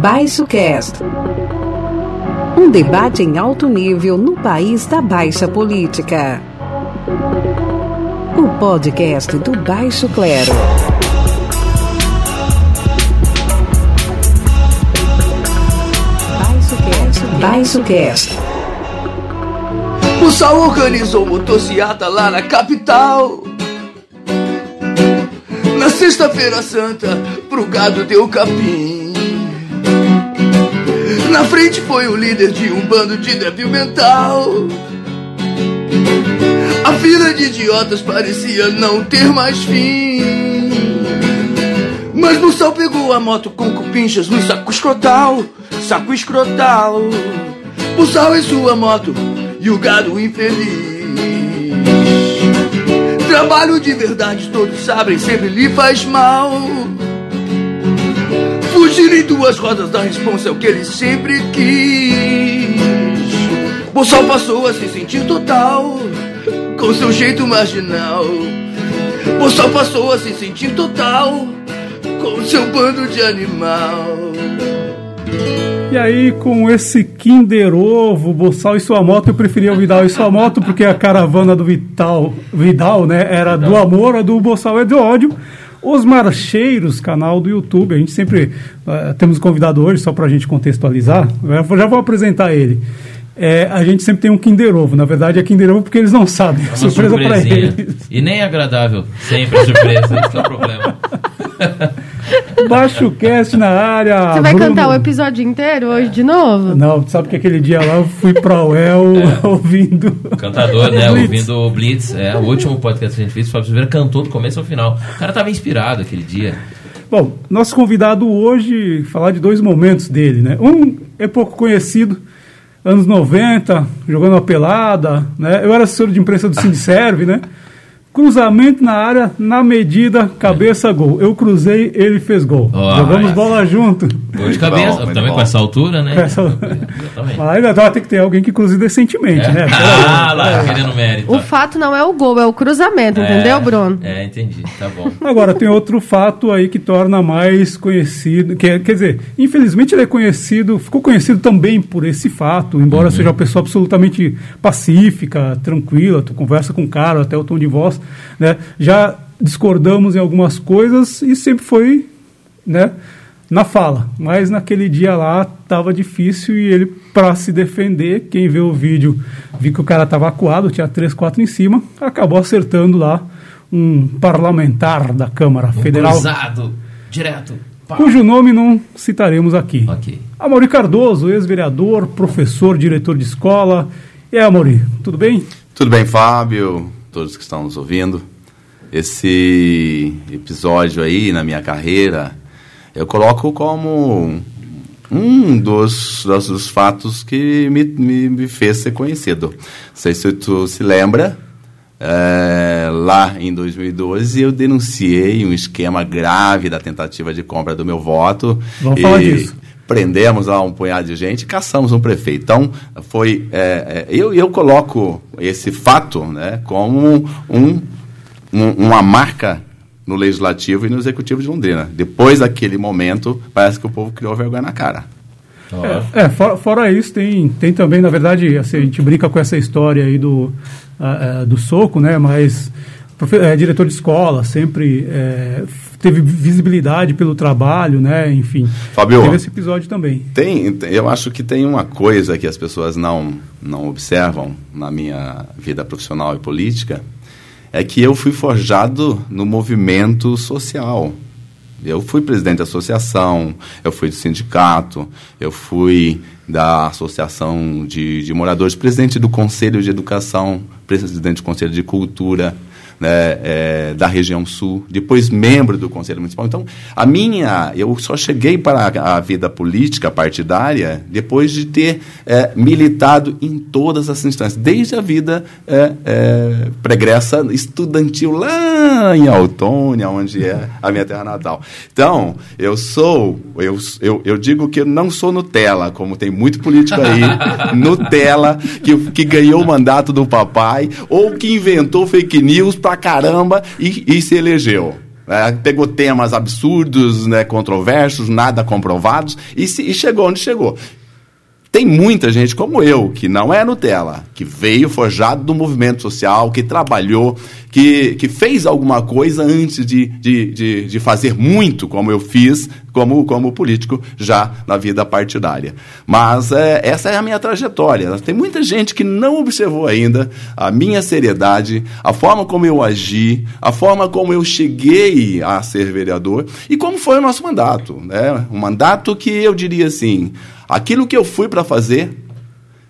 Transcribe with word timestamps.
Baixo 0.00 0.46
Cast. 0.46 1.02
Um 2.56 2.70
debate 2.70 3.22
em 3.22 3.36
alto 3.36 3.68
nível 3.68 4.16
no 4.16 4.32
país 4.32 4.86
da 4.86 5.02
baixa 5.02 5.46
política. 5.46 6.40
O 8.34 8.48
podcast 8.58 9.36
do 9.36 9.52
Baixo 9.60 10.08
Clero. 10.08 10.52
Baixo 16.38 16.76
Cast. 16.76 17.26
Baixo 17.40 17.82
Cast. 17.82 18.38
O 20.26 20.30
Sal 20.30 20.58
organizou 20.60 21.26
motociata 21.26 22.08
lá 22.08 22.30
na 22.30 22.40
capital. 22.40 23.49
Sexta-feira 26.00 26.62
santa, 26.62 27.08
pro 27.50 27.66
gado 27.66 28.06
deu 28.06 28.26
capim. 28.26 29.12
Na 31.30 31.44
frente 31.44 31.78
foi 31.82 32.08
o 32.08 32.16
líder 32.16 32.52
de 32.52 32.72
um 32.72 32.80
bando 32.86 33.18
de 33.18 33.34
débil 33.34 33.68
mental. 33.68 34.50
A 36.82 36.94
fila 36.94 37.34
de 37.34 37.44
idiotas 37.44 38.00
parecia 38.00 38.70
não 38.70 39.04
ter 39.04 39.26
mais 39.26 39.58
fim. 39.58 40.70
Mas 42.14 42.38
Bussal 42.38 42.72
pegou 42.72 43.12
a 43.12 43.20
moto 43.20 43.50
com 43.50 43.70
cupinchas 43.74 44.26
no 44.26 44.40
saco 44.40 44.70
escrotal. 44.70 45.44
Saco 45.86 46.14
escrotal. 46.14 47.02
Bussal 47.94 48.34
em 48.34 48.42
sua 48.42 48.74
moto 48.74 49.14
e 49.60 49.68
o 49.68 49.76
gado 49.76 50.18
infeliz. 50.18 50.89
Trabalho 53.40 53.80
de 53.80 53.94
verdade, 53.94 54.50
todos 54.52 54.80
sabem, 54.80 55.18
sempre 55.18 55.48
lhe 55.48 55.70
faz 55.70 56.04
mal. 56.04 56.52
Fugir 58.70 59.10
em 59.14 59.22
duas 59.22 59.58
rodas 59.58 59.88
da 59.88 60.02
responsa 60.02 60.50
é 60.50 60.52
o 60.52 60.56
que 60.56 60.66
ele 60.66 60.84
sempre 60.84 61.40
quis. 61.50 62.78
Bussal 63.94 64.24
passou 64.24 64.66
a 64.66 64.74
se 64.74 64.86
sentir 64.90 65.24
total, 65.24 65.98
com 66.78 66.92
seu 66.92 67.10
jeito 67.10 67.46
marginal. 67.46 68.26
Bussal 69.38 69.70
passou 69.70 70.12
a 70.12 70.18
se 70.18 70.34
sentir 70.34 70.74
total, 70.74 71.48
com 72.20 72.44
seu 72.44 72.66
bando 72.66 73.08
de 73.08 73.22
animal. 73.22 74.34
E 75.90 75.98
aí, 75.98 76.30
com 76.30 76.70
esse 76.70 77.02
Kinder 77.02 77.74
Ovo, 77.74 78.32
Boçal 78.32 78.76
e 78.76 78.80
sua 78.80 79.02
moto, 79.02 79.26
eu 79.26 79.34
preferia 79.34 79.72
o 79.72 79.76
Vidal 79.76 80.04
e 80.04 80.08
sua 80.08 80.30
moto, 80.30 80.60
porque 80.60 80.84
a 80.84 80.94
caravana 80.94 81.56
do 81.56 81.64
Vital, 81.64 82.32
Vidal, 82.52 83.06
né, 83.06 83.26
era 83.28 83.56
do 83.56 83.76
amor, 83.76 84.14
a 84.14 84.22
do 84.22 84.38
Boçal 84.38 84.78
é 84.78 84.84
do 84.84 84.96
ódio. 84.96 85.36
Os 85.82 86.04
Marcheiros, 86.04 87.00
canal 87.00 87.40
do 87.40 87.50
YouTube, 87.50 87.92
a 87.92 87.98
gente 87.98 88.12
sempre 88.12 88.52
uh, 88.86 89.14
temos 89.18 89.40
convidado 89.40 89.84
hoje, 89.84 90.00
só 90.00 90.12
para 90.12 90.26
a 90.26 90.28
gente 90.28 90.46
contextualizar, 90.46 91.28
eu 91.42 91.76
já 91.76 91.86
vou 91.86 91.98
apresentar 91.98 92.54
ele. 92.54 92.80
É, 93.36 93.68
a 93.72 93.82
gente 93.82 94.04
sempre 94.04 94.22
tem 94.22 94.30
um 94.30 94.38
Kinder 94.38 94.76
Ovo, 94.76 94.94
na 94.94 95.04
verdade 95.04 95.40
é 95.40 95.42
Kinder 95.42 95.70
Ovo 95.70 95.82
porque 95.82 95.98
eles 95.98 96.12
não 96.12 96.24
sabem, 96.24 96.66
é 96.72 96.76
surpresa 96.76 97.16
para 97.16 97.38
eles. 97.38 97.74
E 98.08 98.20
nem 98.20 98.40
é 98.40 98.44
agradável, 98.44 99.04
sempre 99.18 99.58
surpresa, 99.64 100.20
esse 100.24 100.36
é 100.36 100.40
o 100.40 100.42
problema. 100.44 100.98
Baixo 102.68 103.10
cast 103.12 103.56
na 103.56 103.68
área. 103.68 104.34
Você 104.34 104.40
vai 104.40 104.54
Bruno. 104.54 104.68
cantar 104.68 104.88
o 104.88 104.94
episódio 104.94 105.42
inteiro 105.42 105.88
hoje 105.88 106.08
de 106.08 106.22
novo? 106.22 106.74
Não, 106.74 107.06
sabe 107.06 107.28
que 107.28 107.36
aquele 107.36 107.60
dia 107.60 107.80
lá 107.80 107.96
eu 107.96 108.04
fui 108.04 108.32
pra 108.32 108.64
UEL 108.64 109.14
é. 109.16 109.40
ouvindo. 109.46 110.12
Cantador, 110.36 110.90
né? 110.90 111.10
Blitz. 111.10 111.48
Ouvindo 111.48 111.54
o 111.54 111.70
Blitz. 111.70 112.14
É, 112.14 112.36
o 112.36 112.40
último 112.40 112.78
podcast 112.78 113.16
que 113.16 113.22
a 113.22 113.24
gente 113.24 113.34
fez, 113.34 113.48
o 113.48 113.50
Fábio 113.50 113.66
Silveira 113.66 113.88
cantou 113.88 114.22
do 114.22 114.28
começo 114.28 114.58
ao 114.58 114.64
final. 114.64 114.98
O 115.16 115.18
cara 115.18 115.32
tava 115.32 115.50
inspirado 115.50 116.02
aquele 116.02 116.22
dia. 116.22 116.54
Bom, 117.10 117.38
nosso 117.50 117.74
convidado 117.74 118.30
hoje, 118.30 119.02
falar 119.04 119.32
de 119.32 119.40
dois 119.40 119.60
momentos 119.60 120.08
dele, 120.08 120.40
né? 120.42 120.56
Um 120.60 120.96
é 121.18 121.26
pouco 121.26 121.56
conhecido, 121.56 122.18
anos 122.84 123.04
90, 123.04 123.84
jogando 124.08 124.32
uma 124.34 124.40
pelada, 124.40 125.26
né? 125.36 125.64
Eu 125.64 125.74
era 125.74 125.84
assessor 125.84 126.08
de 126.08 126.20
imprensa 126.20 126.48
do 126.48 126.60
Sindicerve, 126.60 127.26
né? 127.26 127.40
Cruzamento 128.20 128.84
na 128.84 128.92
área, 128.92 129.30
na 129.38 129.64
medida, 129.64 130.30
cabeça, 130.38 130.92
gol. 130.92 131.22
Eu 131.22 131.34
cruzei, 131.34 131.90
ele 131.94 132.20
fez 132.20 132.44
gol. 132.44 132.70
Oh, 132.70 132.96
Jogamos 132.96 133.32
bola 133.32 133.64
junto. 133.64 134.06
Gol 134.36 134.50
de 134.50 134.58
cabeça, 134.58 135.06
bom, 135.06 135.12
também 135.14 135.28
bom. 135.28 135.36
com 135.36 135.40
essa 135.40 135.58
altura, 135.58 136.02
né? 136.02 136.20
Essa... 136.20 136.42
Mas 137.38 137.92
tem 137.92 138.02
que 138.02 138.08
ter 138.08 138.18
alguém 138.18 138.42
que 138.42 138.52
cruze 138.52 138.76
decentemente, 138.76 139.46
é. 139.46 139.52
né? 139.52 139.66
Ah, 140.06 140.32
lá, 140.34 140.50
é. 140.50 140.64
querendo 140.64 140.94
mérito. 140.94 141.32
O 141.32 141.38
fato 141.40 141.78
não 141.78 141.96
é 141.96 142.04
o 142.04 142.12
gol, 142.12 142.38
é 142.38 142.46
o 142.46 142.52
cruzamento, 142.52 143.20
é, 143.20 143.24
entendeu, 143.24 143.60
Bruno? 143.60 143.98
É, 144.02 144.24
entendi, 144.24 144.62
tá 144.78 144.88
bom. 144.88 145.10
Agora, 145.24 145.54
tem 145.54 145.66
outro 145.66 145.98
fato 146.00 146.52
aí 146.52 146.68
que 146.68 146.78
torna 146.78 147.22
mais 147.22 147.76
conhecido, 147.76 148.54
que, 148.54 148.68
é, 148.68 148.78
quer 148.78 148.92
dizer, 148.92 149.20
infelizmente 149.38 149.94
ele 149.94 150.02
é 150.02 150.06
conhecido, 150.06 150.78
ficou 150.78 151.00
conhecido 151.00 151.38
também 151.40 151.80
por 151.80 152.04
esse 152.04 152.28
fato, 152.28 152.80
embora 152.80 153.06
uhum. 153.06 153.10
seja 153.10 153.28
uma 153.28 153.34
pessoa 153.34 153.62
absolutamente 153.62 154.36
pacífica, 154.60 155.58
tranquila, 155.62 156.20
tu 156.20 156.34
conversa 156.34 156.74
com 156.74 156.84
o 156.84 156.88
cara, 156.88 157.22
até 157.22 157.36
o 157.36 157.42
tom 157.42 157.58
de 157.58 157.66
voz, 157.66 158.00
né? 158.38 158.56
Já 158.78 159.16
discordamos 159.40 160.14
em 160.14 160.18
algumas 160.18 160.58
coisas 160.58 161.22
e 161.22 161.34
sempre 161.34 161.64
foi 161.64 162.08
né, 162.66 162.92
na 163.48 163.64
fala. 163.64 164.08
Mas 164.18 164.50
naquele 164.50 164.88
dia 164.88 165.16
lá 165.16 165.46
estava 165.62 165.92
difícil 165.92 166.58
e 166.58 166.66
ele, 166.66 166.86
para 166.86 167.34
se 167.34 167.52
defender, 167.52 168.28
quem 168.30 168.48
vê 168.48 168.60
o 168.60 168.72
vídeo 168.72 169.18
viu 169.58 169.72
que 169.72 169.80
o 169.80 169.84
cara 169.84 170.04
estava 170.04 170.28
acuado, 170.28 170.70
tinha 170.70 170.86
três, 170.86 171.14
quatro 171.14 171.40
em 171.40 171.46
cima, 171.46 171.82
acabou 172.00 172.38
acertando 172.38 172.98
lá 172.98 173.22
um 173.72 174.06
parlamentar 174.06 175.12
da 175.12 175.28
Câmara 175.28 175.68
um 175.68 175.82
Federal. 175.82 176.12
Cruzado, 176.12 176.72
direto. 177.10 177.54
Pá. 177.88 177.96
Cujo 177.96 178.22
nome 178.22 178.52
não 178.52 178.80
citaremos 178.94 179.54
aqui. 179.54 179.86
Okay. 179.98 180.20
Amaury 180.38 180.68
Cardoso, 180.68 181.28
ex-vereador, 181.30 182.06
professor, 182.08 182.78
diretor 182.78 183.16
de 183.16 183.24
escola. 183.24 183.88
E 184.30 184.38
aí, 184.38 184.44
Amaury, 184.44 184.80
tudo 185.02 185.18
bem? 185.18 185.44
Tudo 185.74 185.90
bem, 185.90 186.04
Fábio 186.04 186.99
todos 187.10 187.36
que 187.36 187.42
estão 187.42 187.64
nos 187.64 187.76
ouvindo. 187.76 188.22
Esse 188.92 190.14
episódio 190.30 191.02
aí 191.02 191.32
na 191.32 191.44
minha 191.44 191.62
carreira, 191.62 192.36
eu 192.94 193.06
coloco 193.06 193.52
como 193.52 194.40
um 195.10 195.58
dos, 195.58 196.24
dos, 196.24 196.48
dos 196.48 196.68
fatos 196.68 197.22
que 197.22 197.68
me, 197.70 197.84
me, 197.84 198.28
me, 198.28 198.48
fez 198.48 198.78
ser 198.78 198.92
conhecido. 198.92 199.48
Não 199.48 199.56
sei 199.94 200.14
se 200.14 200.32
tu 200.32 200.66
se 200.66 200.82
lembra, 200.82 201.38
é, 201.98 202.88
lá 202.92 203.36
em 203.38 203.52
2012 203.52 204.40
eu 204.40 204.52
denunciei 204.52 205.44
um 205.44 205.52
esquema 205.52 206.02
grave 206.02 206.70
da 206.70 206.80
tentativa 206.80 207.32
de 207.32 207.42
compra 207.42 207.74
do 207.74 207.84
meu 207.84 208.00
voto. 208.00 208.58
Vamos 208.80 208.98
e, 208.98 209.02
falar 209.02 209.18
disso 209.18 209.60
prendemos 209.90 210.46
lá 210.46 210.62
um 210.62 210.70
punhado 210.70 211.08
de 211.08 211.16
gente 211.16 211.42
e 211.42 211.46
caçamos 211.46 211.90
um 211.90 211.98
prefeito. 211.98 212.44
Então, 212.44 212.70
foi. 213.08 213.48
É, 213.50 213.58
é, 213.58 214.06
eu, 214.08 214.32
eu 214.32 214.48
coloco 214.48 215.20
esse 215.36 215.72
fato 215.72 216.24
né, 216.24 216.60
como 216.62 217.28
um, 217.50 217.82
um, 218.52 218.70
uma 218.78 219.02
marca 219.02 219.60
no 220.06 220.14
Legislativo 220.14 220.86
e 220.86 220.88
no 220.88 220.96
Executivo 220.96 221.42
de 221.42 221.48
Londrina. 221.48 221.90
Depois 221.92 222.38
daquele 222.38 222.78
momento, 222.78 223.42
parece 223.52 223.80
que 223.80 223.86
o 223.86 223.90
povo 223.90 224.12
criou 224.12 224.36
vergonha 224.36 224.62
na 224.62 224.70
cara. 224.70 225.06
É, 226.14 226.20
é 226.22 226.28
fora, 226.28 226.56
fora, 226.56 226.92
isso, 226.92 227.12
tem, 227.12 227.48
tem 227.48 227.72
também, 227.72 228.00
na 228.00 228.10
verdade, 228.10 228.58
assim, 228.58 228.76
a 228.76 228.80
gente 228.80 229.02
brinca 229.02 229.28
com 229.28 229.40
essa 229.40 229.56
história 229.56 230.04
aí 230.04 230.18
do, 230.18 230.52
uh, 231.00 231.42
uh, 231.42 231.46
do 231.46 231.56
soco, 231.56 231.98
né? 231.98 232.16
Mas 232.16 232.70
é, 233.32 233.56
diretor 233.56 233.86
de 233.86 233.92
escola, 233.92 234.44
sempre 234.44 235.04
é, 235.10 235.64
teve 236.00 236.20
visibilidade 236.20 237.14
pelo 237.14 237.34
trabalho, 237.34 238.00
né? 238.00 238.32
Enfim. 238.32 238.66
Fabio, 238.92 239.22
teve 239.22 239.36
esse 239.36 239.48
episódio 239.48 239.88
também. 239.88 240.24
Tem, 240.34 240.76
eu 240.90 241.08
acho 241.08 241.30
que 241.30 241.42
tem 241.42 241.66
uma 241.66 241.84
coisa 241.84 242.38
que 242.38 242.46
as 242.46 242.56
pessoas 242.56 242.96
não, 242.96 243.34
não 243.60 243.88
observam 243.88 244.56
na 244.74 244.90
minha 244.90 245.46
vida 245.58 245.84
profissional 245.84 246.34
e 246.34 246.38
política, 246.38 247.02
é 247.72 247.84
que 247.84 248.00
eu 248.00 248.14
fui 248.14 248.32
forjado 248.32 249.22
no 249.30 249.44
movimento 249.44 250.36
social. 250.36 251.12
Eu 251.84 252.02
fui 252.02 252.20
presidente 252.20 252.58
da 252.58 252.64
associação, 252.64 253.54
eu 253.82 253.92
fui 253.92 254.08
do 254.08 254.14
sindicato, 254.14 255.08
eu 255.38 255.50
fui 255.50 256.20
da 256.46 256.88
associação 256.88 257.86
de, 257.86 258.22
de 258.22 258.34
moradores, 258.34 258.74
presidente 258.74 259.18
do 259.18 259.28
conselho 259.28 259.80
de 259.82 259.88
educação, 259.88 260.62
presidente 260.86 261.36
do 261.36 261.42
conselho 261.42 261.70
de 261.70 261.82
cultura, 261.82 262.54
né, 263.00 263.38
é, 263.42 263.94
da 263.96 264.06
região 264.06 264.44
sul, 264.44 264.84
depois 264.90 265.30
membro 265.30 265.78
do 265.78 265.88
Conselho 265.88 266.20
Municipal. 266.20 266.44
Então, 266.44 266.66
a 266.94 267.06
minha, 267.06 267.72
eu 267.74 267.96
só 267.98 268.14
cheguei 268.16 268.58
para 268.58 268.86
a, 268.86 269.16
a 269.16 269.20
vida 269.20 269.48
política 269.48 270.10
partidária 270.10 271.02
depois 271.08 271.50
de 271.50 271.64
ter 271.64 272.00
é, 272.26 272.50
militado 272.54 273.38
em 273.40 273.58
todas 273.58 274.10
as 274.10 274.22
instâncias, 274.24 274.56
desde 274.56 274.94
a 274.94 275.00
vida 275.00 275.44
é, 275.66 275.92
é, 276.04 276.68
pregressa 276.82 277.46
estudantil 277.50 278.32
lá 278.32 279.16
em 279.16 279.28
Autônia, 279.28 280.10
onde 280.10 280.44
é 280.44 280.68
a 280.82 280.92
minha 280.92 281.04
terra 281.04 281.24
natal. 281.24 281.62
Então, 281.92 282.36
eu 282.58 282.76
sou, 282.76 283.40
eu, 283.56 283.78
eu, 284.00 284.20
eu 284.24 284.36
digo 284.36 284.68
que 284.68 284.80
eu 284.80 284.86
não 284.86 285.10
sou 285.10 285.32
Nutella, 285.32 285.90
como 285.90 286.16
tem 286.16 286.30
muito 286.30 286.60
político 286.60 287.00
aí, 287.00 287.22
Nutella, 287.74 288.58
que, 288.82 289.10
que 289.10 289.24
ganhou 289.24 289.62
o 289.62 289.66
mandato 289.66 290.12
do 290.12 290.26
papai, 290.26 290.90
ou 291.08 291.32
que 291.32 291.54
inventou 291.54 292.06
fake 292.06 292.42
news 292.42 292.76
para 292.76 292.89
pra 292.90 292.96
caramba 292.96 293.62
e, 293.78 294.04
e 294.06 294.22
se 294.22 294.34
elegeu. 294.34 294.96
É, 295.28 295.52
pegou 295.52 295.86
temas 295.86 296.32
absurdos, 296.32 297.24
né, 297.26 297.44
controversos, 297.44 298.28
nada 298.28 298.64
comprovados 298.64 299.38
e, 299.56 299.68
se, 299.68 299.82
e 299.82 299.94
chegou 299.94 300.28
onde 300.28 300.40
chegou. 300.40 300.76
Tem 301.72 301.86
muita 301.86 302.32
gente 302.32 302.56
como 302.56 302.82
eu, 302.82 303.10
que 303.10 303.28
não 303.28 303.54
é 303.54 303.64
Nutella, 303.64 304.24
que 304.34 304.44
veio 304.44 304.88
forjado 304.88 305.44
do 305.44 305.54
movimento 305.54 306.02
social, 306.02 306.50
que 306.50 306.64
trabalhou, 306.64 307.36
que, 307.70 308.16
que 308.16 308.28
fez 308.28 308.66
alguma 308.66 309.02
coisa 309.02 309.44
antes 309.44 309.86
de, 309.86 310.06
de, 310.06 310.46
de, 310.52 310.84
de, 310.86 310.98
fazer 310.98 311.32
muito, 311.32 311.86
como 311.86 312.10
eu 312.10 312.18
fiz 312.18 312.68
como, 312.92 313.24
como 313.24 313.52
político 313.52 314.02
já 314.16 314.50
na 314.66 314.76
vida 314.76 315.04
partidária. 315.04 315.76
Mas 316.04 316.50
é, 316.50 316.80
essa 316.82 317.08
é 317.08 317.16
a 317.16 317.22
minha 317.22 317.38
trajetória. 317.38 318.18
Tem 318.18 318.34
muita 318.34 318.64
gente 318.64 318.92
que 318.92 319.04
não 319.04 319.38
observou 319.38 319.86
ainda 319.86 320.28
a 320.56 320.72
minha 320.72 321.00
seriedade, 321.02 321.84
a 322.02 322.12
forma 322.12 322.44
como 322.44 322.66
eu 322.66 322.82
agi, 322.82 323.46
a 323.62 323.70
forma 323.70 324.08
como 324.08 324.32
eu 324.32 324.44
cheguei 324.44 325.40
a 325.40 325.62
ser 325.62 325.92
vereador 325.92 326.46
e 326.68 326.76
como 326.76 326.98
foi 326.98 327.18
o 327.18 327.22
nosso 327.22 327.44
mandato. 327.44 327.94
Né? 328.04 328.44
Um 328.50 328.58
mandato 328.58 329.14
que 329.14 329.30
eu 329.30 329.54
diria 329.54 329.86
assim 329.86 330.32
Aquilo 330.70 331.06
que 331.06 331.16
eu 331.16 331.24
fui 331.24 331.48
para 331.48 331.64
fazer, 331.64 332.16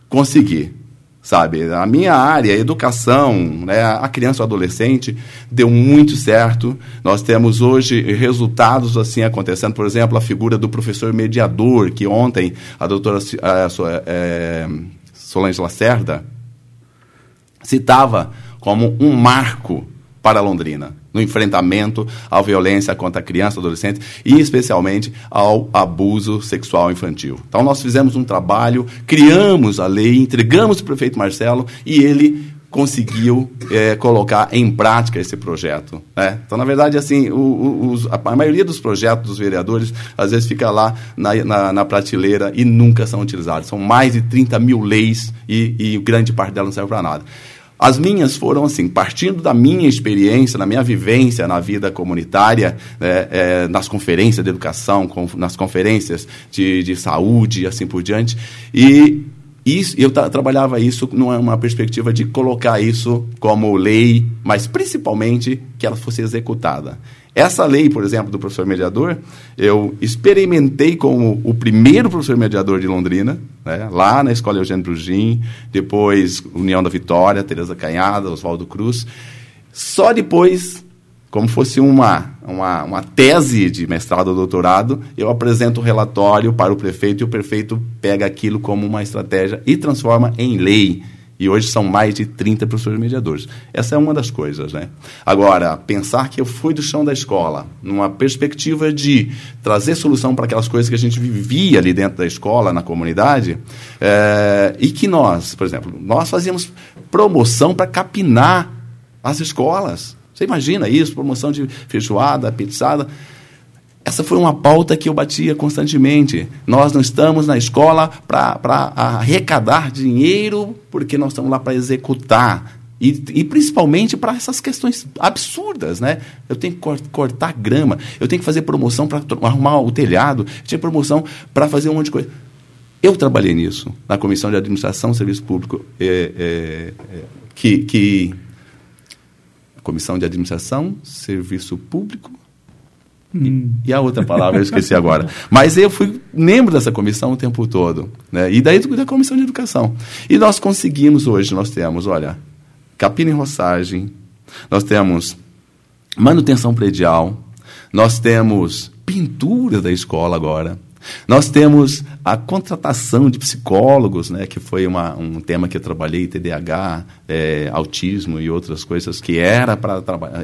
consegui. 0.08 0.78
Sabe, 1.22 1.70
a 1.70 1.84
minha 1.84 2.14
área, 2.14 2.54
a 2.54 2.56
educação, 2.56 3.34
né, 3.34 3.84
a 3.84 4.08
criança 4.08 4.40
e 4.40 4.42
o 4.42 4.44
adolescente, 4.44 5.14
deu 5.50 5.68
muito 5.68 6.16
certo. 6.16 6.78
Nós 7.04 7.20
temos 7.20 7.60
hoje 7.60 8.00
resultados 8.14 8.96
assim 8.96 9.22
acontecendo. 9.22 9.74
Por 9.74 9.84
exemplo, 9.84 10.16
a 10.16 10.20
figura 10.20 10.56
do 10.56 10.66
professor 10.66 11.12
mediador, 11.12 11.90
que 11.90 12.06
ontem 12.06 12.54
a 12.78 12.86
doutora 12.86 13.18
é, 14.06 14.66
Solange 15.12 15.60
Lacerda 15.60 16.24
citava 17.62 18.30
como 18.58 18.96
um 18.98 19.12
marco 19.12 19.86
para 20.22 20.40
Londrina 20.40 20.99
no 21.12 21.20
enfrentamento 21.20 22.06
à 22.30 22.40
violência 22.40 22.94
contra 22.94 23.20
a 23.20 23.24
criança 23.24 23.60
adolescente 23.60 24.00
e 24.24 24.40
especialmente 24.40 25.12
ao 25.30 25.68
abuso 25.72 26.40
sexual 26.40 26.90
infantil. 26.90 27.38
Então 27.48 27.62
nós 27.62 27.82
fizemos 27.82 28.16
um 28.16 28.24
trabalho, 28.24 28.86
criamos 29.06 29.80
a 29.80 29.86
lei, 29.86 30.16
entregamos 30.16 30.78
para 30.78 30.84
o 30.84 30.86
prefeito 30.86 31.18
Marcelo 31.18 31.66
e 31.84 32.02
ele 32.02 32.50
conseguiu 32.70 33.50
é, 33.70 33.96
colocar 33.96 34.48
em 34.52 34.70
prática 34.70 35.18
esse 35.18 35.36
projeto. 35.36 36.00
Né? 36.16 36.38
Então, 36.46 36.56
na 36.56 36.64
verdade, 36.64 36.96
assim, 36.96 37.28
o, 37.28 37.36
o, 37.36 37.90
os, 37.90 38.06
a, 38.06 38.36
maioria 38.36 38.64
dos 38.64 38.78
projetos 38.78 39.26
dos 39.26 39.38
vereadores, 39.38 39.92
às 40.16 40.30
vezes, 40.30 40.46
fica 40.48 40.70
lá 40.70 40.94
na, 41.16 41.34
na, 41.44 41.72
na, 41.72 41.84
prateleira 41.84 42.52
e 42.54 42.64
nunca 42.64 43.06
são 43.08 43.20
utilizados. 43.20 43.68
São 43.68 43.78
mais 43.78 44.12
de 44.12 44.22
30 44.22 44.58
mil 44.60 44.80
leis 44.80 45.34
e, 45.48 45.74
e 45.78 45.98
grande 45.98 46.32
parte 46.32 46.52
delas 46.52 46.68
não 46.68 46.72
serve 46.72 46.88
para 46.88 47.02
nada. 47.02 47.24
As 47.80 47.98
minhas 47.98 48.36
foram 48.36 48.64
assim, 48.64 48.86
partindo 48.86 49.42
da 49.42 49.54
minha 49.54 49.88
experiência, 49.88 50.58
da 50.58 50.66
minha 50.66 50.82
vivência 50.82 51.48
na 51.48 51.58
vida 51.58 51.90
comunitária, 51.90 52.76
né, 53.00 53.28
é, 53.30 53.68
nas 53.68 53.88
conferências 53.88 54.44
de 54.44 54.50
educação, 54.50 55.08
com, 55.08 55.26
nas 55.34 55.56
conferências 55.56 56.28
de, 56.50 56.82
de 56.82 56.94
saúde 56.94 57.62
e 57.62 57.66
assim 57.66 57.86
por 57.86 58.02
diante. 58.02 58.36
E 58.74 59.24
isso, 59.64 59.94
eu 59.98 60.10
trabalhava 60.10 60.78
isso 60.78 61.08
numa 61.10 61.56
perspectiva 61.56 62.12
de 62.12 62.26
colocar 62.26 62.80
isso 62.82 63.26
como 63.38 63.74
lei, 63.76 64.26
mas 64.44 64.66
principalmente 64.66 65.62
que 65.78 65.86
ela 65.86 65.96
fosse 65.96 66.20
executada. 66.20 66.98
Essa 67.34 67.64
lei, 67.64 67.88
por 67.88 68.02
exemplo, 68.02 68.30
do 68.30 68.38
professor 68.38 68.66
mediador, 68.66 69.16
eu 69.56 69.94
experimentei 70.00 70.96
com 70.96 71.40
o, 71.44 71.54
primeiro 71.54 72.10
professor 72.10 72.36
mediador 72.36 72.80
de 72.80 72.88
Londrina, 72.88 73.40
né, 73.64 73.88
lá 73.90 74.22
na 74.24 74.32
Escola 74.32 74.58
Eugênio 74.58 74.82
Brugim, 74.82 75.40
depois 75.70 76.42
União 76.52 76.82
da 76.82 76.90
Vitória, 76.90 77.44
Tereza 77.44 77.76
Canhada, 77.76 78.28
Oswaldo 78.28 78.66
Cruz. 78.66 79.06
Só 79.72 80.12
depois, 80.12 80.84
como 81.30 81.46
fosse 81.46 81.78
uma, 81.78 82.32
uma, 82.42 82.82
uma 82.82 83.02
tese 83.02 83.70
de 83.70 83.86
mestrado 83.86 84.28
ou 84.28 84.34
doutorado, 84.34 85.00
eu 85.16 85.30
apresento 85.30 85.80
o 85.80 85.84
relatório 85.84 86.52
para 86.52 86.72
o 86.72 86.76
prefeito 86.76 87.20
e 87.20 87.24
o 87.24 87.28
prefeito 87.28 87.80
pega 88.00 88.26
aquilo 88.26 88.58
como 88.58 88.84
uma 88.84 89.04
estratégia 89.04 89.62
e 89.64 89.76
transforma 89.76 90.32
em 90.36 90.58
lei. 90.58 91.02
E 91.40 91.48
hoje 91.48 91.68
são 91.68 91.82
mais 91.82 92.14
de 92.14 92.26
30 92.26 92.66
professores 92.66 93.00
mediadores. 93.00 93.48
Essa 93.72 93.94
é 93.94 93.98
uma 93.98 94.12
das 94.12 94.30
coisas, 94.30 94.74
né? 94.74 94.90
Agora, 95.24 95.74
pensar 95.74 96.28
que 96.28 96.38
eu 96.38 96.44
fui 96.44 96.74
do 96.74 96.82
chão 96.82 97.02
da 97.02 97.14
escola, 97.14 97.66
numa 97.82 98.10
perspectiva 98.10 98.92
de 98.92 99.32
trazer 99.62 99.94
solução 99.94 100.34
para 100.34 100.44
aquelas 100.44 100.68
coisas 100.68 100.90
que 100.90 100.94
a 100.94 100.98
gente 100.98 101.18
vivia 101.18 101.78
ali 101.78 101.94
dentro 101.94 102.18
da 102.18 102.26
escola, 102.26 102.74
na 102.74 102.82
comunidade, 102.82 103.56
é, 103.98 104.76
e 104.78 104.90
que 104.90 105.08
nós, 105.08 105.54
por 105.54 105.66
exemplo, 105.66 105.90
nós 105.98 106.28
fazíamos 106.28 106.70
promoção 107.10 107.74
para 107.74 107.86
capinar 107.86 108.70
as 109.24 109.40
escolas. 109.40 110.14
Você 110.34 110.44
imagina 110.44 110.90
isso? 110.90 111.14
Promoção 111.14 111.50
de 111.50 111.66
feijoada, 111.88 112.52
pizzada. 112.52 113.08
Essa 114.10 114.24
foi 114.24 114.38
uma 114.38 114.52
pauta 114.52 114.96
que 114.96 115.08
eu 115.08 115.14
batia 115.14 115.54
constantemente. 115.54 116.48
Nós 116.66 116.92
não 116.92 117.00
estamos 117.00 117.46
na 117.46 117.56
escola 117.56 118.08
para 118.26 118.92
arrecadar 118.96 119.88
dinheiro, 119.88 120.76
porque 120.90 121.16
nós 121.16 121.28
estamos 121.30 121.48
lá 121.48 121.60
para 121.60 121.76
executar. 121.76 122.80
E, 123.00 123.22
e, 123.32 123.44
principalmente 123.44 124.16
para 124.16 124.34
essas 124.34 124.60
questões 124.60 125.06
absurdas, 125.16 126.00
né? 126.00 126.18
Eu 126.48 126.56
tenho 126.56 126.74
que 126.74 127.08
cortar 127.12 127.52
grama, 127.52 127.98
eu 128.18 128.26
tenho 128.26 128.40
que 128.40 128.44
fazer 128.44 128.62
promoção 128.62 129.06
para 129.06 129.22
arrumar 129.42 129.80
o 129.80 129.92
telhado, 129.92 130.44
tinha 130.64 130.78
promoção 130.78 131.22
para 131.54 131.68
fazer 131.68 131.88
um 131.88 131.94
monte 131.94 132.06
de 132.06 132.10
coisa. 132.10 132.28
Eu 133.00 133.14
trabalhei 133.14 133.54
nisso, 133.54 133.94
na 134.08 134.18
Comissão 134.18 134.50
de 134.50 134.56
Administração 134.56 135.12
e 135.12 135.14
Serviço 135.14 135.44
Público, 135.44 135.84
é, 136.00 136.32
é, 136.36 136.94
é, 137.14 137.24
que, 137.54 137.78
que... 137.84 138.34
Comissão 139.84 140.18
de 140.18 140.24
Administração, 140.24 140.96
Serviço 141.04 141.78
Público 141.78 142.39
Hum. 143.34 143.70
E 143.84 143.92
a 143.92 144.00
outra 144.00 144.24
palavra 144.24 144.58
eu 144.58 144.62
esqueci 144.62 144.94
agora. 144.94 145.28
Mas 145.48 145.76
eu 145.76 145.88
fui 145.88 146.20
membro 146.32 146.72
dessa 146.72 146.90
comissão 146.90 147.32
o 147.32 147.36
tempo 147.36 147.66
todo. 147.66 148.10
Né? 148.30 148.52
E 148.52 148.60
daí 148.60 148.78
da 148.80 149.04
comissão 149.04 149.36
de 149.36 149.44
educação. 149.44 149.94
E 150.28 150.36
nós 150.36 150.58
conseguimos 150.58 151.26
hoje, 151.26 151.54
nós 151.54 151.70
temos, 151.70 152.06
olha, 152.06 152.36
capina 152.98 153.30
e 153.30 153.32
roçagem, 153.32 154.12
nós 154.70 154.82
temos 154.82 155.36
manutenção 156.16 156.74
predial, 156.74 157.40
nós 157.92 158.18
temos 158.18 158.90
pintura 159.06 159.80
da 159.80 159.90
escola 159.90 160.36
agora, 160.36 160.78
nós 161.26 161.48
temos 161.48 162.04
a 162.24 162.36
contratação 162.36 163.30
de 163.30 163.38
psicólogos, 163.38 164.30
né, 164.30 164.46
que 164.46 164.60
foi 164.60 164.86
uma, 164.86 165.16
um 165.16 165.40
tema 165.40 165.68
que 165.68 165.76
eu 165.76 165.80
trabalhei, 165.80 166.26
TDAH, 166.26 167.04
é, 167.28 167.70
autismo 167.72 168.40
e 168.40 168.50
outras 168.50 168.84
coisas, 168.84 169.20
que 169.20 169.38
era 169.38 169.76
para 169.76 170.02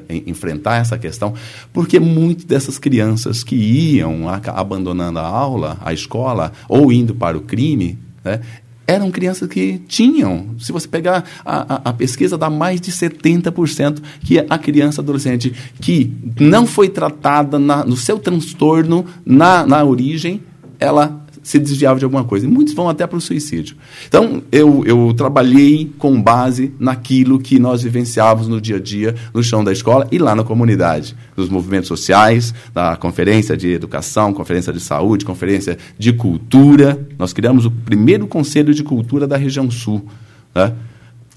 enfrentar 0.09 0.77
essa 0.77 0.99
questão, 0.99 1.35
porque 1.73 1.99
muitas 2.01 2.45
dessas 2.45 2.79
crianças 2.79 3.45
que 3.45 3.57
iam 3.57 4.29
a, 4.29 4.41
abandonando 4.47 5.19
a 5.19 5.27
aula, 5.27 5.79
a 5.81 5.93
escola, 5.93 6.53
ou 6.69 6.93
indo 6.93 7.15
para 7.15 7.37
o 7.37 7.43
crime, 7.43 7.99
né, 8.25 8.41
eram 8.87 9.11
crianças 9.11 9.49
que 9.49 9.79
tinham, 9.89 10.55
se 10.59 10.71
você 10.71 10.87
pegar 10.87 11.25
a, 11.45 11.75
a, 11.75 11.91
a, 11.91 11.93
pesquisa, 11.93 12.39
dá 12.39 12.49
mais 12.49 12.81
de 12.81 12.93
70% 12.93 14.01
que 14.21 14.39
a 14.39 14.59
criança 14.59 15.01
adolescente 15.01 15.53
que 15.81 16.13
não 16.39 16.67
foi 16.67 16.89
tratada 16.89 17.59
na, 17.59 17.85
no 17.85 17.97
seu 17.97 18.19
transtorno 18.19 19.05
na, 19.25 19.67
na 19.67 19.83
origem, 19.85 20.41
ela 20.79 21.26
se 21.47 21.61
desviava 21.61 21.97
de 21.97 22.05
alguma 22.05 22.25
coisa. 22.25 22.45
E 22.45 22.49
muitos 22.49 22.75
vão 22.75 22.89
até 22.89 23.07
para 23.07 23.17
o 23.17 23.21
suicídio. 23.21 23.77
Então, 24.09 24.43
eu, 24.51 24.83
eu 24.85 25.15
trabalhei 25.17 25.93
com 25.97 26.21
base 26.21 26.73
naquilo 26.77 27.39
que 27.39 27.57
nós 27.61 27.85
vivenciávamos 27.85 28.49
no 28.49 28.61
dia 28.61 28.77
a 28.77 28.81
dia, 28.81 29.15
no 29.33 29.45
chão 29.45 29.63
da 29.63 29.71
escola 29.73 30.09
e 30.11 30.19
lá 30.19 30.35
na 30.35 30.43
comunidade, 30.43 31.15
nos 31.37 31.49
movimentos 31.49 31.87
sociais, 31.87 32.53
na 32.75 32.97
conferência 32.97 33.57
de 33.57 33.71
educação, 33.71 34.33
conferência 34.33 34.73
de 34.73 34.81
saúde, 34.81 35.25
conferência 35.25 35.79
de 35.97 36.13
cultura. 36.13 37.07
Nós 37.17 37.33
criamos 37.33 37.65
o 37.65 37.71
primeiro 37.71 38.27
conselho 38.27 38.75
de 38.75 38.83
cultura 38.83 39.25
da 39.25 39.37
região 39.37 39.71
sul. 39.71 40.05
Né? 40.53 40.73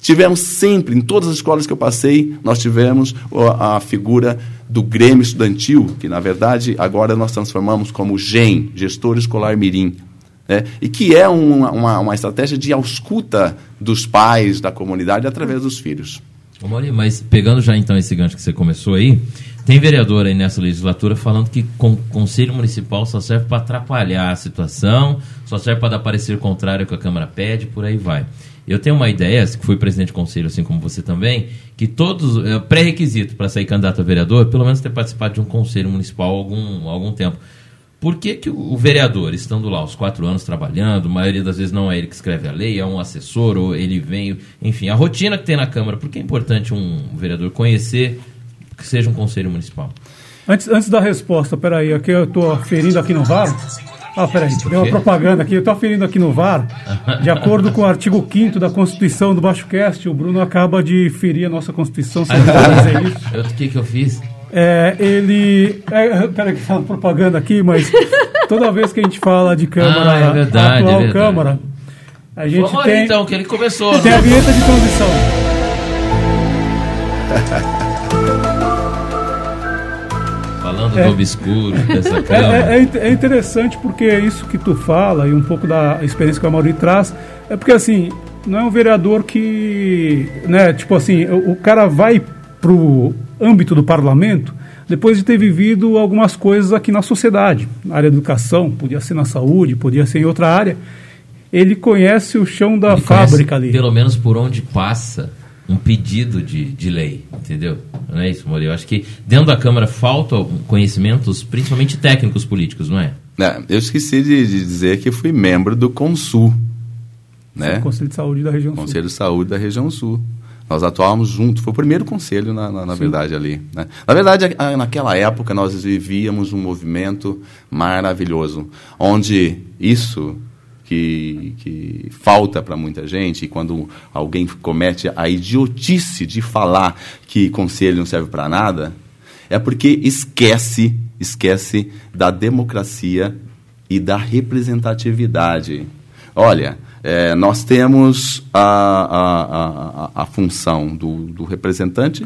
Tivemos 0.02 0.40
sempre, 0.40 0.98
em 0.98 1.02
todas 1.02 1.30
as 1.30 1.36
escolas 1.36 1.68
que 1.68 1.74
eu 1.74 1.78
passei, 1.78 2.36
nós 2.44 2.58
tivemos 2.58 3.14
a 3.60 3.80
figura 3.80 4.40
do 4.70 4.84
Grêmio 4.84 5.24
Estudantil, 5.24 5.98
que 6.00 6.08
na 6.08 6.20
verdade 6.20 6.76
agora 6.78 7.16
nós 7.16 7.32
transformamos 7.32 7.90
como 7.90 8.18
GEM, 8.20 8.72
Gestor 8.76 9.18
Escolar 9.18 9.58
Mirim, 9.58 9.98
né? 10.48 10.64
e 10.80 10.88
que 10.88 11.16
é 11.16 11.28
uma, 11.28 11.72
uma, 11.72 12.00
uma, 12.00 12.16
estratégia 12.16 12.58
de 12.58 12.72
ausculta 12.72 13.58
dos 13.82 14.06
pais, 14.06 14.62
da 14.62 14.72
comunidade, 14.72 15.26
através 15.26 15.64
dos 15.64 15.80
filhos. 15.80 16.22
Ô 16.62 16.68
mas 16.94 17.22
pegando 17.22 17.62
já 17.62 17.76
então 17.76 17.98
esse 17.98 18.14
gancho 18.16 18.36
que 18.36 18.42
você 18.42 18.52
começou 18.54 18.96
aí, 18.96 19.18
tem 19.66 19.80
vereador 19.80 20.26
aí 20.26 20.34
nessa 20.34 20.62
legislatura 20.62 21.16
falando 21.16 21.50
que 21.50 21.66
o 21.78 21.96
Conselho 22.10 22.54
Municipal 22.54 23.06
só 23.06 23.20
serve 23.22 23.46
para 23.46 23.60
atrapalhar 23.60 24.32
a 24.32 24.36
situação, 24.36 25.20
só 25.46 25.58
serve 25.58 25.80
para 25.80 25.90
dar 25.90 26.00
parecer 26.00 26.38
contrário 26.38 26.86
que 26.86 26.94
a 26.94 26.98
Câmara 26.98 27.28
pede, 27.28 27.66
por 27.66 27.86
aí 27.86 27.98
vai. 27.98 28.26
Eu 28.70 28.78
tenho 28.78 28.96
uma 28.96 29.10
ideia, 29.10 29.44
que 29.48 29.66
fui 29.66 29.76
presidente 29.78 30.08
de 30.08 30.14
conselho, 30.14 30.46
assim 30.46 30.64
como 30.64 30.80
você 30.80 31.02
também, 31.02 31.48
que 31.76 31.88
todos. 31.88 32.46
É, 32.46 32.60
pré-requisito 32.60 33.36
para 33.36 33.50
sair 33.50 33.66
candidato 33.66 34.00
a 34.00 34.04
vereador, 34.04 34.46
pelo 34.46 34.64
menos 34.64 34.80
ter 34.80 34.92
participado 34.92 35.34
de 35.34 35.42
um 35.42 35.46
conselho 35.46 35.90
municipal 35.90 36.30
há 36.30 36.38
algum, 36.38 36.88
algum 36.88 37.12
tempo. 37.12 37.38
Por 38.00 38.18
que, 38.18 38.36
que 38.36 38.50
o 38.50 38.78
vereador, 38.78 39.34
estando 39.34 39.68
lá 39.70 39.84
os 39.84 39.96
quatro 39.96 40.26
anos 40.26 40.44
trabalhando, 40.44 41.08
a 41.08 41.12
maioria 41.12 41.44
das 41.44 41.58
vezes 41.58 41.72
não 41.74 41.92
é 41.92 41.98
ele 41.98 42.08
que 42.08 42.16
escreve 42.16 42.48
a 42.48 42.52
lei, 42.52 42.80
é 42.80 42.86
um 42.86 43.00
assessor, 43.00 43.58
ou 43.58 43.76
ele 43.76 44.00
vem. 44.00 44.38
Enfim, 44.62 44.88
a 44.88 44.96
rotina 44.96 45.36
que 45.36 45.46
tem 45.46 45.58
na 45.58 45.66
Câmara, 45.66 45.98
por 45.98 46.08
que 46.08 46.20
é 46.20 46.22
importante 46.22 46.72
um 46.72 47.10
vereador 47.16 47.50
conhecer 47.50 48.22
que 48.78 48.86
seja 48.86 49.10
um 49.10 49.14
conselho 49.14 49.50
municipal? 49.50 49.92
Antes, 50.48 50.68
antes 50.68 50.90
da 50.90 51.00
resposta, 51.00 51.58
peraí, 51.58 51.92
aqui 51.92 52.12
eu 52.12 52.24
estou 52.24 52.52
aferindo 52.52 52.98
aqui 53.00 53.14
no 53.14 53.24
VAR. 53.24 53.50
Ah, 54.18 54.28
peraí, 54.28 54.50
deu 54.70 54.82
uma 54.82 54.90
propaganda 54.90 55.44
aqui. 55.44 55.54
Eu 55.54 55.60
estou 55.60 55.74
aferindo 55.74 56.04
aqui 56.04 56.20
no 56.20 56.32
VAR. 56.32 56.66
De 57.22 57.30
acordo 57.30 57.72
com 57.72 57.82
o 57.82 57.86
artigo 57.86 58.28
5 58.32 58.60
da 58.60 58.70
Constituição 58.70 59.34
do 59.36 59.40
Baixo 59.42 59.66
Cast, 59.68 60.08
o 60.10 60.14
Bruno 60.14 60.42
acaba 60.42 60.84
de 60.84 61.10
ferir 61.10 61.46
a 61.46 61.50
nossa 61.50 61.72
Constituição. 61.72 62.26
Se 62.26 62.34
eu 62.34 62.38
não 62.40 62.46
dizer 62.76 63.02
isso. 63.04 63.20
Eu- 63.34 63.42
O 63.42 63.54
que 63.54 63.68
que 63.70 63.76
eu 63.78 63.84
fiz? 63.84 64.22
É, 64.52 64.96
ele. 65.00 65.84
É, 65.92 66.28
peraí, 66.28 66.56
que 66.56 66.62
fala 66.62 66.82
propaganda 66.82 67.38
aqui, 67.38 67.62
mas 67.62 67.92
toda 68.48 68.72
vez 68.72 68.92
que 68.92 69.00
a 69.00 69.04
gente 69.04 69.20
fala 69.20 69.56
de 69.56 69.68
Câmara, 69.68 70.12
Ah, 70.12 70.20
é 70.20 70.32
verdade, 70.34 70.84
atual 70.84 71.02
é. 71.04 71.12
Câmara, 71.12 71.60
a 72.36 72.48
gente 72.48 72.62
Vamos 72.72 72.84
tem, 72.84 72.94
aí, 72.94 73.06
então, 73.06 73.26
que 73.26 73.36
ele 73.36 73.46
começou. 73.46 73.98
tem 74.00 74.12
a 74.12 74.18
vinheta 74.20 74.52
de 74.52 74.60
transição. 74.62 75.08
Falando 80.90 81.00
É. 81.00 81.04
do 81.08 81.12
obscuro, 81.14 81.78
dessa 81.88 82.18
É, 82.18 82.22
câmara. 82.22 82.76
é- 82.76 82.82
é 82.84 83.08
é 83.08 83.12
interessante 83.12 83.78
porque 83.78 84.06
isso 84.20 84.46
que 84.46 84.58
tu 84.58 84.76
fala 84.76 85.28
e 85.28 85.34
um 85.34 85.42
pouco 85.42 85.66
da 85.68 86.00
experiência 86.04 86.40
que 86.40 86.48
a 86.48 86.50
Mauri 86.50 86.74
traz 86.74 87.14
é 87.50 87.56
porque 87.58 87.72
assim 87.72 88.10
não 88.48 88.60
é 88.60 88.64
um 88.64 88.70
vereador 88.70 89.24
que 89.24 90.28
né 90.48 90.74
tipo 90.74 90.96
assim 90.96 91.26
o, 91.26 91.52
o 91.52 91.56
cara 91.56 91.88
vai 91.88 92.22
pro 92.62 93.14
âmbito 93.40 93.74
do 93.76 93.84
parlamento 93.84 94.54
depois 94.88 95.18
de 95.18 95.24
ter 95.24 95.38
vivido 95.38 95.98
algumas 95.98 96.36
coisas 96.36 96.74
aqui 96.74 96.92
na 96.92 97.02
sociedade 97.02 97.68
na 97.86 97.96
área 97.96 98.10
da 98.10 98.16
educação 98.18 98.70
podia 98.72 99.00
ser 99.00 99.14
na 99.14 99.26
saúde 99.26 99.76
podia 99.76 100.06
ser 100.06 100.20
em 100.20 100.26
outra 100.26 100.48
área 100.48 100.76
ele 101.52 101.76
conhece 101.76 102.38
o 102.38 102.46
chão 102.46 102.78
da 102.78 102.94
Ele 102.94 103.02
fábrica 103.02 103.56
ali 103.56 103.72
Pelo 103.72 103.92
menos 103.92 104.16
por 104.16 104.38
onde 104.38 104.62
passa 104.62 105.32
um 105.70 105.78
pedido 105.78 106.42
de, 106.42 106.66
de 106.66 106.90
lei, 106.90 107.24
entendeu? 107.32 107.78
Não 108.10 108.20
é 108.20 108.30
isso, 108.30 108.50
Mori? 108.50 108.66
Eu 108.66 108.74
acho 108.74 108.88
que 108.88 109.06
dentro 109.28 109.46
da 109.46 109.56
Câmara 109.56 109.86
faltam 109.86 110.46
conhecimentos, 110.68 111.44
principalmente 111.44 111.96
técnicos 111.98 112.44
políticos, 112.44 112.90
não 112.90 113.00
é? 113.00 113.14
É, 113.40 113.62
eu 113.70 113.78
esqueci 113.78 114.24
de, 114.24 114.48
de 114.48 114.60
dizer 114.60 115.00
que 115.00 115.12
fui 115.12 115.32
membro 115.32 115.76
do 115.76 115.90
Consul, 115.90 116.54
né? 117.56 117.80
Conselho 117.80 118.10
de 118.10 118.16
Saúde 118.16 118.44
da 118.44 118.52
região 118.52 118.76
sul 118.76 118.84
Conselho 118.86 119.08
de 119.08 119.14
Saúde 119.14 119.50
da 119.52 119.58
região 119.58 119.92
sul. 119.92 120.20
Nós 120.70 120.84
atuávamos 120.84 121.30
junto, 121.30 121.64
foi 121.64 121.72
o 121.72 121.76
primeiro 121.76 122.06
conselho, 122.06 122.54
na, 122.54 122.72
na, 122.72 122.86
na 122.86 122.94
verdade, 122.94 123.34
ali. 123.34 123.60
Né? 123.74 123.88
Na 124.08 124.14
verdade, 124.14 124.56
naquela 124.78 125.18
época, 125.18 125.52
nós 125.52 125.84
vivíamos 125.84 126.54
um 126.54 126.60
movimento 126.60 127.42
maravilhoso, 127.72 128.70
onde 129.00 129.58
isso 129.80 130.36
que, 130.90 131.54
que 131.60 132.08
falta 132.10 132.64
para 132.64 132.76
muita 132.76 133.06
gente, 133.06 133.46
e 133.46 133.48
quando 133.48 133.88
alguém 134.12 134.48
comete 134.48 135.08
a 135.16 135.30
idiotice 135.30 136.26
de 136.26 136.42
falar 136.42 137.00
que 137.28 137.48
conselho 137.52 137.98
não 137.98 138.08
serve 138.08 138.28
para 138.28 138.50
nada, 138.50 138.92
é 139.52 139.60
porque 139.60 140.00
esquece, 140.04 140.96
esquece 141.20 141.92
da 142.14 142.32
democracia 142.32 143.38
e 143.88 144.00
da 144.00 144.18
representatividade. 144.18 145.86
Olha, 146.36 146.80
eh, 147.04 147.36
nós 147.36 147.64
temos 147.64 148.44
a, 148.52 148.60
a, 148.62 150.06
a- 150.06 150.12
a 150.24 150.26
função 150.26 150.96
do, 150.96 151.26
do 151.28 151.44
representante 151.44 152.26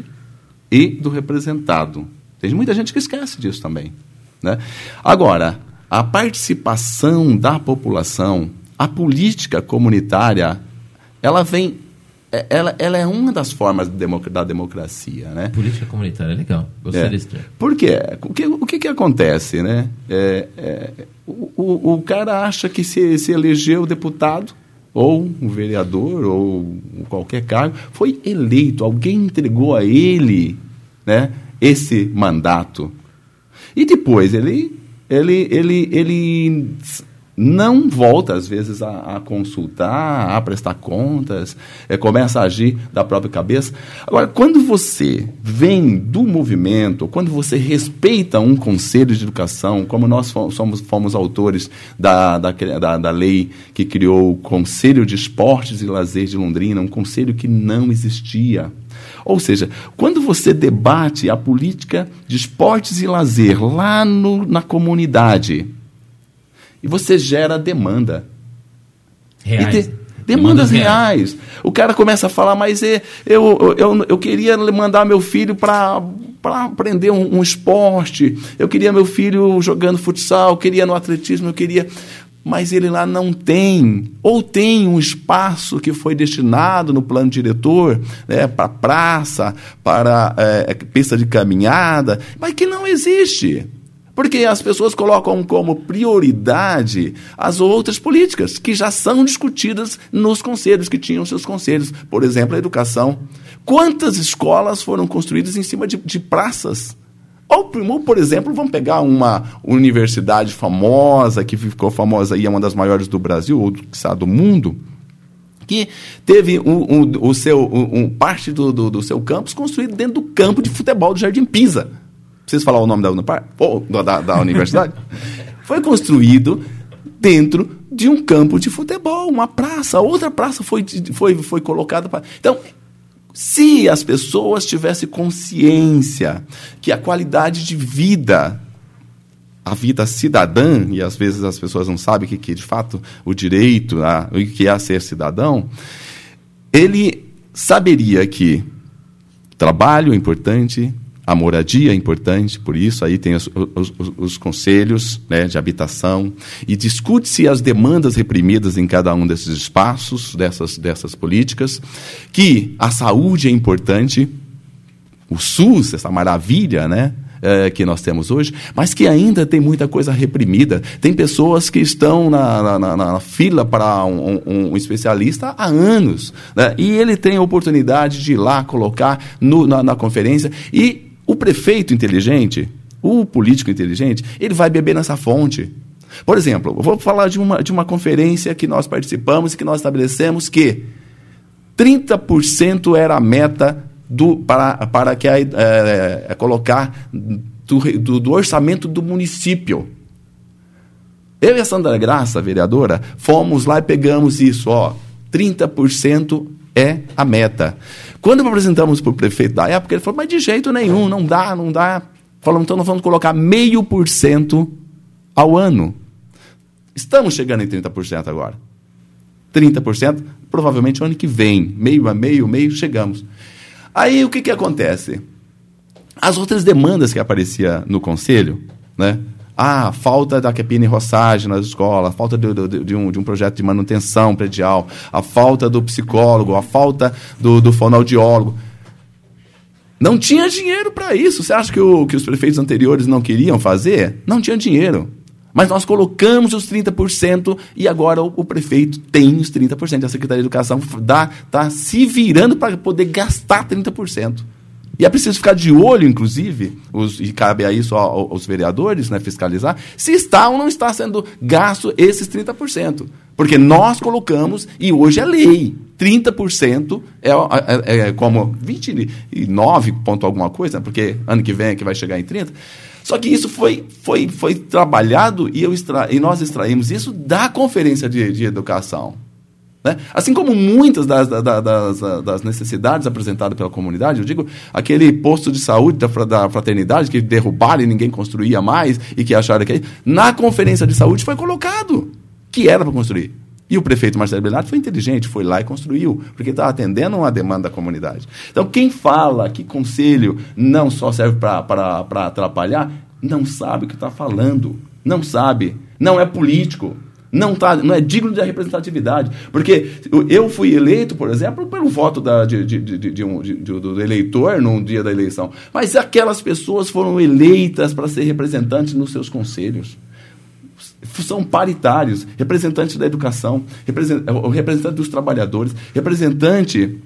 e 0.70 0.86
do 0.88 1.10
representado. 1.10 2.06
Tem 2.40 2.52
muita 2.54 2.72
gente 2.72 2.92
que 2.94 2.98
esquece 2.98 3.38
disso 3.40 3.60
também. 3.60 3.92
Né? 4.42 4.58
Agora, 5.02 5.58
a 5.98 6.02
participação 6.02 7.36
da 7.36 7.58
população, 7.58 8.50
a 8.76 8.88
política 8.88 9.62
comunitária, 9.62 10.58
ela 11.22 11.42
vem. 11.44 11.76
é- 12.32 12.46
Ela, 12.50 12.74
ela 12.80 12.98
é 12.98 13.06
uma 13.06 13.30
das 13.32 13.52
formas 13.52 13.88
de 13.88 13.94
democ- 13.96 14.28
da 14.28 14.42
democracia, 14.42 15.28
né? 15.28 15.50
Política 15.50 15.86
comunitária, 15.86 16.32
é 16.32 16.34
legal. 16.36 16.68
Gostei 16.82 17.02
É. 17.04 17.08
desse 17.08 17.28
termo. 17.28 17.44
Por 17.56 17.76
quê? 17.76 17.96
O 18.22 18.34
que, 18.34 18.44
o 18.46 18.66
que, 18.66 18.78
que 18.80 18.88
acontece, 18.88 19.62
né? 19.62 19.88
É, 20.10 20.48
é, 20.56 20.90
o, 21.24 21.52
o, 21.56 21.94
o 21.94 22.02
cara 22.02 22.44
acha 22.44 22.68
que 22.68 22.82
se, 22.82 23.16
se 23.18 23.30
elegeu 23.30 23.86
deputado, 23.86 24.52
ou 24.92 25.30
um 25.40 25.48
vereador, 25.48 26.24
ou 26.24 26.76
qualquer 27.08 27.44
cargo, 27.44 27.76
foi 27.92 28.20
eleito, 28.24 28.82
alguém 28.84 29.26
entregou 29.26 29.76
a 29.76 29.84
ele 29.84 30.58
né, 31.06 31.30
esse 31.60 32.04
mandato. 32.12 32.90
E 33.76 33.84
depois 33.84 34.34
ele, 34.34 34.76
ele, 35.14 35.48
ele, 35.50 35.88
ele 35.92 36.76
não 37.36 37.88
volta, 37.88 38.34
às 38.34 38.46
vezes, 38.46 38.80
a, 38.80 39.16
a 39.16 39.20
consultar, 39.20 40.30
a 40.30 40.40
prestar 40.40 40.74
contas, 40.74 41.56
eh, 41.88 41.96
começa 41.96 42.40
a 42.40 42.44
agir 42.44 42.78
da 42.92 43.02
própria 43.02 43.30
cabeça. 43.30 43.72
Agora, 44.06 44.26
quando 44.26 44.60
você 44.62 45.28
vem 45.42 45.98
do 45.98 46.22
movimento, 46.22 47.08
quando 47.08 47.30
você 47.30 47.56
respeita 47.56 48.38
um 48.38 48.54
conselho 48.54 49.14
de 49.14 49.24
educação, 49.24 49.84
como 49.84 50.06
nós 50.06 50.32
somos, 50.52 50.80
fomos 50.80 51.14
autores 51.14 51.68
da, 51.98 52.38
da, 52.38 52.52
da, 52.52 52.98
da 52.98 53.10
lei 53.10 53.50
que 53.72 53.84
criou 53.84 54.32
o 54.32 54.36
Conselho 54.36 55.04
de 55.04 55.14
Esportes 55.14 55.82
e 55.82 55.86
Lazer 55.86 56.26
de 56.26 56.36
Londrina, 56.36 56.80
um 56.80 56.88
conselho 56.88 57.34
que 57.34 57.48
não 57.48 57.90
existia. 57.90 58.70
Ou 59.24 59.40
seja, 59.40 59.70
quando 59.96 60.20
você 60.20 60.52
debate 60.52 61.30
a 61.30 61.36
política 61.36 62.08
de 62.26 62.36
esportes 62.36 63.00
e 63.00 63.06
lazer 63.06 63.62
lá 63.64 64.04
no, 64.04 64.44
na 64.46 64.60
comunidade, 64.60 65.66
e 66.82 66.86
você 66.86 67.18
gera 67.18 67.58
demanda. 67.58 68.26
Reais. 69.42 69.86
De- 69.86 70.04
demandas 70.26 70.70
reais. 70.70 71.36
O 71.62 71.70
cara 71.70 71.94
começa 71.94 72.26
a 72.26 72.30
falar, 72.30 72.54
mas 72.54 72.82
é, 72.82 73.02
eu, 73.26 73.74
eu, 73.78 74.04
eu 74.08 74.18
queria 74.18 74.56
mandar 74.56 75.04
meu 75.04 75.20
filho 75.20 75.54
para 75.54 76.02
aprender 76.42 77.10
um, 77.10 77.38
um 77.38 77.42
esporte, 77.42 78.38
eu 78.58 78.68
queria 78.68 78.92
meu 78.92 79.04
filho 79.04 79.60
jogando 79.60 79.98
futsal, 79.98 80.50
eu 80.50 80.56
queria 80.56 80.86
no 80.86 80.94
atletismo, 80.94 81.48
eu 81.48 81.54
queria. 81.54 81.86
Mas 82.44 82.72
ele 82.72 82.90
lá 82.90 83.06
não 83.06 83.32
tem, 83.32 84.12
ou 84.22 84.42
tem 84.42 84.86
um 84.86 84.98
espaço 84.98 85.80
que 85.80 85.94
foi 85.94 86.14
destinado 86.14 86.92
no 86.92 87.00
plano 87.00 87.30
diretor 87.30 87.98
né, 88.28 88.46
para 88.46 88.68
praça, 88.68 89.54
para 89.82 90.34
é, 90.36 90.74
pista 90.74 91.16
de 91.16 91.24
caminhada, 91.24 92.20
mas 92.38 92.52
que 92.52 92.66
não 92.66 92.86
existe. 92.86 93.66
Porque 94.14 94.44
as 94.44 94.62
pessoas 94.62 94.94
colocam 94.94 95.42
como 95.42 95.74
prioridade 95.74 97.14
as 97.36 97.60
outras 97.60 97.98
políticas, 97.98 98.58
que 98.58 98.74
já 98.74 98.90
são 98.90 99.24
discutidas 99.24 99.98
nos 100.12 100.40
conselhos, 100.40 100.88
que 100.88 100.98
tinham 100.98 101.26
seus 101.26 101.44
conselhos. 101.44 101.92
Por 102.08 102.22
exemplo, 102.22 102.54
a 102.54 102.58
educação. 102.58 103.18
Quantas 103.64 104.16
escolas 104.16 104.82
foram 104.82 105.06
construídas 105.06 105.56
em 105.56 105.62
cima 105.62 105.86
de, 105.86 105.96
de 105.96 106.20
praças? 106.20 106.96
Ou, 107.48 107.70
ou, 107.88 108.00
por 108.00 108.18
exemplo, 108.18 108.52
vamos 108.54 108.72
pegar 108.72 109.00
uma 109.00 109.44
universidade 109.62 110.52
famosa, 110.52 111.44
que 111.44 111.56
ficou 111.56 111.90
famosa 111.90 112.36
e 112.36 112.46
é 112.46 112.48
uma 112.48 112.60
das 112.60 112.74
maiores 112.74 113.06
do 113.06 113.18
Brasil, 113.18 113.60
ou 113.60 113.72
quiçá, 113.72 114.14
do 114.14 114.26
mundo, 114.26 114.76
que 115.66 115.88
teve 116.24 116.58
um, 116.58 117.02
um, 117.02 117.12
o 117.20 117.34
seu, 117.34 117.64
um, 117.64 118.08
parte 118.08 118.52
do, 118.52 118.72
do, 118.72 118.90
do 118.90 119.02
seu 119.02 119.20
campus 119.20 119.54
construído 119.54 119.94
dentro 119.94 120.14
do 120.14 120.22
campo 120.22 120.62
de 120.62 120.70
futebol 120.70 121.14
do 121.14 121.20
Jardim 121.20 121.44
Pisa. 121.44 121.90
Preciso 122.42 122.64
falar 122.64 122.80
o 122.80 122.86
nome 122.86 123.02
da, 123.02 123.10
Unipar? 123.10 123.44
Ou 123.58 123.80
da, 123.80 124.20
da 124.20 124.40
universidade? 124.40 124.92
Foi 125.64 125.80
construído 125.80 126.62
dentro 127.18 127.70
de 127.90 128.08
um 128.08 128.22
campo 128.22 128.58
de 128.58 128.68
futebol, 128.68 129.30
uma 129.30 129.48
praça. 129.48 129.98
Outra 129.98 130.30
praça 130.30 130.62
foi, 130.62 130.84
foi, 131.14 131.34
foi 131.36 131.60
colocada 131.62 132.06
para. 132.06 132.22
Então, 132.38 132.58
se 133.34 133.88
as 133.88 134.04
pessoas 134.04 134.64
tivessem 134.64 135.08
consciência 135.08 136.46
que 136.80 136.92
a 136.92 136.96
qualidade 136.96 137.64
de 137.64 137.74
vida, 137.74 138.62
a 139.64 139.74
vida 139.74 140.06
cidadã, 140.06 140.86
e 140.88 141.02
às 141.02 141.16
vezes 141.16 141.42
as 141.42 141.58
pessoas 141.58 141.88
não 141.88 141.98
sabem 141.98 142.26
o 142.26 142.28
que, 142.28 142.38
que 142.38 142.54
de 142.54 142.62
fato 142.62 143.02
o 143.24 143.34
direito, 143.34 144.04
a, 144.04 144.30
o 144.30 144.46
que 144.46 144.68
é 144.68 144.78
ser 144.78 145.02
cidadão, 145.02 145.68
ele 146.72 147.24
saberia 147.52 148.24
que 148.24 148.62
trabalho 149.58 150.12
é 150.12 150.16
importante, 150.16 150.94
a 151.26 151.34
moradia 151.34 151.90
é 151.90 151.94
importante, 151.94 152.60
por 152.60 152.76
isso 152.76 153.04
aí 153.04 153.16
tem 153.16 153.34
os, 153.34 153.48
os, 153.74 153.92
os 154.16 154.36
conselhos 154.36 155.20
né, 155.28 155.46
de 155.46 155.56
habitação 155.56 156.32
e 156.68 156.76
discute-se 156.76 157.48
as 157.48 157.62
demandas 157.62 158.14
reprimidas 158.14 158.76
em 158.76 158.86
cada 158.86 159.14
um 159.14 159.26
desses 159.26 159.56
espaços, 159.56 160.34
dessas, 160.34 160.76
dessas 160.76 161.14
políticas, 161.14 161.80
que 162.30 162.74
a 162.78 162.90
saúde 162.90 163.48
é 163.48 163.50
importante, 163.50 164.28
o 165.30 165.38
SUS, 165.38 165.94
essa 165.94 166.10
maravilha, 166.10 166.86
né? 166.86 167.14
É, 167.46 167.68
que 167.68 167.84
nós 167.84 168.00
temos 168.00 168.30
hoje, 168.30 168.54
mas 168.74 168.94
que 168.94 169.06
ainda 169.06 169.44
tem 169.44 169.60
muita 169.60 169.86
coisa 169.86 170.10
reprimida. 170.10 170.80
Tem 170.98 171.12
pessoas 171.12 171.68
que 171.68 171.78
estão 171.78 172.30
na, 172.30 172.78
na, 172.78 172.96
na 172.96 173.20
fila 173.20 173.66
para 173.66 174.02
um, 174.06 174.40
um, 174.46 174.70
um, 174.70 174.76
especialista 174.78 175.54
há 175.58 175.66
anos, 175.66 176.32
né? 176.56 176.74
e 176.78 176.92
ele 176.92 177.18
tem 177.18 177.36
a 177.36 177.42
oportunidade 177.42 178.24
de 178.24 178.32
ir 178.32 178.38
lá 178.38 178.64
colocar 178.64 179.22
no, 179.42 179.66
na, 179.66 179.82
na 179.82 179.94
conferência 179.94 180.50
e 180.72 181.13
o 181.26 181.34
prefeito 181.36 181.94
inteligente, 181.94 182.68
o 183.02 183.24
político 183.24 183.70
inteligente, 183.70 184.24
ele 184.40 184.54
vai 184.54 184.70
beber 184.70 184.94
nessa 184.94 185.16
fonte. 185.16 185.72
Por 186.24 186.38
exemplo, 186.38 186.74
eu 186.76 186.82
vou 186.82 186.98
falar 186.98 187.28
de 187.28 187.38
uma, 187.38 187.62
de 187.62 187.72
uma 187.72 187.84
conferência 187.84 188.54
que 188.54 188.66
nós 188.66 188.86
participamos 188.86 189.52
e 189.52 189.56
que 189.56 189.64
nós 189.64 189.76
estabelecemos 189.76 190.48
que 190.48 190.84
30% 191.76 192.96
era 192.96 193.16
a 193.16 193.20
meta 193.20 193.84
do, 194.08 194.36
para, 194.36 194.86
para 194.86 195.16
que 195.16 195.26
a, 195.26 195.38
é, 195.38 196.26
é, 196.28 196.34
colocar 196.34 197.08
do, 197.12 197.78
do, 197.98 198.20
do 198.20 198.32
orçamento 198.32 198.86
do 198.86 199.02
município. 199.02 199.88
Eu 201.40 201.56
e 201.56 201.60
a 201.60 201.64
Sandra 201.64 201.98
Graça, 201.98 202.40
vereadora, 202.40 203.00
fomos 203.16 203.64
lá 203.66 203.78
e 203.78 203.82
pegamos 203.82 204.40
isso, 204.40 204.70
ó. 204.70 204.94
30% 205.32 206.46
é 206.74 207.00
a 207.16 207.24
meta. 207.24 207.76
Quando 208.20 208.46
apresentamos 208.46 209.00
para 209.00 209.10
o 209.10 209.14
prefeito 209.14 209.54
da 209.54 209.68
época, 209.68 209.94
ele 209.94 210.02
falou, 210.02 210.16
mas 210.16 210.28
de 210.28 210.38
jeito 210.38 210.72
nenhum, 210.72 211.08
não 211.08 211.24
dá, 211.24 211.54
não 211.54 211.70
dá. 211.70 212.02
Falamos, 212.40 212.64
então 212.64 212.76
nós 212.76 212.86
vamos 212.86 213.02
colocar 213.02 213.32
meio 213.32 213.82
por 213.82 214.08
cento 214.08 214.70
ao 215.34 215.56
ano. 215.56 215.94
Estamos 216.94 217.34
chegando 217.34 217.62
em 217.62 217.66
30% 217.66 218.28
agora. 218.28 218.54
30%, 219.54 220.22
provavelmente 220.50 221.02
o 221.02 221.06
ano 221.06 221.14
que 221.14 221.26
vem. 221.26 221.74
Meio 221.76 222.08
a 222.08 222.14
meio, 222.14 222.48
meio, 222.48 222.70
chegamos. 222.70 223.24
Aí 223.94 224.24
o 224.24 224.30
que, 224.30 224.42
que 224.42 224.50
acontece? 224.50 225.20
As 226.20 226.38
outras 226.38 226.64
demandas 226.64 227.12
que 227.12 227.18
aparecia 227.18 227.84
no 227.86 228.00
conselho, 228.00 228.62
né? 228.96 229.18
Ah, 229.56 229.92
falta 229.92 230.40
da 230.40 230.52
capina 230.52 230.84
e 230.84 230.88
roçagem 230.88 231.48
nas 231.48 231.66
escolas, 231.66 232.14
falta 232.14 232.36
de, 232.36 232.52
de, 232.52 232.84
de, 232.84 232.94
um, 232.94 233.10
de 233.12 233.18
um 233.18 233.22
projeto 233.22 233.56
de 233.56 233.62
manutenção 233.62 234.34
predial, 234.34 234.88
a 235.12 235.22
falta 235.22 235.70
do 235.70 235.80
psicólogo, 235.80 236.56
a 236.56 236.62
falta 236.62 237.14
do, 237.38 237.60
do 237.60 237.72
fonoaudiólogo. 237.72 238.58
Não 240.00 240.18
tinha 240.18 240.48
dinheiro 240.48 240.90
para 240.90 241.14
isso. 241.14 241.42
Você 241.42 241.52
acha 241.52 241.72
que, 241.72 241.80
o, 241.80 242.04
que 242.06 242.16
os 242.16 242.24
prefeitos 242.24 242.58
anteriores 242.58 243.06
não 243.06 243.22
queriam 243.22 243.58
fazer? 243.58 244.16
Não 244.26 244.40
tinha 244.40 244.56
dinheiro. 244.56 245.08
Mas 245.52 245.68
nós 245.68 245.84
colocamos 245.84 246.52
os 246.52 246.68
30% 246.68 247.56
e 247.76 247.86
agora 247.86 248.20
o, 248.20 248.32
o 248.36 248.44
prefeito 248.44 248.98
tem 248.98 249.36
os 249.36 249.52
30%. 249.52 250.02
A 250.02 250.08
Secretaria 250.08 250.42
de 250.42 250.48
Educação 250.48 250.80
está 250.80 251.70
se 251.70 252.04
virando 252.06 252.56
para 252.56 252.76
poder 252.76 253.04
gastar 253.04 253.68
30%. 253.68 254.40
E 254.98 255.04
é 255.04 255.08
preciso 255.08 255.38
ficar 255.38 255.54
de 255.54 255.72
olho, 255.72 256.06
inclusive, 256.06 256.78
os, 256.92 257.20
e 257.20 257.32
cabe 257.32 257.64
a 257.64 257.72
isso 257.72 257.94
aos 257.96 258.46
vereadores 258.46 259.10
né, 259.10 259.18
fiscalizar, 259.18 259.76
se 259.96 260.12
está 260.12 260.48
ou 260.48 260.58
não 260.58 260.68
está 260.68 260.92
sendo 260.92 261.24
gasto 261.40 261.92
esses 261.96 262.28
30%. 262.28 263.06
Porque 263.36 263.58
nós 263.58 263.98
colocamos, 263.98 264.68
e 264.78 264.92
hoje 264.92 265.18
é 265.18 265.24
lei, 265.24 265.74
30% 265.98 267.02
é, 267.20 267.30
é, 267.30 267.98
é 268.08 268.12
como 268.12 268.54
29 268.60 269.92
ponto 270.04 270.24
alguma 270.24 270.50
coisa, 270.50 270.80
porque 270.80 271.16
ano 271.26 271.42
que 271.42 271.52
vem 271.52 271.68
é 271.68 271.74
que 271.74 271.84
vai 271.84 271.94
chegar 271.94 272.18
em 272.18 272.24
30%. 272.24 272.52
Só 273.02 273.18
que 273.18 273.28
isso 273.28 273.50
foi, 273.50 273.84
foi, 274.02 274.28
foi 274.28 274.54
trabalhado 274.54 275.50
e, 275.54 275.64
extra, 275.66 276.08
e 276.10 276.18
nós 276.18 276.40
extraímos 276.40 276.90
isso 276.90 277.12
da 277.12 277.50
Conferência 277.50 278.08
de, 278.08 278.32
de 278.32 278.44
Educação. 278.44 279.14
Né? 279.84 279.98
Assim 280.14 280.32
como 280.32 280.54
muitas 280.54 281.04
das, 281.04 281.28
das, 281.28 282.00
das, 282.24 282.42
necessidades 282.42 283.06
apresentadas 283.06 283.54
pela 283.56 283.68
comunidade, 283.68 284.20
eu 284.20 284.24
digo, 284.24 284.46
aquele 284.72 285.12
posto 285.12 285.52
de 285.52 285.58
saúde 285.58 285.98
da, 285.98 286.06
da 286.24 286.48
fraternidade 286.48 287.10
que 287.10 287.20
derrubaram 287.20 287.82
e 287.82 287.86
ninguém 287.86 288.08
construía 288.08 288.62
mais 288.62 288.98
e 289.14 289.22
que 289.22 289.34
acharam 289.34 289.64
que. 289.66 289.82
Na 290.04 290.32
conferência 290.32 290.86
de 290.86 290.94
saúde 290.94 291.24
foi 291.24 291.36
colocado 291.36 292.10
que 292.50 292.68
era 292.68 292.82
para 292.84 292.92
construir. 292.92 293.34
E 293.68 293.76
o 293.76 293.82
prefeito 293.82 294.18
Marcelo 294.18 294.40
Bernardo 294.40 294.68
foi 294.68 294.78
inteligente, 294.78 295.26
foi 295.26 295.42
lá 295.42 295.60
e 295.60 295.64
construiu, 295.64 296.22
porque 296.36 296.50
estava 296.50 296.70
atendendo 296.70 297.16
uma 297.16 297.32
demanda 297.32 297.68
da 297.68 297.74
comunidade. 297.74 298.28
Então, 298.50 298.66
quem 298.66 298.90
fala 298.90 299.50
que 299.50 299.64
conselho 299.64 300.38
não 300.56 300.90
só 300.90 301.10
serve 301.10 301.38
para 301.38 302.26
atrapalhar, 302.26 302.90
não 303.20 303.44
sabe 303.44 303.84
o 303.84 303.88
que 303.88 303.94
está 303.94 304.10
falando. 304.10 304.78
Não 305.04 305.22
sabe. 305.22 305.76
Não 305.98 306.20
é 306.20 306.24
político 306.24 306.96
não, 307.34 307.54
tá, 307.54 307.76
não 307.76 307.94
é 307.94 308.00
digno 308.00 308.32
de 308.32 308.40
representatividade. 308.40 309.30
Porque 309.50 309.90
eu 310.28 310.48
fui 310.48 310.72
eleito, 310.72 311.16
por 311.16 311.28
exemplo, 311.28 311.66
pelo 311.66 311.88
voto 311.88 312.20
da, 312.20 312.44
de, 312.44 312.64
de, 312.64 312.78
de, 312.78 313.10
de 313.10 313.24
um, 313.24 313.42
do 313.42 314.00
eleitor 314.00 314.62
no 314.62 314.82
dia 314.82 315.02
da 315.02 315.10
eleição. 315.10 315.50
Mas 315.72 315.96
aquelas 315.96 316.40
pessoas 316.40 316.88
foram 316.88 317.20
eleitas 317.20 317.92
para 317.92 318.06
ser 318.06 318.22
representantes 318.22 318.94
nos 318.94 319.10
seus 319.10 319.28
conselhos. 319.28 319.98
São 321.24 321.42
paritários, 321.42 322.26
representantes 322.38 322.96
da 322.96 323.06
educação, 323.06 323.64
representante 324.52 324.94
dos 324.94 325.08
trabalhadores, 325.08 325.74
representante 325.92 326.98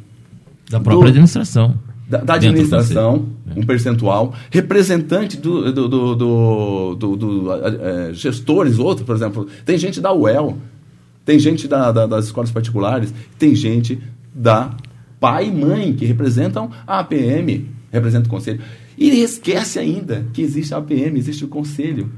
da 0.70 0.78
própria 0.78 1.04
do, 1.04 1.08
administração 1.08 1.74
da, 2.08 2.18
da 2.18 2.34
administração, 2.34 3.28
um 3.54 3.62
percentual, 3.62 4.34
representante 4.50 5.36
do, 5.36 5.70
do, 5.72 5.88
do, 5.88 6.14
do, 6.14 6.94
do, 6.94 7.16
do 7.16 7.52
é, 7.52 8.14
gestores, 8.14 8.78
outros, 8.78 9.06
por 9.06 9.14
exemplo, 9.14 9.46
tem 9.64 9.76
gente 9.76 10.00
da 10.00 10.12
UEL, 10.12 10.56
tem 11.24 11.38
gente 11.38 11.68
da, 11.68 11.92
da, 11.92 12.06
das 12.06 12.26
escolas 12.26 12.50
particulares, 12.50 13.12
tem 13.38 13.54
gente 13.54 14.00
da 14.34 14.74
pai 15.20 15.48
e 15.48 15.52
mãe, 15.52 15.92
que 15.92 16.06
representam 16.06 16.70
a 16.86 17.00
APM, 17.00 17.68
representam 17.92 18.28
o 18.28 18.30
conselho. 18.30 18.60
E 18.96 19.22
esquece 19.22 19.78
ainda 19.78 20.24
que 20.32 20.40
existe 20.40 20.72
a 20.72 20.78
APM, 20.78 21.18
existe 21.18 21.44
o 21.44 21.48
conselho. 21.48 22.10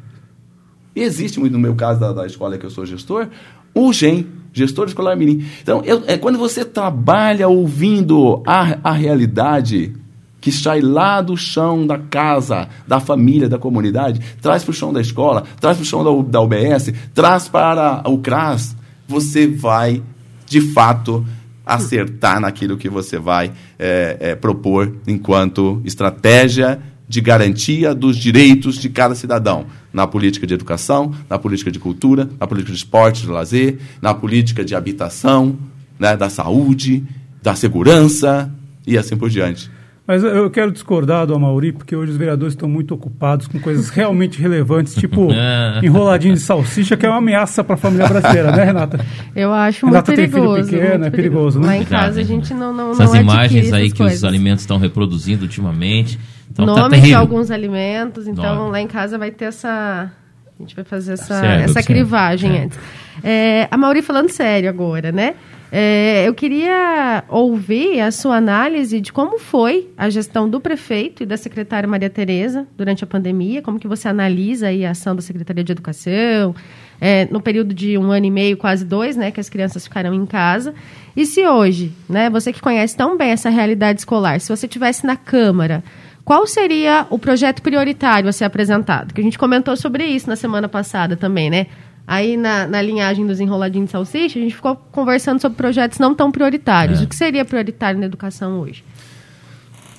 E 0.94 1.02
existe, 1.02 1.40
no 1.40 1.58
meu 1.58 1.74
caso 1.74 1.98
da, 1.98 2.12
da 2.12 2.26
escola 2.26 2.56
que 2.58 2.66
eu 2.66 2.70
sou 2.70 2.86
gestor, 2.86 3.28
o 3.74 3.92
GEM, 3.92 4.26
gestor 4.52 4.88
escolar 4.88 5.16
mirim. 5.16 5.44
Então, 5.62 5.82
eu, 5.84 6.02
é 6.06 6.16
quando 6.16 6.38
você 6.38 6.64
trabalha 6.64 7.48
ouvindo 7.48 8.42
a, 8.46 8.78
a 8.82 8.92
realidade 8.92 9.94
que 10.40 10.50
sai 10.50 10.80
lá 10.80 11.20
do 11.20 11.36
chão 11.36 11.86
da 11.86 11.98
casa, 11.98 12.68
da 12.86 12.98
família, 12.98 13.48
da 13.48 13.58
comunidade, 13.58 14.20
traz 14.40 14.64
para 14.64 14.70
o 14.70 14.74
chão 14.74 14.92
da 14.92 15.00
escola, 15.00 15.44
traz 15.60 15.76
para 15.76 15.82
o 15.82 15.86
chão 15.86 16.02
da, 16.02 16.30
da 16.30 16.40
UBS, 16.40 16.92
traz 17.14 17.48
para 17.48 18.02
o 18.06 18.18
CRAS, 18.18 18.74
você 19.06 19.46
vai, 19.46 20.02
de 20.46 20.60
fato, 20.60 21.24
acertar 21.64 22.40
naquilo 22.40 22.76
que 22.76 22.88
você 22.88 23.18
vai 23.18 23.52
é, 23.78 24.16
é, 24.20 24.34
propor 24.34 24.96
enquanto 25.06 25.80
estratégia 25.84 26.80
de 27.10 27.20
garantia 27.20 27.92
dos 27.92 28.16
direitos 28.16 28.78
de 28.78 28.88
cada 28.88 29.16
cidadão 29.16 29.66
na 29.92 30.06
política 30.06 30.46
de 30.46 30.54
educação, 30.54 31.12
na 31.28 31.40
política 31.40 31.68
de 31.68 31.80
cultura, 31.80 32.30
na 32.38 32.46
política 32.46 32.70
de 32.70 32.78
esporte, 32.78 33.22
de 33.22 33.26
lazer, 33.26 33.80
na 34.00 34.14
política 34.14 34.64
de 34.64 34.76
habitação, 34.76 35.58
né, 35.98 36.16
da 36.16 36.30
saúde, 36.30 37.02
da 37.42 37.56
segurança 37.56 38.48
e 38.86 38.96
assim 38.96 39.16
por 39.16 39.28
diante. 39.28 39.68
Mas 40.06 40.22
eu 40.22 40.48
quero 40.50 40.70
discordar 40.70 41.26
do 41.26 41.34
Amauri, 41.34 41.72
porque 41.72 41.94
hoje 41.94 42.12
os 42.12 42.16
vereadores 42.16 42.54
estão 42.54 42.68
muito 42.68 42.94
ocupados 42.94 43.48
com 43.48 43.58
coisas 43.58 43.90
realmente 43.90 44.40
relevantes, 44.40 44.94
tipo 44.94 45.28
enroladinho 45.82 46.34
de 46.34 46.40
salsicha, 46.40 46.96
que 46.96 47.06
é 47.06 47.08
uma 47.08 47.18
ameaça 47.18 47.62
para 47.64 47.74
a 47.74 47.78
família 47.78 48.06
brasileira, 48.08 48.52
né, 48.52 48.64
Renata? 48.64 49.04
Eu 49.34 49.52
acho 49.52 49.86
Renata 49.86 50.12
muito 50.12 50.30
perigoso. 50.30 50.54
Tem 50.54 50.64
filho 50.64 50.80
pequeno, 50.80 51.04
é 51.04 51.10
perigoso, 51.10 51.60
né? 51.60 51.66
Lá 51.66 51.76
em 51.76 51.84
casa 51.84 52.20
a 52.20 52.24
gente 52.24 52.54
não 52.54 52.72
não 52.72 52.92
Essas 52.92 53.12
não 53.12 53.20
imagens 53.20 53.72
aí 53.72 53.90
que 53.90 53.98
coisas. 53.98 54.18
os 54.18 54.24
alimentos 54.24 54.62
estão 54.62 54.78
reproduzindo 54.78 55.42
ultimamente. 55.42 56.18
Então 56.50 56.66
tá 56.66 56.72
Nomes 56.74 56.96
de 56.98 57.00
terrível. 57.02 57.20
alguns 57.20 57.50
alimentos, 57.50 58.26
então 58.26 58.54
Nome. 58.54 58.72
lá 58.72 58.80
em 58.80 58.86
casa 58.86 59.16
vai 59.18 59.30
ter 59.30 59.46
essa... 59.46 60.10
A 60.58 60.62
gente 60.62 60.76
vai 60.76 60.84
fazer 60.84 61.14
essa, 61.14 61.46
essa 61.46 61.82
crivagem 61.82 62.54
É. 62.54 62.62
antes. 62.64 62.78
É, 63.24 63.68
a 63.70 63.76
Mauri 63.78 64.02
falando 64.02 64.28
sério 64.30 64.68
agora, 64.68 65.10
né? 65.10 65.34
É, 65.72 66.24
eu 66.26 66.34
queria 66.34 67.22
ouvir 67.28 68.00
a 68.00 68.10
sua 68.10 68.36
análise 68.36 69.00
de 69.00 69.12
como 69.12 69.38
foi 69.38 69.88
a 69.96 70.10
gestão 70.10 70.48
do 70.50 70.60
prefeito 70.60 71.22
e 71.22 71.26
da 71.26 71.36
secretária 71.36 71.88
Maria 71.88 72.10
Tereza 72.10 72.66
durante 72.76 73.04
a 73.04 73.06
pandemia, 73.06 73.62
como 73.62 73.78
que 73.78 73.86
você 73.86 74.08
analisa 74.08 74.68
a 74.68 74.90
ação 74.90 75.14
da 75.14 75.22
Secretaria 75.22 75.62
de 75.62 75.70
Educação, 75.70 76.54
é, 77.00 77.26
no 77.30 77.40
período 77.40 77.72
de 77.72 77.96
um 77.96 78.10
ano 78.10 78.26
e 78.26 78.30
meio, 78.30 78.56
quase 78.56 78.84
dois, 78.84 79.16
né, 79.16 79.30
que 79.30 79.38
as 79.40 79.48
crianças 79.48 79.84
ficaram 79.84 80.12
em 80.12 80.26
casa. 80.26 80.74
E 81.16 81.24
se 81.24 81.46
hoje, 81.46 81.92
né, 82.08 82.28
você 82.28 82.52
que 82.52 82.60
conhece 82.60 82.96
tão 82.96 83.16
bem 83.16 83.30
essa 83.30 83.48
realidade 83.48 84.00
escolar, 84.00 84.40
se 84.40 84.48
você 84.54 84.66
tivesse 84.66 85.06
na 85.06 85.16
Câmara, 85.16 85.84
qual 86.24 86.46
seria 86.46 87.06
o 87.10 87.18
projeto 87.18 87.62
prioritário 87.62 88.28
a 88.28 88.32
ser 88.32 88.44
apresentado? 88.44 89.12
Que 89.14 89.20
a 89.20 89.24
gente 89.24 89.38
comentou 89.38 89.76
sobre 89.76 90.04
isso 90.04 90.28
na 90.28 90.36
semana 90.36 90.68
passada 90.68 91.16
também, 91.16 91.50
né? 91.50 91.66
Aí 92.06 92.36
na, 92.36 92.66
na 92.66 92.82
linhagem 92.82 93.26
dos 93.26 93.40
enroladinhos 93.40 93.86
de 93.86 93.92
salsicha, 93.92 94.38
a 94.38 94.42
gente 94.42 94.54
ficou 94.54 94.74
conversando 94.74 95.40
sobre 95.40 95.56
projetos 95.56 95.98
não 95.98 96.14
tão 96.14 96.32
prioritários. 96.32 97.00
É. 97.00 97.04
O 97.04 97.06
que 97.06 97.14
seria 97.14 97.44
prioritário 97.44 98.00
na 98.00 98.06
educação 98.06 98.58
hoje? 98.60 98.82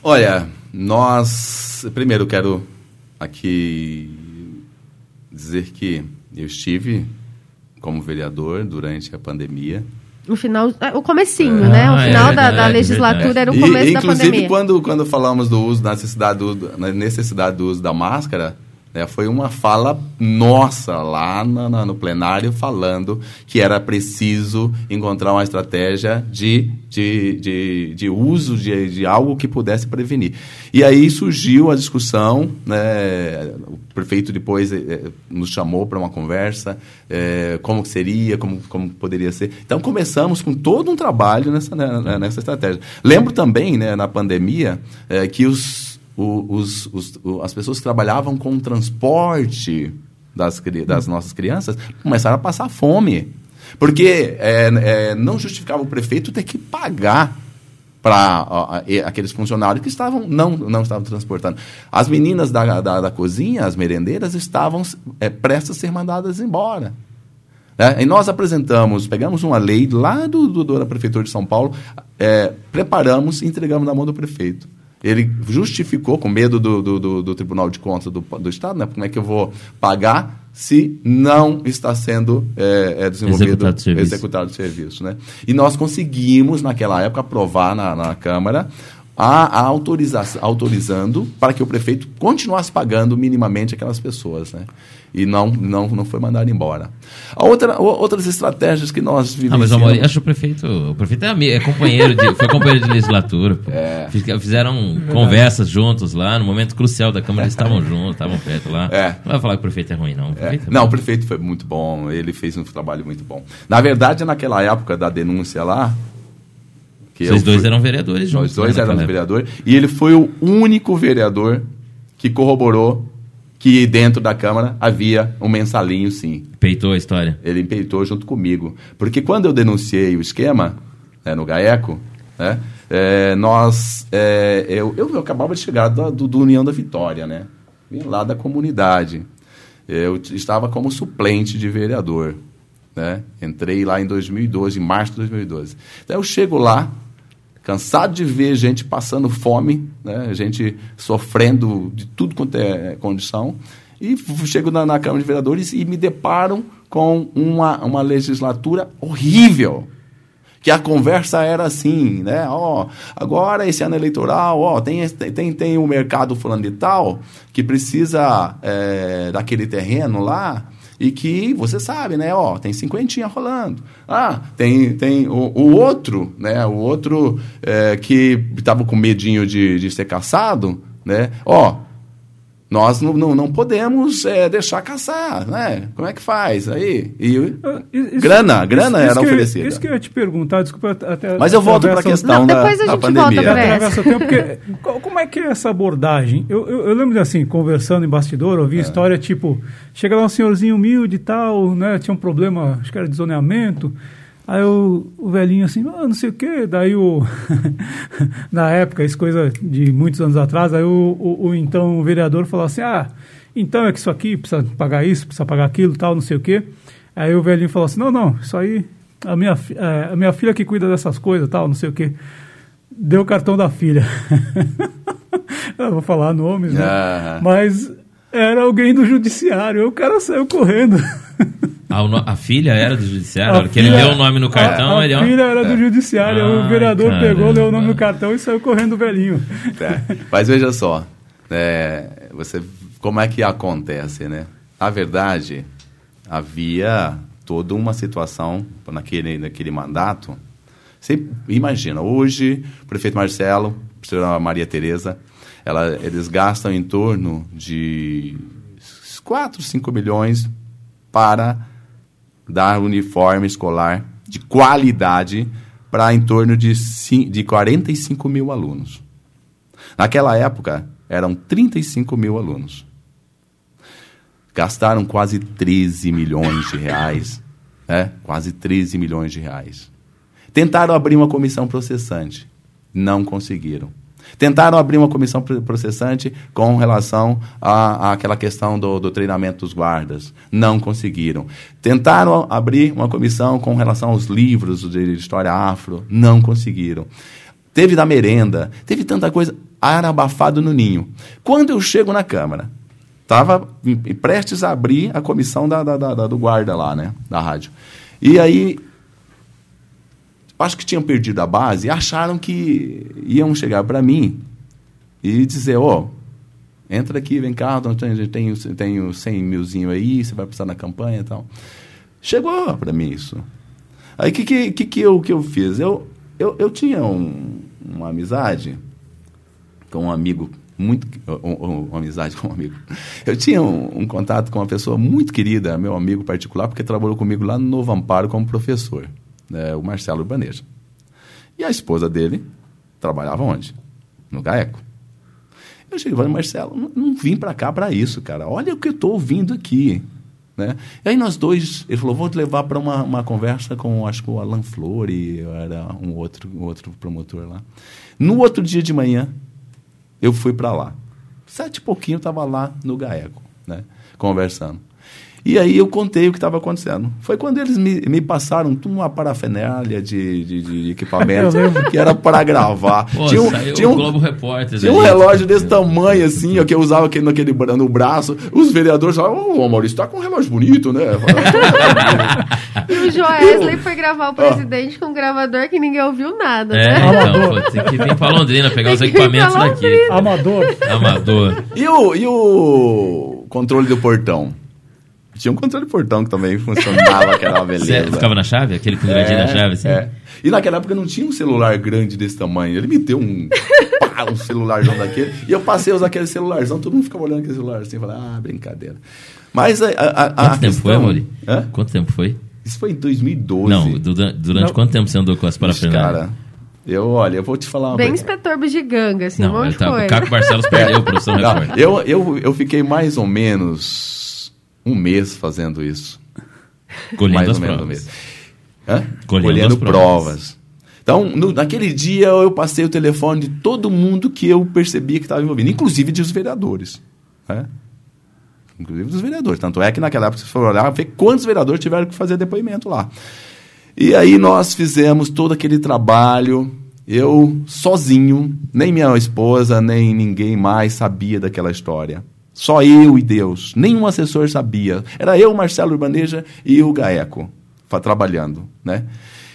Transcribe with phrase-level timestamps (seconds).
[0.04, 1.86] Olha, nós.
[1.94, 2.68] Primeiro, quero
[3.20, 4.10] aqui
[5.32, 6.04] dizer que
[6.36, 7.06] eu estive
[7.80, 9.84] como vereador durante a pandemia.
[10.28, 11.68] No final, é, o comecinho, É.
[11.68, 11.90] né?
[11.92, 13.40] O Ah, é final da, da verdade, legislatura verdade.
[13.40, 14.48] era o E, começo da inclusive, pandemia.
[14.48, 18.56] quando, quando falamos do uso, da necessidade do, na necessidade do uso da máscara,
[18.94, 25.34] né, foi uma fala nossa lá na- na- no plenário falando que era preciso encontrar
[25.34, 30.34] uma estratégia de, de, de, de uso de, de algo que pudesse prevenir.
[30.74, 36.78] E aí surgiu a discussão, né, o prefeito depois eh, nos chamou para uma conversa,
[37.10, 39.52] eh, como seria, como, como poderia ser.
[39.66, 42.80] Então começamos com todo um trabalho nessa, né, nessa estratégia.
[43.04, 45.81] Lembro também, né, na pandemia, eh, que os
[46.16, 49.94] o, os, os, o, as pessoas que trabalhavam com o transporte
[50.36, 53.34] das, das nossas crianças começaram a passar fome.
[53.80, 57.38] Porque é, é, não justificava o prefeito ter que pagar
[58.02, 61.58] para aqueles funcionários que estavam não, não estavam transportando.
[61.92, 64.82] As meninas da, da, da cozinha, as merendeiras, estavam
[65.20, 66.94] é, prestas a ser mandadas embora.
[67.78, 71.74] É, e nós apresentamos, pegamos uma lei lá do, do da Prefeitura de São Paulo,
[72.20, 74.68] é, preparamos e entregamos na mão do prefeito.
[75.04, 78.86] Ele justificou, com medo do, do, do, do Tribunal de Contas do, do Estado, né,
[78.86, 84.06] como é que eu vou pagar se não está sendo é, é desenvolvido, executado serviço.
[84.06, 85.04] executado o serviço.
[85.04, 85.18] Né?
[85.48, 88.68] E nós conseguimos, naquela época, aprovar na, na Câmara
[89.16, 94.52] a, a autorização, autorizando para que o prefeito continuasse pagando minimamente aquelas pessoas.
[94.52, 94.66] Né?
[95.14, 96.90] E não, não, não foi mandado embora.
[97.36, 99.56] A outra, outras estratégias que nós vivemos.
[99.56, 102.48] Ah, mas Amor, acho que o prefeito, o prefeito é, amigo, é companheiro, de, foi
[102.48, 103.60] companheiro de legislatura.
[103.68, 104.08] É.
[104.10, 108.90] Fizeram conversas juntos lá, no momento crucial da Câmara, eles estavam juntos, estavam perto lá.
[108.92, 109.16] É.
[109.26, 110.32] Não vai falar que o prefeito é ruim, não.
[110.32, 110.56] O é.
[110.56, 113.44] é não, o prefeito foi muito bom, ele fez um trabalho muito bom.
[113.68, 115.94] Na verdade, naquela época da denúncia lá,
[117.18, 118.56] vocês dois fui, eram vereadores juntos.
[118.56, 119.50] Nós dois né, éramos vereadores.
[119.66, 121.62] E ele foi o único vereador
[122.18, 123.06] que corroborou
[123.62, 126.48] que dentro da Câmara havia um mensalinho, sim.
[126.60, 127.40] Peitou a história?
[127.44, 128.76] Ele peitou junto comigo.
[128.98, 130.78] Porque quando eu denunciei o esquema
[131.24, 132.00] né, no GAECO,
[132.40, 137.46] né, é, nós, é, eu, eu, acabava de chegar do, do, União da Vitória, né?
[137.90, 139.24] Vim lá da comunidade.
[139.88, 142.34] Eu estava como suplente de vereador.
[142.96, 143.22] Né?
[143.40, 145.78] Entrei lá em 2012, em março de 2012.
[146.04, 146.92] Então eu chego lá,
[147.64, 150.34] cansado de ver gente passando fome, né?
[150.34, 153.56] gente sofrendo de tudo quanto é condição,
[154.00, 159.88] e chego na, na Câmara de Vereadores e me deparo com uma, uma legislatura horrível.
[160.60, 162.48] Que a conversa era assim, né?
[162.48, 167.20] Ó, agora esse ano eleitoral, ó, tem, tem, tem o um mercado falando de tal
[167.52, 170.71] que precisa é, daquele terreno lá
[171.02, 172.32] e que você sabe, né?
[172.32, 173.82] Ó, tem cinquentinha rolando.
[174.08, 176.64] Ah, tem, tem o, o outro, né?
[176.68, 181.32] O outro é, que estava com medinho de, de ser caçado, né?
[181.44, 181.78] Ó,
[182.72, 185.90] nós não, não, não podemos é, deixar caçar, né?
[185.94, 187.14] Como é que faz aí?
[187.20, 189.68] E, ah, isso, grana, grana isso, era isso oferecida.
[189.68, 191.38] isso que eu ia te perguntar, desculpa até...
[191.38, 193.42] Mas eu volto para a questão não, da, depois a da pandemia.
[193.78, 194.60] Volta tempo, porque,
[195.02, 196.46] como é que é essa abordagem?
[196.48, 198.82] Eu, eu, eu lembro assim, conversando em bastidor, ouvi é.
[198.82, 199.62] história tipo,
[199.94, 202.00] chega lá um senhorzinho humilde e tal, né?
[202.00, 203.94] Tinha um problema, acho que era de zoneamento...
[204.48, 206.66] Aí o, o velhinho assim, ah, não sei o quê.
[206.68, 207.26] Daí o.
[208.52, 212.46] na época, isso coisa de muitos anos atrás, aí o, o, o, então o vereador
[212.46, 213.08] falou assim: ah,
[213.56, 216.40] então é que isso aqui precisa pagar isso, precisa pagar aquilo, tal, não sei o
[216.40, 216.64] quê.
[217.16, 218.86] Aí o velhinho falou assim: não, não, isso aí.
[219.24, 222.14] A minha, é, a minha filha que cuida dessas coisas, tal, não sei o quê.
[222.90, 224.04] Deu o cartão da filha.
[225.78, 226.82] Eu vou falar nomes, né?
[227.42, 227.92] Mas
[228.32, 229.88] era alguém do judiciário.
[229.88, 230.98] O cara saiu correndo.
[231.92, 233.60] A, a, filha era do judiciário?
[233.60, 234.98] A que filha, ele leu o nome no cartão?
[234.98, 236.44] A, a ele, filha era do judiciário.
[236.44, 237.28] Ai, o vereador caramba.
[237.28, 239.44] pegou, leu o nome no cartão e saiu correndo o velhinho.
[239.80, 241.06] É, mas veja só,
[241.50, 242.62] é, você,
[243.00, 244.46] como é que acontece, né?
[244.80, 245.66] Na verdade,
[246.30, 250.38] havia toda uma situação naquele, naquele mandato.
[251.00, 255.18] Você imagina, hoje, o prefeito Marcelo, a senhora Maria Tereza,
[255.66, 258.38] ela, eles gastam em torno de
[259.24, 260.50] 4, 5 milhões
[261.12, 261.58] para
[262.52, 265.48] dar uniforme escolar de qualidade
[265.90, 266.74] para em torno de,
[267.30, 269.02] de 45 mil alunos.
[269.98, 272.86] Naquela época, eram 35 mil alunos.
[274.54, 277.42] Gastaram quase 13 milhões de reais.
[277.88, 278.14] Né?
[278.24, 279.92] Quase 13 milhões de reais.
[280.54, 282.50] Tentaram abrir uma comissão processante.
[282.94, 283.92] Não conseguiram.
[284.38, 290.34] Tentaram abrir uma comissão processante com relação àquela questão do, do treinamento dos guardas.
[290.52, 291.46] Não conseguiram.
[291.82, 296.06] Tentaram abrir uma comissão com relação aos livros de história afro.
[296.10, 297.06] Não conseguiram.
[297.74, 299.56] Teve da merenda, teve tanta coisa.
[299.82, 301.10] Era abafado no ninho.
[301.44, 302.70] Quando eu chego na Câmara,
[303.22, 303.68] estava
[304.22, 307.14] prestes a abrir a comissão da, da, da, do guarda lá, né?
[307.30, 307.72] Da rádio.
[308.22, 308.78] E aí
[310.62, 314.40] acho que tinham perdido a base acharam que iam chegar para mim
[315.24, 316.10] e dizer, ó, oh,
[316.90, 321.20] entra aqui, vem cá, tem, tem, tem 100 milzinho aí, você vai precisar na campanha
[321.20, 321.46] e tal.
[322.22, 323.38] Chegou para mim isso.
[324.18, 325.80] Aí o que, que, que, eu, que eu fiz?
[325.80, 328.78] Eu, eu, eu tinha um, uma amizade
[329.90, 331.08] com um amigo muito
[331.44, 332.76] uma amizade com um amigo.
[333.26, 337.16] Eu tinha um, um, contato com uma pessoa muito querida, meu amigo particular, porque trabalhou
[337.16, 339.08] comigo lá no Novo Amparo como professor
[339.54, 340.64] é, o Marcelo Urbaneja.
[341.58, 342.44] E a esposa dele
[343.00, 343.76] trabalhava onde?
[344.30, 344.80] No GAECO.
[345.90, 348.48] Eu cheguei e falei, Marcelo, não, não vim para cá para isso, cara.
[348.48, 350.02] Olha o que eu estou ouvindo aqui.
[350.56, 350.78] Né?
[351.04, 354.24] E aí nós dois, ele falou, vou te levar para uma, uma conversa com, acho
[354.24, 357.62] que o Alan Flore, era um outro, um outro promotor lá.
[358.18, 359.28] No outro dia de manhã,
[360.22, 360.94] eu fui para lá.
[361.46, 363.84] Sete e pouquinho, eu estava lá no Gaeco, né?
[364.18, 364.80] conversando.
[365.44, 367.12] E aí eu contei o que estava acontecendo.
[367.20, 371.58] Foi quando eles me, me passaram uma parafernália de, de, de equipamento
[371.90, 373.06] que era para gravar.
[373.06, 374.80] Pô, tinha um, saiu tinha o um, Globo Repórter.
[374.80, 378.38] tinha um relógio desse tamanho, assim, ó, que eu usava aquele, naquele, no braço.
[378.52, 381.02] Os vereadores falavam, ô Maurício, tá com um relógio bonito, né?
[382.88, 387.00] E o Joesley foi gravar o presidente com um gravador que ninguém ouviu nada, É,
[387.00, 387.10] né?
[387.10, 390.08] então, pô, tem que vir pra Londrina pegar os equipamentos daqui.
[390.10, 390.66] Amador.
[390.90, 391.64] Amador.
[391.76, 394.61] e, o, e o controle do portão?
[395.42, 398.12] Tinha um controle portão que também funcionava, que era uma Você beleza.
[398.12, 398.76] ficava na chave?
[398.76, 399.88] Aquele quadradinho É, na chave, assim?
[399.88, 400.10] é.
[400.44, 402.78] E naquela época não tinha um celular grande desse tamanho.
[402.78, 403.50] Ele me deu um,
[404.00, 405.34] pá, um celularzão daquele.
[405.48, 406.80] E eu passei a usar aquele celularzão.
[406.80, 408.96] Todo mundo ficava olhando aquele celular assim e falava, ah, brincadeira.
[409.52, 411.28] Mas a, a, a, a Quanto tempo foi, questão- Amori?
[411.48, 411.68] Hã?
[411.72, 412.36] Quanto tempo foi?
[412.64, 413.70] Isso foi em 2012.
[413.70, 414.74] Não, durante, durante Não.
[414.74, 416.12] quanto tempo você andou com as parafernálias?
[416.26, 416.30] cara,
[416.86, 418.24] eu, olha, eu vou te falar uma Bem coisa.
[418.24, 420.06] inspetor bugiganga, assim, um Não, monte ele de tá, coisa.
[420.06, 424.31] o Caco Barcelos perdeu o professor Não, eu, eu, eu fiquei mais ou menos
[424.86, 426.20] um mês fazendo isso.
[427.18, 427.88] Colhendo mais ou menos um provas.
[428.06, 428.10] mês.
[428.88, 429.04] Hã?
[429.28, 429.98] Colhendo Colhendo as provas.
[430.24, 430.58] provas.
[431.04, 435.26] Então, no- naquele dia eu passei o telefone de todo mundo que eu percebia que
[435.26, 437.02] estava envolvido, inclusive dos vereadores.
[437.50, 437.66] né?
[438.80, 439.60] Inclusive dos vereadores.
[439.60, 442.88] Tanto é que naquela época você for olhar, ver quantos vereadores tiveram que fazer depoimento
[442.90, 443.10] lá.
[443.98, 446.74] E aí nós fizemos todo aquele trabalho,
[447.08, 452.24] eu sozinho, nem minha esposa, nem ninguém mais sabia daquela história.
[452.54, 453.74] Só eu e Deus.
[453.76, 455.04] Nenhum assessor sabia.
[455.18, 457.50] Era eu, Marcelo Urbaneja e o Gaeco
[458.02, 459.04] trabalhando, né?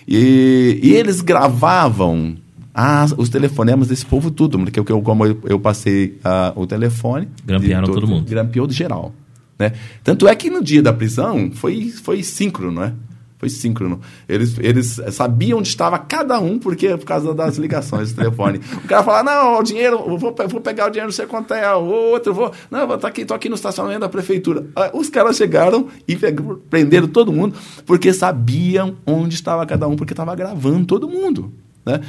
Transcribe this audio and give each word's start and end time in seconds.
E, 0.06 0.78
e 0.82 0.92
eles 0.94 1.20
gravavam 1.22 2.36
as- 2.74 3.12
os 3.16 3.28
telefonemas 3.28 3.88
desse 3.88 4.04
povo 4.04 4.30
tudo, 4.30 4.58
porque 4.58 4.78
eu, 4.92 5.00
como 5.02 5.24
eu, 5.24 5.38
eu 5.44 5.58
passei 5.58 6.18
ah, 6.22 6.52
o 6.54 6.66
telefone... 6.66 7.28
Grampearam 7.44 7.86
todo 7.86 8.06
mundo. 8.06 8.28
Grampeou 8.28 8.66
de 8.66 8.74
geral, 8.74 9.14
né? 9.58 9.72
Tanto 10.04 10.28
é 10.28 10.34
que 10.34 10.50
no 10.50 10.62
dia 10.62 10.82
da 10.82 10.92
prisão 10.92 11.50
foi, 11.52 11.90
foi 11.90 12.22
síncrono, 12.22 12.80
né? 12.80 12.92
Foi 13.38 13.50
síncrono. 13.50 14.00
Eles, 14.28 14.56
eles 14.58 15.00
sabiam 15.12 15.58
onde 15.58 15.68
estava 15.68 15.98
cada 15.98 16.40
um, 16.40 16.58
porque 16.58 16.96
por 16.96 17.04
causa 17.04 17.34
das 17.34 17.56
ligações 17.56 18.12
do 18.12 18.16
telefone. 18.16 18.60
O 18.86 18.88
cara 18.88 19.02
fala, 19.02 19.22
não, 19.22 19.58
o 19.58 19.62
dinheiro, 19.62 19.98
vou, 20.16 20.34
vou 20.48 20.60
pegar 20.60 20.86
o 20.86 20.90
dinheiro, 20.90 21.08
não 21.08 21.12
sei 21.12 21.26
quanto 21.26 21.52
é, 21.52 21.74
o 21.74 21.84
outro, 21.84 22.32
vou. 22.32 22.52
Não, 22.70 22.86
vou 22.86 22.96
tá 22.96 23.08
aqui, 23.08 23.24
tô 23.24 23.34
aqui 23.34 23.48
no 23.48 23.56
estacionamento 23.56 24.00
da 24.00 24.08
prefeitura. 24.08 24.64
Ah, 24.74 24.90
Os 24.94 25.10
caras 25.10 25.36
chegaram 25.36 25.88
e 26.06 26.16
prenderam 26.70 27.08
todo 27.08 27.32
mundo, 27.32 27.56
porque 27.84 28.12
sabiam 28.12 28.96
onde 29.04 29.34
estava 29.34 29.66
cada 29.66 29.88
um, 29.88 29.96
porque 29.96 30.12
estava 30.12 30.34
gravando 30.34 30.86
todo 30.86 31.08
mundo. 31.08 31.52
Né? 31.84 32.00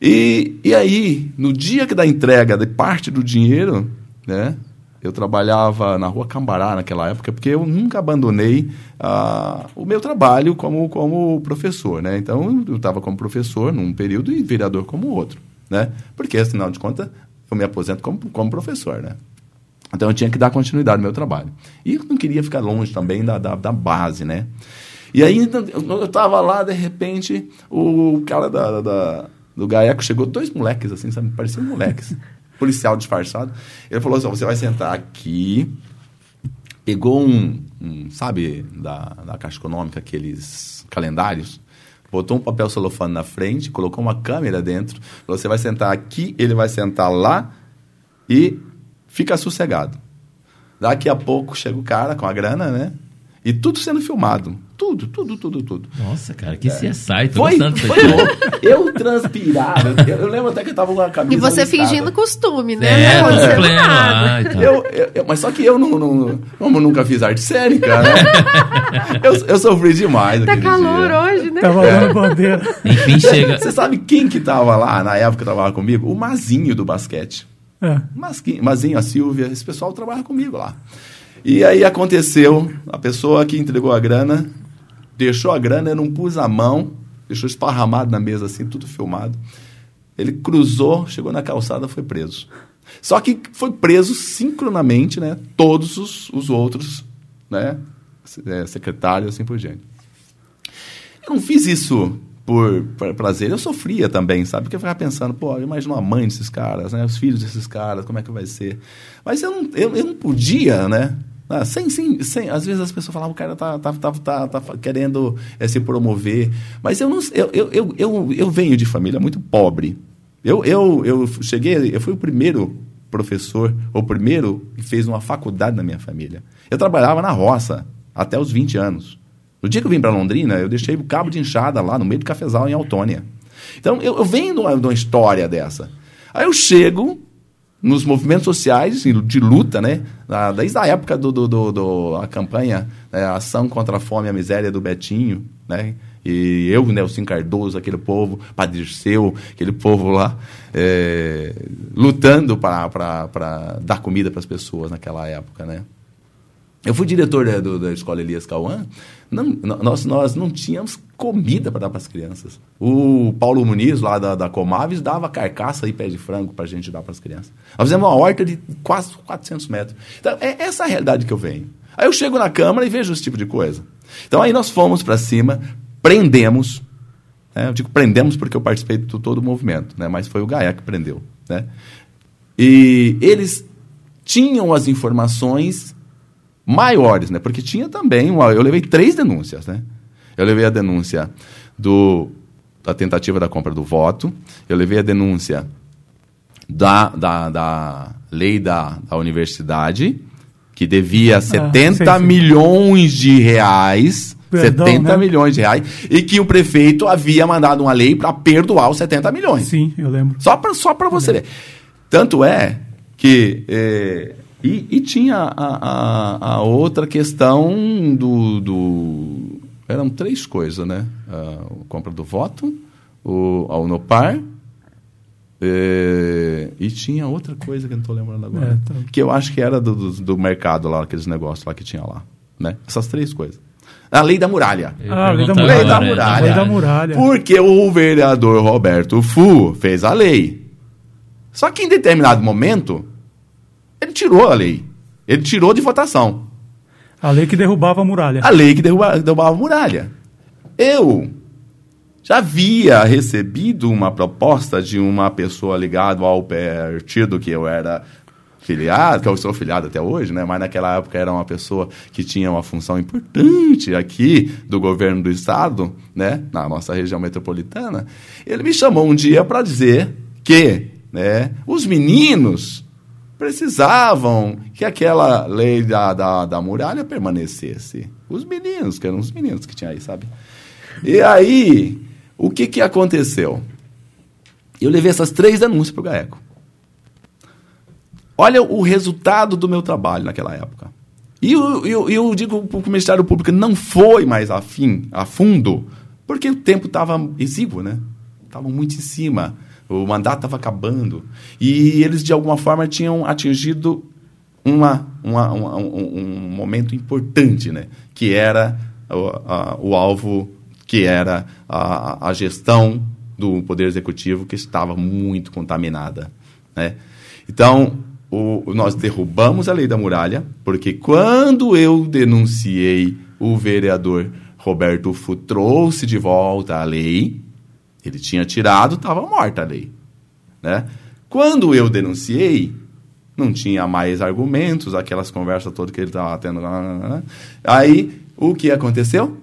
E, 0.00 0.56
e 0.64 0.74
aí, 0.74 1.30
no 1.38 1.52
dia 1.52 1.86
que 1.86 1.94
da 1.94 2.06
entrega 2.06 2.56
de 2.56 2.66
parte 2.66 3.10
do 3.10 3.22
dinheiro, 3.22 3.90
né? 4.26 4.56
Eu 5.02 5.10
trabalhava 5.12 5.98
na 5.98 6.06
rua 6.06 6.26
Cambará 6.26 6.76
naquela 6.76 7.08
época, 7.10 7.32
porque 7.32 7.48
eu 7.48 7.66
nunca 7.66 7.98
abandonei 7.98 8.70
ah, 9.00 9.66
o 9.74 9.84
meu 9.84 10.00
trabalho 10.00 10.54
como, 10.54 10.88
como 10.88 11.40
professor, 11.40 12.00
né? 12.00 12.16
Então, 12.18 12.64
eu 12.68 12.76
estava 12.76 13.00
como 13.00 13.16
professor 13.16 13.72
num 13.72 13.92
período 13.92 14.30
e 14.30 14.42
vereador 14.42 14.84
como 14.84 15.08
outro, 15.08 15.40
né? 15.68 15.90
Porque, 16.14 16.38
afinal 16.38 16.70
de 16.70 16.78
contas, 16.78 17.08
eu 17.50 17.56
me 17.56 17.64
aposento 17.64 18.00
como, 18.02 18.18
como 18.30 18.48
professor, 18.50 19.02
né? 19.02 19.16
Então, 19.94 20.08
eu 20.08 20.14
tinha 20.14 20.30
que 20.30 20.38
dar 20.38 20.50
continuidade 20.50 20.98
ao 20.98 21.02
meu 21.02 21.12
trabalho. 21.12 21.52
E 21.84 21.96
eu 21.96 22.04
não 22.04 22.16
queria 22.16 22.42
ficar 22.42 22.60
longe 22.60 22.92
também 22.92 23.24
da, 23.24 23.38
da, 23.38 23.56
da 23.56 23.72
base, 23.72 24.24
né? 24.24 24.46
E 25.12 25.22
aí, 25.22 25.36
então, 25.36 25.64
eu 25.68 26.04
estava 26.04 26.40
lá, 26.40 26.62
de 26.62 26.72
repente, 26.72 27.50
o 27.68 28.22
cara 28.24 28.48
da, 28.48 28.80
da- 28.80 29.24
do 29.54 29.66
Gaeco 29.66 30.02
chegou, 30.02 30.24
dois 30.24 30.48
moleques, 30.50 30.90
assim, 30.92 31.10
sabe? 31.10 31.30
Pareciam 31.36 31.64
moleques. 31.64 32.16
Policial 32.62 32.96
disfarçado. 32.96 33.52
Ele 33.90 34.00
falou 34.00 34.16
assim: 34.16 34.28
você 34.28 34.44
vai 34.44 34.54
sentar 34.54 34.94
aqui. 34.94 35.68
Pegou 36.84 37.24
um, 37.24 37.64
um, 37.80 38.10
sabe, 38.10 38.62
da, 38.62 39.16
da 39.26 39.38
Caixa 39.38 39.58
Econômica, 39.58 39.98
aqueles 39.98 40.86
calendários. 40.88 41.60
Botou 42.10 42.36
um 42.36 42.40
papel 42.40 42.68
celofane 42.68 43.14
na 43.14 43.24
frente, 43.24 43.70
colocou 43.70 44.02
uma 44.02 44.20
câmera 44.20 44.62
dentro. 44.62 45.00
Você 45.26 45.48
vai 45.48 45.58
sentar 45.58 45.92
aqui, 45.92 46.36
ele 46.38 46.54
vai 46.54 46.68
sentar 46.68 47.10
lá 47.10 47.52
e 48.28 48.58
fica 49.08 49.36
sossegado. 49.36 49.98
Daqui 50.78 51.08
a 51.08 51.16
pouco 51.16 51.56
chega 51.56 51.78
o 51.78 51.82
cara 51.82 52.14
com 52.14 52.26
a 52.26 52.32
grana, 52.32 52.70
né? 52.70 52.92
E 53.44 53.52
tudo 53.52 53.78
sendo 53.78 54.00
filmado. 54.00 54.58
Tudo, 54.82 55.06
tudo, 55.06 55.36
tudo, 55.36 55.62
tudo. 55.62 55.88
Nossa, 55.96 56.34
cara, 56.34 56.56
que 56.56 56.68
CSI. 56.68 57.28
Tô 57.32 57.34
Foi, 57.44 57.50
gostando 57.56 57.78
foi 57.78 58.02
louco. 58.02 58.36
Eu 58.60 58.92
transpirava. 58.92 59.94
Eu, 60.08 60.16
eu 60.16 60.26
lembro 60.28 60.48
até 60.50 60.64
que 60.64 60.70
eu 60.70 60.74
tava 60.74 60.92
com 60.92 61.00
a 61.00 61.08
camisa 61.08 61.34
E 61.36 61.40
você 61.40 61.60
listada. 61.62 61.88
fingindo 61.88 62.10
costume, 62.12 62.74
né? 62.74 63.02
É, 63.14 63.20
Não 63.22 63.28
aconteceu 63.28 63.60
nada. 63.60 64.22
lá 64.26 64.40
e 64.40 64.44
tal. 64.46 64.62
Eu, 64.62 64.84
eu- 65.14 65.24
mas 65.26 65.38
só 65.38 65.52
que 65.52 65.64
eu 65.64 65.78
não, 65.78 65.90
não, 65.98 66.40
como 66.58 66.78
eu 66.78 66.80
nunca 66.82 67.04
fiz 67.04 67.22
arte 67.22 67.40
cênica, 67.40 68.02
né? 68.02 68.10
eu, 69.22 69.34
eu 69.46 69.58
sofri 69.58 69.94
demais 69.94 70.44
Tá 70.44 70.56
calor 70.56 71.06
dia. 71.06 71.20
hoje, 71.20 71.50
né? 71.52 71.60
Tava 71.60 71.82
dando 71.82 72.14
bandeira. 72.14 72.60
Enfim, 72.84 73.20
chega. 73.20 73.58
Você 73.58 73.70
sabe 73.70 73.98
quem 73.98 74.28
que 74.28 74.40
tava 74.40 74.74
lá 74.76 75.04
na 75.04 75.16
época 75.16 75.38
que 75.38 75.44
trabalhava 75.44 75.72
comigo? 75.74 76.10
O 76.10 76.16
Mazinho 76.16 76.74
do 76.74 76.84
basquete. 76.84 77.46
É. 77.80 78.00
Masquinho, 78.16 78.62
Mazinho, 78.64 78.98
a 78.98 79.02
Silvia, 79.02 79.46
esse 79.46 79.64
pessoal 79.64 79.92
trabalha 79.92 80.24
comigo 80.24 80.56
lá. 80.56 80.74
E 81.44 81.64
aí 81.64 81.84
aconteceu, 81.84 82.70
a 82.88 82.98
pessoa 82.98 83.44
que 83.44 83.58
entregou 83.58 83.90
a 83.92 83.98
grana, 83.98 84.46
deixou 85.16 85.50
a 85.50 85.58
grana, 85.58 85.90
eu 85.90 85.96
não 85.96 86.10
pus 86.10 86.36
a 86.36 86.48
mão, 86.48 86.92
deixou 87.28 87.46
esparramado 87.46 88.10
na 88.10 88.20
mesa 88.20 88.46
assim, 88.46 88.66
tudo 88.66 88.86
filmado. 88.86 89.38
Ele 90.16 90.32
cruzou, 90.32 91.06
chegou 91.06 91.32
na 91.32 91.42
calçada, 91.42 91.88
foi 91.88 92.02
preso. 92.02 92.48
Só 93.00 93.20
que 93.20 93.40
foi 93.52 93.72
preso 93.72 94.14
sincronamente, 94.14 95.18
né? 95.18 95.38
Todos 95.56 95.96
os, 95.96 96.28
os 96.30 96.50
outros, 96.50 97.04
né? 97.50 97.78
é, 98.46 98.66
secretários, 98.66 99.34
assim 99.34 99.44
por 99.44 99.58
diante. 99.58 99.80
Eu 101.26 101.34
não 101.34 101.40
fiz 101.40 101.66
isso 101.66 102.18
por, 102.44 102.84
por 102.96 103.14
prazer, 103.14 103.50
eu 103.50 103.58
sofria 103.58 104.08
também, 104.08 104.44
sabe? 104.44 104.64
Porque 104.64 104.76
eu 104.76 104.80
ficava 104.80 104.98
pensando, 104.98 105.32
pô, 105.32 105.58
imagina 105.58 105.96
a 105.96 106.00
mãe 106.00 106.24
desses 106.24 106.48
caras, 106.48 106.92
né? 106.92 107.04
Os 107.04 107.16
filhos 107.16 107.40
desses 107.40 107.66
caras, 107.66 108.04
como 108.04 108.18
é 108.18 108.22
que 108.22 108.30
vai 108.30 108.46
ser? 108.46 108.78
Mas 109.24 109.42
eu 109.42 109.50
não, 109.50 109.70
eu, 109.74 109.96
eu 109.96 110.04
não 110.04 110.14
podia, 110.14 110.88
né? 110.88 111.16
Ah, 111.48 111.64
sem, 111.64 111.90
sem, 111.90 112.48
às 112.48 112.64
vezes 112.64 112.80
as 112.80 112.92
pessoas 112.92 113.12
falavam, 113.12 113.32
o 113.32 113.34
cara 113.36 113.54
tá, 113.54 113.78
tá, 113.78 113.92
tá, 113.92 114.12
tá, 114.12 114.48
tá 114.48 114.76
querendo 114.78 115.36
eh, 115.58 115.68
se 115.68 115.80
promover. 115.80 116.50
Mas 116.82 117.00
eu, 117.00 117.08
não, 117.08 117.18
eu, 117.32 117.50
eu, 117.52 117.72
eu, 117.72 117.94
eu, 117.98 118.32
eu 118.32 118.50
venho 118.50 118.76
de 118.76 118.86
família 118.86 119.20
muito 119.20 119.38
pobre. 119.38 119.98
Eu, 120.42 120.64
eu, 120.64 121.04
eu 121.04 121.26
cheguei, 121.42 121.94
eu 121.94 122.00
fui 122.00 122.12
o 122.12 122.16
primeiro 122.16 122.76
professor, 123.10 123.74
o 123.92 124.02
primeiro 124.02 124.66
que 124.74 124.82
fez 124.82 125.06
uma 125.06 125.20
faculdade 125.20 125.76
na 125.76 125.82
minha 125.82 125.98
família. 125.98 126.42
Eu 126.70 126.78
trabalhava 126.78 127.20
na 127.20 127.30
roça 127.30 127.86
até 128.14 128.38
os 128.38 128.50
20 128.50 128.78
anos. 128.78 129.18
No 129.60 129.68
dia 129.68 129.80
que 129.80 129.86
eu 129.86 129.90
vim 129.90 130.00
para 130.00 130.10
Londrina, 130.10 130.54
eu 130.54 130.68
deixei 130.68 130.96
o 130.96 131.04
cabo 131.04 131.30
de 131.30 131.38
enxada 131.38 131.80
lá 131.80 131.98
no 131.98 132.04
meio 132.04 132.18
do 132.18 132.24
cafezal 132.24 132.68
em 132.68 132.72
Autônia. 132.72 133.22
Então, 133.78 134.00
eu, 134.02 134.16
eu 134.16 134.24
venho 134.24 134.54
de 134.54 134.60
uma, 134.60 134.76
de 134.76 134.86
uma 134.86 134.92
história 134.92 135.48
dessa. 135.48 135.90
Aí 136.34 136.44
eu 136.44 136.52
chego, 136.52 137.20
nos 137.82 138.04
movimentos 138.04 138.44
sociais 138.44 139.02
de 139.02 139.40
luta, 139.40 139.80
né? 139.82 140.02
Desde 140.54 140.78
a 140.78 140.86
época 140.86 141.18
do, 141.18 141.32
do, 141.32 141.48
do, 141.48 141.72
do 141.72 142.16
a 142.16 142.28
campanha, 142.28 142.88
né? 143.10 143.24
a 143.24 143.36
ação 143.36 143.68
contra 143.68 143.96
a 143.96 144.00
fome 144.00 144.28
e 144.28 144.30
a 144.30 144.32
miséria 144.32 144.70
do 144.70 144.80
Betinho, 144.80 145.44
né? 145.68 145.94
E 146.24 146.68
eu, 146.70 146.86
Nelson 146.86 147.24
Cardoso, 147.24 147.76
aquele 147.76 147.98
povo, 147.98 148.38
Padre 148.54 148.86
Seu, 148.86 149.34
aquele 149.50 149.72
povo 149.72 150.10
lá, 150.10 150.38
é, 150.72 151.52
lutando 151.92 152.56
para 152.56 153.80
dar 153.82 154.00
comida 154.00 154.30
para 154.30 154.38
as 154.38 154.46
pessoas 154.46 154.92
naquela 154.92 155.26
época, 155.26 155.66
né? 155.66 155.82
Eu 156.84 156.94
fui 156.94 157.06
diretor 157.06 157.44
da, 157.46 157.78
da 157.78 157.92
escola 157.92 158.20
Elias 158.20 158.46
Cauã, 158.46 158.86
nós, 159.30 160.04
nós 160.04 160.34
não 160.34 160.50
tínhamos 160.50 160.98
comida 161.22 161.70
para 161.70 161.82
dar 161.82 161.88
para 161.88 161.98
as 161.98 162.08
crianças. 162.08 162.58
O 162.80 163.32
Paulo 163.38 163.64
Muniz, 163.64 164.00
lá 164.00 164.18
da, 164.18 164.34
da 164.34 164.48
Comaves, 164.48 165.00
dava 165.00 165.28
carcaça 165.28 165.86
e 165.86 165.92
pé 165.92 166.08
de 166.08 166.18
frango 166.18 166.52
para 166.52 166.64
a 166.64 166.68
gente 166.68 166.90
dar 166.90 167.00
para 167.00 167.12
as 167.12 167.20
crianças. 167.20 167.52
Nós 167.78 167.86
fizemos 167.86 168.08
uma 168.08 168.12
horta 168.12 168.44
de 168.44 168.58
quase 168.82 169.12
400 169.24 169.68
metros. 169.68 169.96
Então, 170.18 170.36
é 170.40 170.60
essa 170.64 170.82
a 170.82 170.88
realidade 170.88 171.24
que 171.24 171.32
eu 171.32 171.36
venho. 171.36 171.70
Aí 171.96 172.08
eu 172.08 172.12
chego 172.12 172.40
na 172.40 172.50
Câmara 172.50 172.84
e 172.84 172.90
vejo 172.90 173.12
esse 173.12 173.22
tipo 173.22 173.36
de 173.36 173.46
coisa. 173.46 173.84
Então 174.26 174.42
aí 174.42 174.52
nós 174.52 174.68
fomos 174.68 175.00
para 175.00 175.16
cima, 175.16 175.60
prendemos, 176.02 176.82
né? 177.54 177.68
eu 177.68 177.72
digo 177.72 177.88
prendemos 177.88 178.36
porque 178.36 178.56
eu 178.56 178.60
participei 178.60 178.98
de 178.98 179.06
todo 179.06 179.38
o 179.38 179.42
movimento, 179.42 179.94
né? 179.96 180.08
mas 180.08 180.26
foi 180.26 180.42
o 180.42 180.46
Gaia 180.46 180.72
que 180.72 180.82
prendeu. 180.82 181.22
Né? 181.48 181.66
E 182.58 183.16
eles 183.20 183.64
tinham 184.24 184.74
as 184.74 184.88
informações 184.88 185.94
maiores, 186.66 187.30
né? 187.30 187.38
porque 187.38 187.62
tinha 187.62 187.88
também, 187.88 188.28
uma, 188.28 188.52
eu 188.52 188.62
levei 188.62 188.80
três 188.80 189.14
denúncias. 189.14 189.68
Né? 189.68 189.82
Eu 190.36 190.44
levei 190.44 190.64
a 190.64 190.70
denúncia 190.70 191.30
do, 191.78 192.30
da 192.82 192.94
tentativa 192.94 193.38
da 193.38 193.48
compra 193.48 193.72
do 193.72 193.82
voto, 193.82 194.32
eu 194.68 194.76
levei 194.76 194.98
a 194.98 195.02
denúncia 195.02 195.66
da, 196.68 197.08
da, 197.08 197.50
da 197.50 198.10
lei 198.30 198.58
da, 198.58 198.98
da 199.08 199.16
universidade, 199.16 200.20
que 200.74 200.86
devia 200.86 201.40
70 201.40 202.10
ah, 202.10 202.14
sim, 202.14 202.20
sim. 202.20 202.26
milhões 202.26 203.12
de 203.12 203.38
reais 203.40 204.36
Perdão, 204.52 204.86
70 204.86 205.08
né? 205.08 205.16
milhões 205.16 205.54
de 205.54 205.62
reais, 205.62 205.82
e 206.10 206.20
que 206.20 206.38
o 206.38 206.44
prefeito 206.44 207.08
havia 207.08 207.46
mandado 207.46 207.82
uma 207.82 207.92
lei 207.92 208.14
para 208.14 208.34
perdoar 208.34 208.90
os 208.90 208.98
70 208.98 209.32
milhões. 209.32 209.64
Sim, 209.64 209.94
eu 209.96 210.10
lembro. 210.10 210.36
Só 210.38 210.58
para 210.58 210.74
só 210.74 210.94
você 211.10 211.32
ver. 211.32 211.44
Tanto 212.10 212.44
é 212.44 212.78
que. 213.16 213.64
É, 213.66 214.34
e, 214.62 214.86
e, 214.90 215.00
tinha 215.00 215.36
a, 215.36 215.54
a, 215.56 216.54
a, 216.54 216.62
outra 216.62 217.06
questão 217.06 218.14
do, 218.14 218.60
do. 218.60 219.41
Eram 219.92 220.08
três 220.08 220.46
coisas, 220.46 220.86
né? 220.86 221.06
A 221.28 221.64
compra 221.88 222.12
do 222.12 222.24
voto, 222.24 222.74
o, 223.22 223.66
a 223.68 223.78
Unopar. 223.78 224.38
É, 225.60 226.70
e 226.80 226.90
tinha 226.90 227.26
outra 227.26 227.54
coisa 227.54 227.86
que 227.86 227.92
eu 227.92 227.96
não 227.98 228.02
estou 228.02 228.16
lembrando 228.16 228.46
agora. 228.46 228.80
É, 228.82 228.88
tá. 228.88 228.94
Que 229.12 229.22
eu 229.22 229.30
acho 229.30 229.52
que 229.52 229.60
era 229.60 229.80
do, 229.80 229.94
do, 229.94 230.10
do 230.12 230.38
mercado 230.38 230.88
lá, 230.88 231.02
aqueles 231.02 231.26
negócios 231.26 231.64
lá 231.64 231.74
que 231.74 231.84
tinha 231.84 232.02
lá. 232.02 232.22
Né? 232.58 232.76
Essas 232.86 233.06
três 233.06 233.32
coisas. 233.32 233.60
A 234.10 234.22
lei 234.22 234.38
da 234.38 234.48
muralha. 234.48 234.94
Ah, 235.08 235.28
a 235.28 235.32
lei 235.32 235.46
da 235.46 235.54
muralha. 235.54 235.76
Lei 235.76 235.86
da 235.86 236.00
muralha. 236.00 236.44
Lei 236.44 236.54
da 236.54 236.64
muralha. 236.64 237.14
Porque 237.14 237.60
o 237.60 237.90
vereador 237.90 238.62
Roberto 238.62 239.22
Fu 239.22 239.74
fez 239.74 240.04
a 240.04 240.12
lei. 240.12 240.70
Só 241.52 241.70
que 241.70 241.82
em 241.82 241.88
determinado 241.88 242.42
momento, 242.42 243.04
ele 244.00 244.12
tirou 244.12 244.48
a 244.48 244.54
lei. 244.54 244.84
Ele 245.28 245.42
tirou 245.42 245.72
de 245.72 245.80
votação. 245.80 246.48
A 247.22 247.30
lei 247.30 247.46
que 247.46 247.56
derrubava 247.56 248.00
a 248.00 248.04
muralha. 248.04 248.40
A 248.42 248.50
lei 248.50 248.74
que 248.74 248.82
derrubava, 248.82 249.18
derrubava 249.18 249.54
a 249.54 249.58
muralha. 249.58 250.10
Eu 250.76 251.30
já 252.22 252.38
havia 252.38 253.04
recebido 253.04 253.90
uma 253.90 254.10
proposta 254.10 254.82
de 254.82 254.98
uma 254.98 255.30
pessoa 255.30 255.76
ligada 255.76 256.24
ao 256.24 256.42
partido 256.42 257.38
que 257.38 257.50
eu 257.50 257.66
era 257.66 258.02
filiado, 258.58 259.22
que 259.22 259.28
eu 259.28 259.36
sou 259.36 259.52
filiado 259.52 259.88
até 259.88 260.00
hoje, 260.00 260.32
né? 260.32 260.44
mas 260.44 260.60
naquela 260.60 260.96
época 260.96 261.18
era 261.18 261.32
uma 261.32 261.44
pessoa 261.44 261.88
que 262.12 262.22
tinha 262.22 262.50
uma 262.50 262.62
função 262.62 262.98
importante 262.98 263.94
aqui 263.94 264.52
do 264.68 264.78
governo 264.78 265.22
do 265.22 265.30
estado, 265.30 265.94
né? 266.14 266.42
na 266.52 266.68
nossa 266.68 266.94
região 266.94 267.18
metropolitana, 267.18 268.06
ele 268.46 268.62
me 268.62 268.72
chamou 268.72 269.06
um 269.06 269.14
dia 269.14 269.44
para 269.44 269.62
dizer 269.62 270.14
que 270.44 270.90
né, 271.12 271.50
os 271.66 271.84
meninos 271.84 272.81
precisavam 273.42 274.56
que 274.72 274.84
aquela 274.84 275.48
lei 275.48 275.82
da, 275.82 276.14
da, 276.14 276.46
da 276.46 276.62
muralha 276.62 277.04
permanecesse. 277.04 278.08
Os 278.28 278.44
meninos, 278.44 279.00
que 279.00 279.06
eram 279.08 279.18
os 279.18 279.32
meninos 279.32 279.66
que 279.66 279.74
tinha 279.74 279.90
aí, 279.90 280.00
sabe? 280.00 280.28
E 281.02 281.20
aí, 281.20 282.00
o 282.38 282.48
que, 282.48 282.68
que 282.68 282.80
aconteceu? 282.80 283.60
Eu 284.80 284.90
levei 284.90 285.10
essas 285.10 285.32
três 285.32 285.58
denúncias 285.58 285.90
para 285.90 286.00
o 286.00 286.04
GAECO. 286.04 286.38
Olha 288.38 288.62
o 288.62 288.80
resultado 288.80 289.56
do 289.56 289.68
meu 289.68 289.82
trabalho 289.82 290.22
naquela 290.22 290.54
época. 290.54 290.92
E 291.40 291.52
eu, 291.52 291.84
eu, 291.84 292.08
eu 292.08 292.34
digo 292.36 292.62
para 292.68 292.78
o 292.78 292.82
Ministério 292.86 293.24
Público, 293.24 293.50
não 293.50 293.74
foi 293.74 294.24
mais 294.24 294.52
afim, 294.52 295.08
a 295.10 295.26
fundo, 295.26 295.88
porque 296.28 296.48
o 296.48 296.54
tempo 296.54 296.86
estava 296.86 297.20
exíguo, 297.40 297.82
né? 297.82 297.98
Estava 298.46 298.68
muito 298.68 298.94
em 298.94 299.00
cima. 299.00 299.56
O 299.92 300.06
mandato 300.06 300.38
estava 300.38 300.56
acabando. 300.56 301.24
E 301.60 302.02
eles, 302.02 302.22
de 302.22 302.32
alguma 302.32 302.56
forma, 302.56 302.86
tinham 302.88 303.24
atingido 303.24 304.04
uma, 304.64 305.06
uma, 305.22 305.52
uma 305.52 305.76
um, 305.76 306.18
um, 306.18 306.48
momento 306.50 306.94
importante, 306.94 307.70
né? 307.70 307.86
Que 308.14 308.32
era 308.32 308.78
o, 309.10 309.28
a, 309.46 309.78
o 309.80 309.94
alvo, 309.94 310.50
que 310.86 311.04
era 311.04 311.46
a, 311.68 312.28
a 312.28 312.32
gestão 312.32 313.02
do 313.36 313.62
Poder 313.62 313.86
Executivo, 313.86 314.46
que 314.46 314.54
estava 314.54 314.96
muito 314.96 315.50
contaminada, 315.50 316.30
né? 316.74 316.94
Então, 317.48 317.98
o, 318.30 318.72
nós 318.72 318.94
derrubamos 318.94 319.68
a 319.68 319.72
lei 319.72 319.86
da 319.86 319.96
muralha, 319.98 320.44
porque 320.64 320.94
quando 320.94 321.76
eu 321.76 322.06
denunciei 322.06 323.16
o 323.38 323.56
vereador 323.56 324.30
Roberto 324.56 325.12
Fu 325.12 325.34
trouxe 325.34 326.06
de 326.06 326.16
volta 326.16 326.76
a 326.76 326.84
lei, 326.84 327.40
ele 328.04 328.18
tinha 328.18 328.44
tirado, 328.44 328.96
estava 328.96 329.20
morta 329.22 329.62
a 329.62 329.64
lei. 329.64 329.90
Né? 330.62 330.84
Quando 331.28 331.74
eu 331.74 331.88
denunciei, 331.88 332.74
não 333.36 333.52
tinha 333.52 333.86
mais 333.86 334.20
argumentos, 334.20 334.94
aquelas 334.94 335.30
conversas 335.30 335.72
todas 335.72 335.92
que 335.92 336.00
ele 336.00 336.08
estava 336.08 336.36
tendo. 336.38 336.60
Aí, 337.64 338.20
o 338.36 338.54
que 338.54 338.70
aconteceu? 338.70 339.42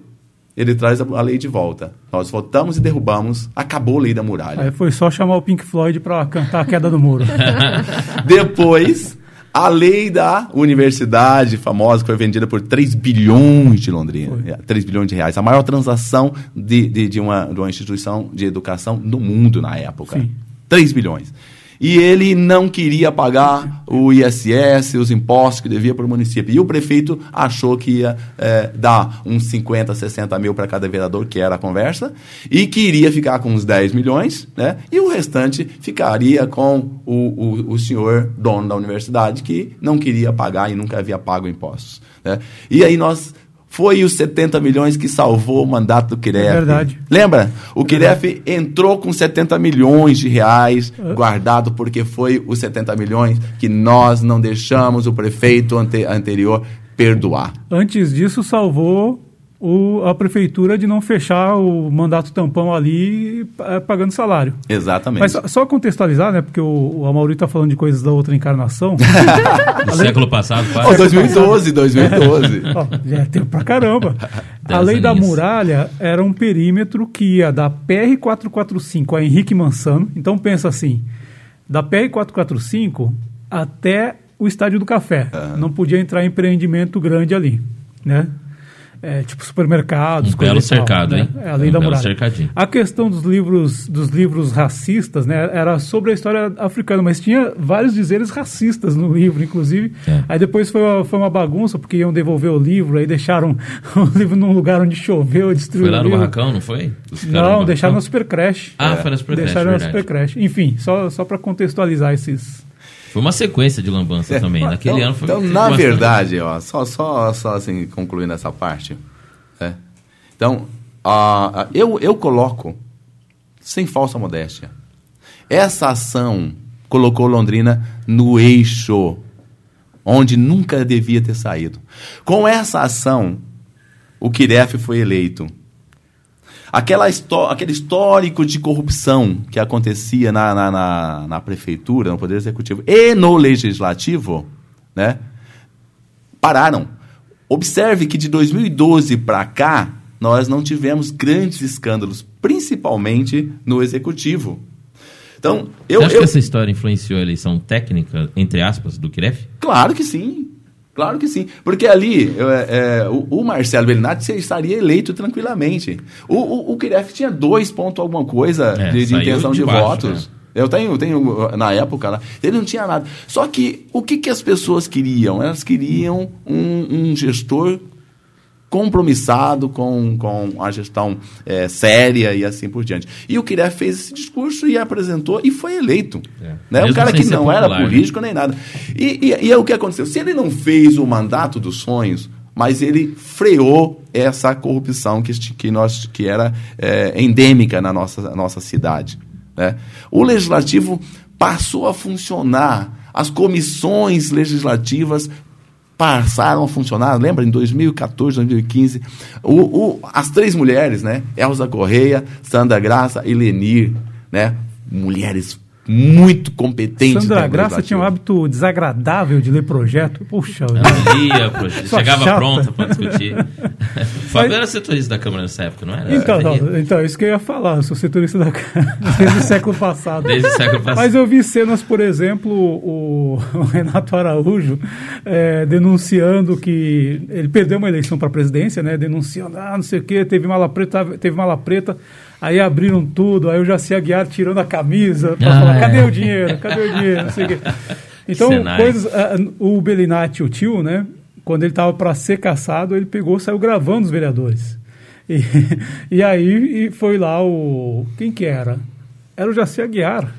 ele 0.56 0.74
traz 0.74 1.00
a 1.00 1.22
lei 1.22 1.38
de 1.38 1.48
volta. 1.48 1.94
Nós 2.12 2.30
votamos 2.30 2.76
e 2.76 2.80
derrubamos, 2.80 3.48
acabou 3.56 3.98
a 3.98 4.02
lei 4.02 4.12
da 4.12 4.22
muralha. 4.22 4.64
Aí 4.64 4.70
foi 4.70 4.90
só 4.90 5.10
chamar 5.10 5.36
o 5.36 5.42
Pink 5.42 5.64
Floyd 5.64 6.00
para 6.00 6.26
cantar 6.26 6.60
a 6.60 6.64
queda 6.66 6.90
do 6.90 6.98
muro. 6.98 7.24
Depois, 8.26 9.16
a 9.52 9.68
lei 9.68 10.10
da 10.10 10.48
universidade 10.54 11.56
famosa, 11.56 12.02
que 12.02 12.06
foi 12.06 12.16
vendida 12.16 12.46
por 12.46 12.60
3 12.60 12.94
bilhões 12.94 13.80
de 13.80 13.90
Londrina, 13.90 14.36
foi. 14.36 14.56
3 14.66 14.84
bilhões 14.84 15.08
de 15.08 15.14
reais. 15.14 15.36
A 15.36 15.42
maior 15.42 15.62
transação 15.62 16.32
de, 16.54 16.88
de, 16.88 17.08
de, 17.08 17.20
uma, 17.20 17.46
de 17.46 17.58
uma 17.58 17.68
instituição 17.68 18.30
de 18.32 18.44
educação 18.44 18.96
no 18.96 19.18
mundo 19.18 19.60
na 19.60 19.76
época. 19.76 20.20
Sim. 20.20 20.30
3 20.68 20.92
bilhões 20.92 21.32
e 21.80 21.96
ele 21.96 22.34
não 22.34 22.68
queria 22.68 23.10
pagar 23.10 23.82
o 23.86 24.12
ISS, 24.12 24.94
os 24.94 25.10
impostos 25.10 25.62
que 25.62 25.68
devia 25.68 25.94
para 25.94 26.04
o 26.04 26.08
município. 26.08 26.54
E 26.54 26.60
o 26.60 26.64
prefeito 26.66 27.18
achou 27.32 27.78
que 27.78 28.00
ia 28.00 28.18
é, 28.36 28.70
dar 28.74 29.22
uns 29.24 29.44
50, 29.44 29.94
60 29.94 30.38
mil 30.38 30.54
para 30.54 30.66
cada 30.66 30.86
vereador, 30.86 31.24
que 31.24 31.40
era 31.40 31.54
a 31.54 31.58
conversa, 31.58 32.12
e 32.50 32.66
queria 32.66 33.10
ficar 33.10 33.38
com 33.38 33.50
uns 33.52 33.64
10 33.64 33.94
milhões, 33.94 34.46
né? 34.54 34.76
e 34.92 35.00
o 35.00 35.08
restante 35.08 35.66
ficaria 35.80 36.46
com 36.46 37.00
o, 37.06 37.14
o, 37.14 37.72
o 37.72 37.78
senhor 37.78 38.30
dono 38.36 38.68
da 38.68 38.76
universidade, 38.76 39.42
que 39.42 39.74
não 39.80 39.98
queria 39.98 40.32
pagar 40.32 40.70
e 40.70 40.74
nunca 40.74 40.98
havia 40.98 41.18
pago 41.18 41.48
impostos. 41.48 42.02
Né? 42.22 42.38
E 42.70 42.84
aí 42.84 42.98
nós 42.98 43.32
foi 43.70 44.02
os 44.02 44.14
70 44.14 44.60
milhões 44.60 44.96
que 44.96 45.08
salvou 45.08 45.62
o 45.62 45.66
mandato 45.66 46.16
do 46.16 46.20
Kiref. 46.20 46.44
É 46.44 46.52
verdade. 46.54 46.98
Lembra? 47.08 47.52
O 47.72 47.82
é 47.82 47.84
Kiref 47.84 48.42
entrou 48.44 48.98
com 48.98 49.12
70 49.12 49.56
milhões 49.60 50.18
de 50.18 50.28
reais 50.28 50.92
é. 50.98 51.14
guardado 51.14 51.70
porque 51.72 52.04
foi 52.04 52.42
os 52.44 52.58
70 52.58 52.96
milhões 52.96 53.38
que 53.60 53.68
nós 53.68 54.22
não 54.22 54.40
deixamos 54.40 55.06
o 55.06 55.12
prefeito 55.12 55.78
ante 55.78 56.04
anterior 56.04 56.66
perdoar. 56.96 57.52
Antes 57.70 58.12
disso, 58.12 58.42
salvou 58.42 59.29
o, 59.60 60.02
a 60.06 60.14
prefeitura 60.14 60.78
de 60.78 60.86
não 60.86 61.02
fechar 61.02 61.54
o 61.56 61.90
mandato 61.90 62.32
tampão 62.32 62.74
ali 62.74 63.46
é, 63.58 63.78
pagando 63.78 64.10
salário. 64.10 64.54
Exatamente. 64.66 65.20
Mas 65.20 65.32
só, 65.32 65.46
só 65.46 65.66
contextualizar, 65.66 66.32
né? 66.32 66.40
Porque 66.40 66.60
o, 66.60 67.00
o 67.00 67.06
Amauri 67.06 67.34
está 67.34 67.46
falando 67.46 67.68
de 67.68 67.76
coisas 67.76 68.02
da 68.02 68.10
outra 68.10 68.34
encarnação. 68.34 68.96
Do 69.84 69.96
século 69.96 70.28
passado, 70.28 70.66
quase. 70.72 70.94
Oh, 70.94 70.96
2012, 70.96 71.72
2012. 71.72 72.62
oh, 72.74 73.08
já 73.08 73.18
é 73.18 73.24
tempo 73.26 73.46
pra 73.46 73.62
caramba. 73.62 74.16
a 74.64 74.80
lei 74.80 74.98
da 74.98 75.14
muralha 75.14 75.90
era 75.98 76.24
um 76.24 76.32
perímetro 76.32 77.06
que 77.06 77.36
ia 77.36 77.52
da 77.52 77.68
PR-445 77.70 79.18
a 79.18 79.22
Henrique 79.22 79.54
Mansano. 79.54 80.10
Então 80.16 80.38
pensa 80.38 80.68
assim, 80.68 81.02
da 81.68 81.82
PR-445 81.82 83.12
até 83.50 84.16
o 84.38 84.48
Estádio 84.48 84.78
do 84.78 84.86
Café. 84.86 85.28
Uhum. 85.34 85.56
Não 85.58 85.70
podia 85.70 86.00
entrar 86.00 86.24
empreendimento 86.24 86.98
grande 86.98 87.34
ali, 87.34 87.60
né? 88.02 88.26
É, 89.02 89.22
tipo 89.22 89.44
supermercados. 89.44 90.34
Um 90.34 90.36
belo 90.36 90.58
e 90.58 90.62
tal, 90.62 90.62
cercado, 90.62 91.14
né? 91.14 91.22
hein? 91.22 91.28
É, 91.42 91.50
além 91.50 91.70
Um 91.70 91.72
da 91.72 91.80
muralha. 91.80 92.02
cercadinho. 92.02 92.50
A 92.54 92.66
questão 92.66 93.08
dos 93.08 93.22
livros, 93.22 93.88
dos 93.88 94.08
livros 94.08 94.52
racistas, 94.52 95.26
né, 95.26 95.48
era 95.52 95.78
sobre 95.78 96.10
a 96.10 96.14
história 96.14 96.52
africana, 96.58 97.02
mas 97.02 97.18
tinha 97.20 97.52
vários 97.56 97.94
dizeres 97.94 98.30
racistas 98.30 98.94
no 98.94 99.12
livro, 99.12 99.42
inclusive. 99.42 99.92
É. 100.06 100.22
Aí 100.28 100.38
depois 100.38 100.70
foi 100.70 100.82
uma, 100.82 101.04
foi 101.04 101.18
uma 101.18 101.30
bagunça, 101.30 101.78
porque 101.78 101.96
iam 101.96 102.12
devolver 102.12 102.50
o 102.50 102.58
livro, 102.58 102.98
aí 102.98 103.06
deixaram 103.06 103.56
o 103.96 104.18
livro 104.18 104.36
num 104.36 104.52
lugar 104.52 104.80
onde 104.80 104.96
choveu, 104.96 105.54
destruíram 105.54 105.90
Foi 105.90 105.98
lá 105.98 106.04
no 106.04 106.10
barracão, 106.10 106.52
não 106.52 106.60
foi? 106.60 106.92
No 107.26 107.32
Não, 107.32 107.64
deixaram 107.64 107.94
na 107.94 108.00
Super 108.00 108.24
Crash. 108.24 108.74
Ah, 108.78 108.96
foi 108.96 109.10
na 109.10 109.16
Super 109.16 109.34
Crash, 109.36 109.44
Deixaram 109.46 109.70
na 109.72 109.78
verdade. 109.78 109.92
Super 109.92 110.04
Crash. 110.04 110.36
Enfim, 110.36 110.74
só, 110.78 111.08
só 111.08 111.24
para 111.24 111.38
contextualizar 111.38 112.12
esses... 112.12 112.68
Foi 113.12 113.20
uma 113.20 113.32
sequência 113.32 113.82
de 113.82 113.90
lambança 113.90 114.38
também. 114.38 114.62
Naquele 114.62 114.96
então, 114.96 115.08
ano 115.08 115.14
foi. 115.16 115.28
Então, 115.28 115.40
na 115.40 115.68
verdade, 115.70 116.38
ó, 116.40 116.60
só, 116.60 116.84
só, 116.84 117.32
só 117.32 117.54
assim, 117.54 117.86
concluindo 117.86 118.32
essa 118.32 118.52
parte. 118.52 118.96
né? 119.58 119.74
Então, 120.36 120.66
ah, 121.04 121.66
eu, 121.74 121.98
eu 121.98 122.14
coloco, 122.14 122.76
sem 123.60 123.86
falsa 123.86 124.18
modéstia, 124.18 124.70
essa 125.48 125.88
ação 125.88 126.52
colocou 126.88 127.26
Londrina 127.26 127.84
no 128.06 128.38
eixo 128.38 129.18
onde 130.04 130.36
nunca 130.36 130.84
devia 130.84 131.20
ter 131.20 131.34
saído. 131.34 131.78
Com 132.24 132.46
essa 132.46 132.80
ação, 132.80 133.38
o 134.18 134.30
Kiref 134.30 134.76
foi 134.78 134.98
eleito. 134.98 135.46
Aquela 136.72 137.06
aquele 137.50 137.72
histórico 137.72 138.46
de 138.46 138.58
corrupção 138.60 139.38
que 139.50 139.58
acontecia 139.58 140.30
na, 140.30 140.54
na, 140.54 140.70
na, 140.70 141.26
na 141.28 141.40
prefeitura, 141.40 142.10
no 142.10 142.18
Poder 142.18 142.36
Executivo 142.36 142.82
e 142.86 143.14
no 143.14 143.36
Legislativo, 143.36 144.46
né, 144.94 145.18
pararam. 146.40 146.88
Observe 147.48 148.06
que 148.06 148.16
de 148.16 148.28
2012 148.28 149.16
para 149.16 149.44
cá, 149.44 149.92
nós 150.20 150.46
não 150.46 150.62
tivemos 150.62 151.10
grandes 151.10 151.60
escândalos, 151.60 152.24
principalmente 152.40 153.52
no 153.66 153.82
Executivo. 153.82 154.60
Então, 155.38 155.70
eu, 155.88 156.00
Você 156.00 156.06
acha 156.06 156.14
eu- 156.14 156.18
que 156.18 156.24
essa 156.24 156.38
história 156.38 156.70
influenciou 156.70 157.18
a 157.18 157.22
eleição 157.22 157.58
técnica, 157.58 158.30
entre 158.36 158.60
aspas, 158.62 158.98
do 158.98 159.08
Kiref? 159.10 159.48
Claro 159.58 159.94
que 159.94 160.04
sim. 160.04 160.49
Claro 160.94 161.18
que 161.18 161.28
sim. 161.28 161.46
Porque 161.64 161.86
ali, 161.86 162.34
é, 162.36 163.02
é, 163.04 163.08
o, 163.08 163.26
o 163.30 163.44
Marcelo 163.44 163.86
Bellinati 163.86 164.32
estaria 164.32 164.76
eleito 164.76 165.14
tranquilamente. 165.14 165.98
O, 166.28 166.36
o, 166.36 166.72
o 166.72 166.76
Kiref 166.76 167.12
tinha 167.12 167.30
dois 167.30 167.70
pontos 167.70 168.00
alguma 168.02 168.24
coisa 168.24 168.74
É, 168.78 168.90
de, 168.90 169.06
de 169.06 169.14
intenção 169.14 169.52
de 169.52 169.60
de, 169.60 169.64
baixo, 169.64 169.80
votos. 169.82 170.26
né? 170.26 170.32
Eu 170.52 170.68
tenho, 170.68 170.98
tenho, 170.98 171.48
na 171.56 171.72
época, 171.72 172.10
lá, 172.10 172.20
ele 172.42 172.56
não 172.56 172.64
tinha 172.64 172.84
nada. 172.84 173.04
Só 173.28 173.46
que 173.46 173.86
o 173.92 174.02
que, 174.02 174.16
que 174.16 174.28
as 174.28 174.42
pessoas 174.42 174.88
queriam? 174.88 175.40
Elas 175.40 175.62
queriam 175.62 176.28
um, 176.44 176.86
um 177.12 177.16
gestor 177.16 177.78
compromissado 178.70 179.68
com, 179.68 180.16
com 180.16 180.62
a 180.62 180.70
gestão 180.70 181.18
é, 181.44 181.68
séria 181.68 182.32
e 182.32 182.44
assim 182.44 182.68
por 182.68 182.84
diante. 182.84 183.06
E 183.28 183.36
o 183.36 183.42
Kiref 183.42 183.76
fez 183.76 183.98
esse 183.98 184.14
discurso 184.14 184.66
e 184.68 184.78
apresentou 184.78 185.40
e 185.42 185.50
foi 185.50 185.76
eleito. 185.76 186.22
É. 186.40 186.54
Né? 186.70 186.80
Um 186.80 186.84
Mesmo 186.84 186.94
cara 186.94 187.12
que 187.12 187.24
não 187.24 187.50
era 187.50 187.62
popular, 187.62 187.80
né? 187.80 187.88
político 187.88 188.20
nem 188.20 188.32
nada. 188.32 188.56
E, 188.96 189.18
e, 189.20 189.46
e 189.46 189.52
é 189.52 189.56
o 189.56 189.64
que 189.64 189.72
aconteceu. 189.72 190.06
Se 190.06 190.20
ele 190.20 190.32
não 190.32 190.48
fez 190.50 190.96
o 190.96 191.04
mandato 191.04 191.58
dos 191.58 191.78
sonhos, 191.78 192.30
mas 192.54 192.80
ele 192.80 193.14
freou 193.16 194.04
essa 194.12 194.54
corrupção 194.54 195.20
que, 195.20 195.32
que, 195.32 195.70
nós, 195.70 196.08
que 196.12 196.28
era 196.28 196.54
é, 196.78 197.20
endêmica 197.20 197.80
na 197.80 197.92
nossa, 197.92 198.34
nossa 198.36 198.60
cidade. 198.60 199.18
Né? 199.56 199.76
O 200.10 200.22
legislativo 200.22 201.00
passou 201.36 201.88
a 201.88 201.94
funcionar, 201.94 203.10
as 203.12 203.30
comissões 203.30 204.30
legislativas 204.30 205.28
passaram 206.00 206.64
a 206.64 206.68
funcionar, 206.68 207.14
lembra, 207.20 207.44
em 207.44 207.50
2014, 207.50 208.36
2015, 208.36 209.02
o, 209.42 209.52
o- 209.60 210.00
as 210.14 210.30
três 210.30 210.54
mulheres, 210.54 211.02
né? 211.02 211.22
Elza 211.36 211.68
Correia, 211.68 212.24
Sandra 212.42 212.80
Graça 212.80 213.22
e 213.26 213.34
Lenir, 213.34 213.92
né? 214.32 214.54
Mulheres 214.90 215.60
muito 215.88 216.52
competentes. 216.52 217.24
Sandra 217.24 217.48
Graça 217.48 217.82
tinha 217.82 217.98
um 217.98 218.02
hábito 218.02 218.46
desagradável 218.48 219.40
de 219.40 219.50
ler 219.50 219.62
projeto. 219.62 220.24
Puxa, 220.24 220.66
Ela 220.68 221.14
lia, 221.16 221.50
Sua 221.86 221.98
chegava 221.98 222.24
chata. 222.24 222.36
pronta 222.36 222.72
para 222.72 222.86
discutir. 222.86 223.34
O 223.90 224.32
Fábio 224.32 224.54
era 224.54 224.66
setorista 224.68 225.16
da 225.16 225.18
Câmara 225.18 225.42
nessa 225.42 225.64
época, 225.64 225.84
não 225.84 225.92
era? 225.92 226.14
Então, 226.14 226.38
Era 226.38 226.48
não, 226.48 226.78
então, 226.78 226.98
é 227.00 227.04
isso 227.04 227.18
que 227.18 227.24
eu 227.24 227.30
ia 227.30 227.38
falar. 227.40 227.76
Eu 227.76 227.82
sou 227.82 227.96
setorista 227.96 228.38
da 228.38 228.52
Câmara 228.52 228.98
desde 229.18 229.38
o 229.38 229.42
século 229.42 229.74
passado. 229.76 230.22
Desde 230.28 230.46
o 230.46 230.50
século 230.52 230.80
passado. 230.80 230.96
Mas 230.96 231.14
eu 231.14 231.26
vi 231.26 231.42
cenas, 231.42 231.82
por 231.82 231.98
exemplo, 231.98 232.52
o, 232.52 233.42
o 233.54 233.62
Renato 233.64 234.14
Araújo 234.14 234.78
é, 235.24 235.66
denunciando 235.66 236.56
que 236.56 237.22
ele 237.28 237.48
perdeu 237.48 237.78
uma 237.78 237.88
eleição 237.88 238.16
para 238.16 238.28
a 238.28 238.30
presidência, 238.30 238.80
né? 238.82 238.96
Denunciando, 238.96 239.58
ah, 239.58 239.72
não 239.74 239.82
sei 239.82 239.98
o 239.98 240.02
quê, 240.04 240.24
teve 240.24 240.46
mala 240.46 240.68
preta, 240.68 241.04
teve 241.18 241.36
mala 241.36 241.56
preta. 241.56 241.96
Aí 242.40 242.58
abriram 242.58 243.04
tudo, 243.04 243.50
aí 243.50 243.60
o 243.60 243.64
Jaci 243.64 243.94
Aguiar 243.94 244.26
tirando 244.26 244.58
a 244.58 244.64
camisa 244.64 245.36
para 245.36 245.50
Ah, 245.54 245.58
falar, 245.60 245.76
é. 245.76 245.80
cadê 245.80 246.02
o 246.02 246.10
dinheiro? 246.10 246.58
Cadê 246.58 246.80
o 246.80 246.94
dinheiro? 246.94 247.22
Não 247.24 247.30
sei 247.30 247.44
o 247.44 247.48
quê. 247.48 247.58
Então, 248.28 248.50
coisas. 248.76 249.12
ah, 249.12 249.34
O 249.58 249.80
Belinati, 249.80 250.42
o 250.44 250.48
tio, 250.48 250.84
né? 250.84 251.04
Quando 251.44 251.64
ele 251.64 251.72
estava 251.72 251.92
para 251.92 252.14
ser 252.14 252.36
caçado, 252.38 252.94
ele 252.94 253.04
pegou, 253.06 253.40
saiu 253.40 253.58
gravando 253.58 254.04
os 254.04 254.10
vereadores. 254.10 254.78
E, 255.28 255.40
e 256.12 256.22
aí 256.22 256.86
e 256.86 256.90
foi 256.92 257.18
lá 257.18 257.42
o. 257.44 258.06
Quem 258.16 258.30
que 258.30 258.44
era? 258.44 258.78
Era 259.36 259.50
o 259.50 259.52
Jaci 259.52 259.82
Aguiar. 259.82 260.32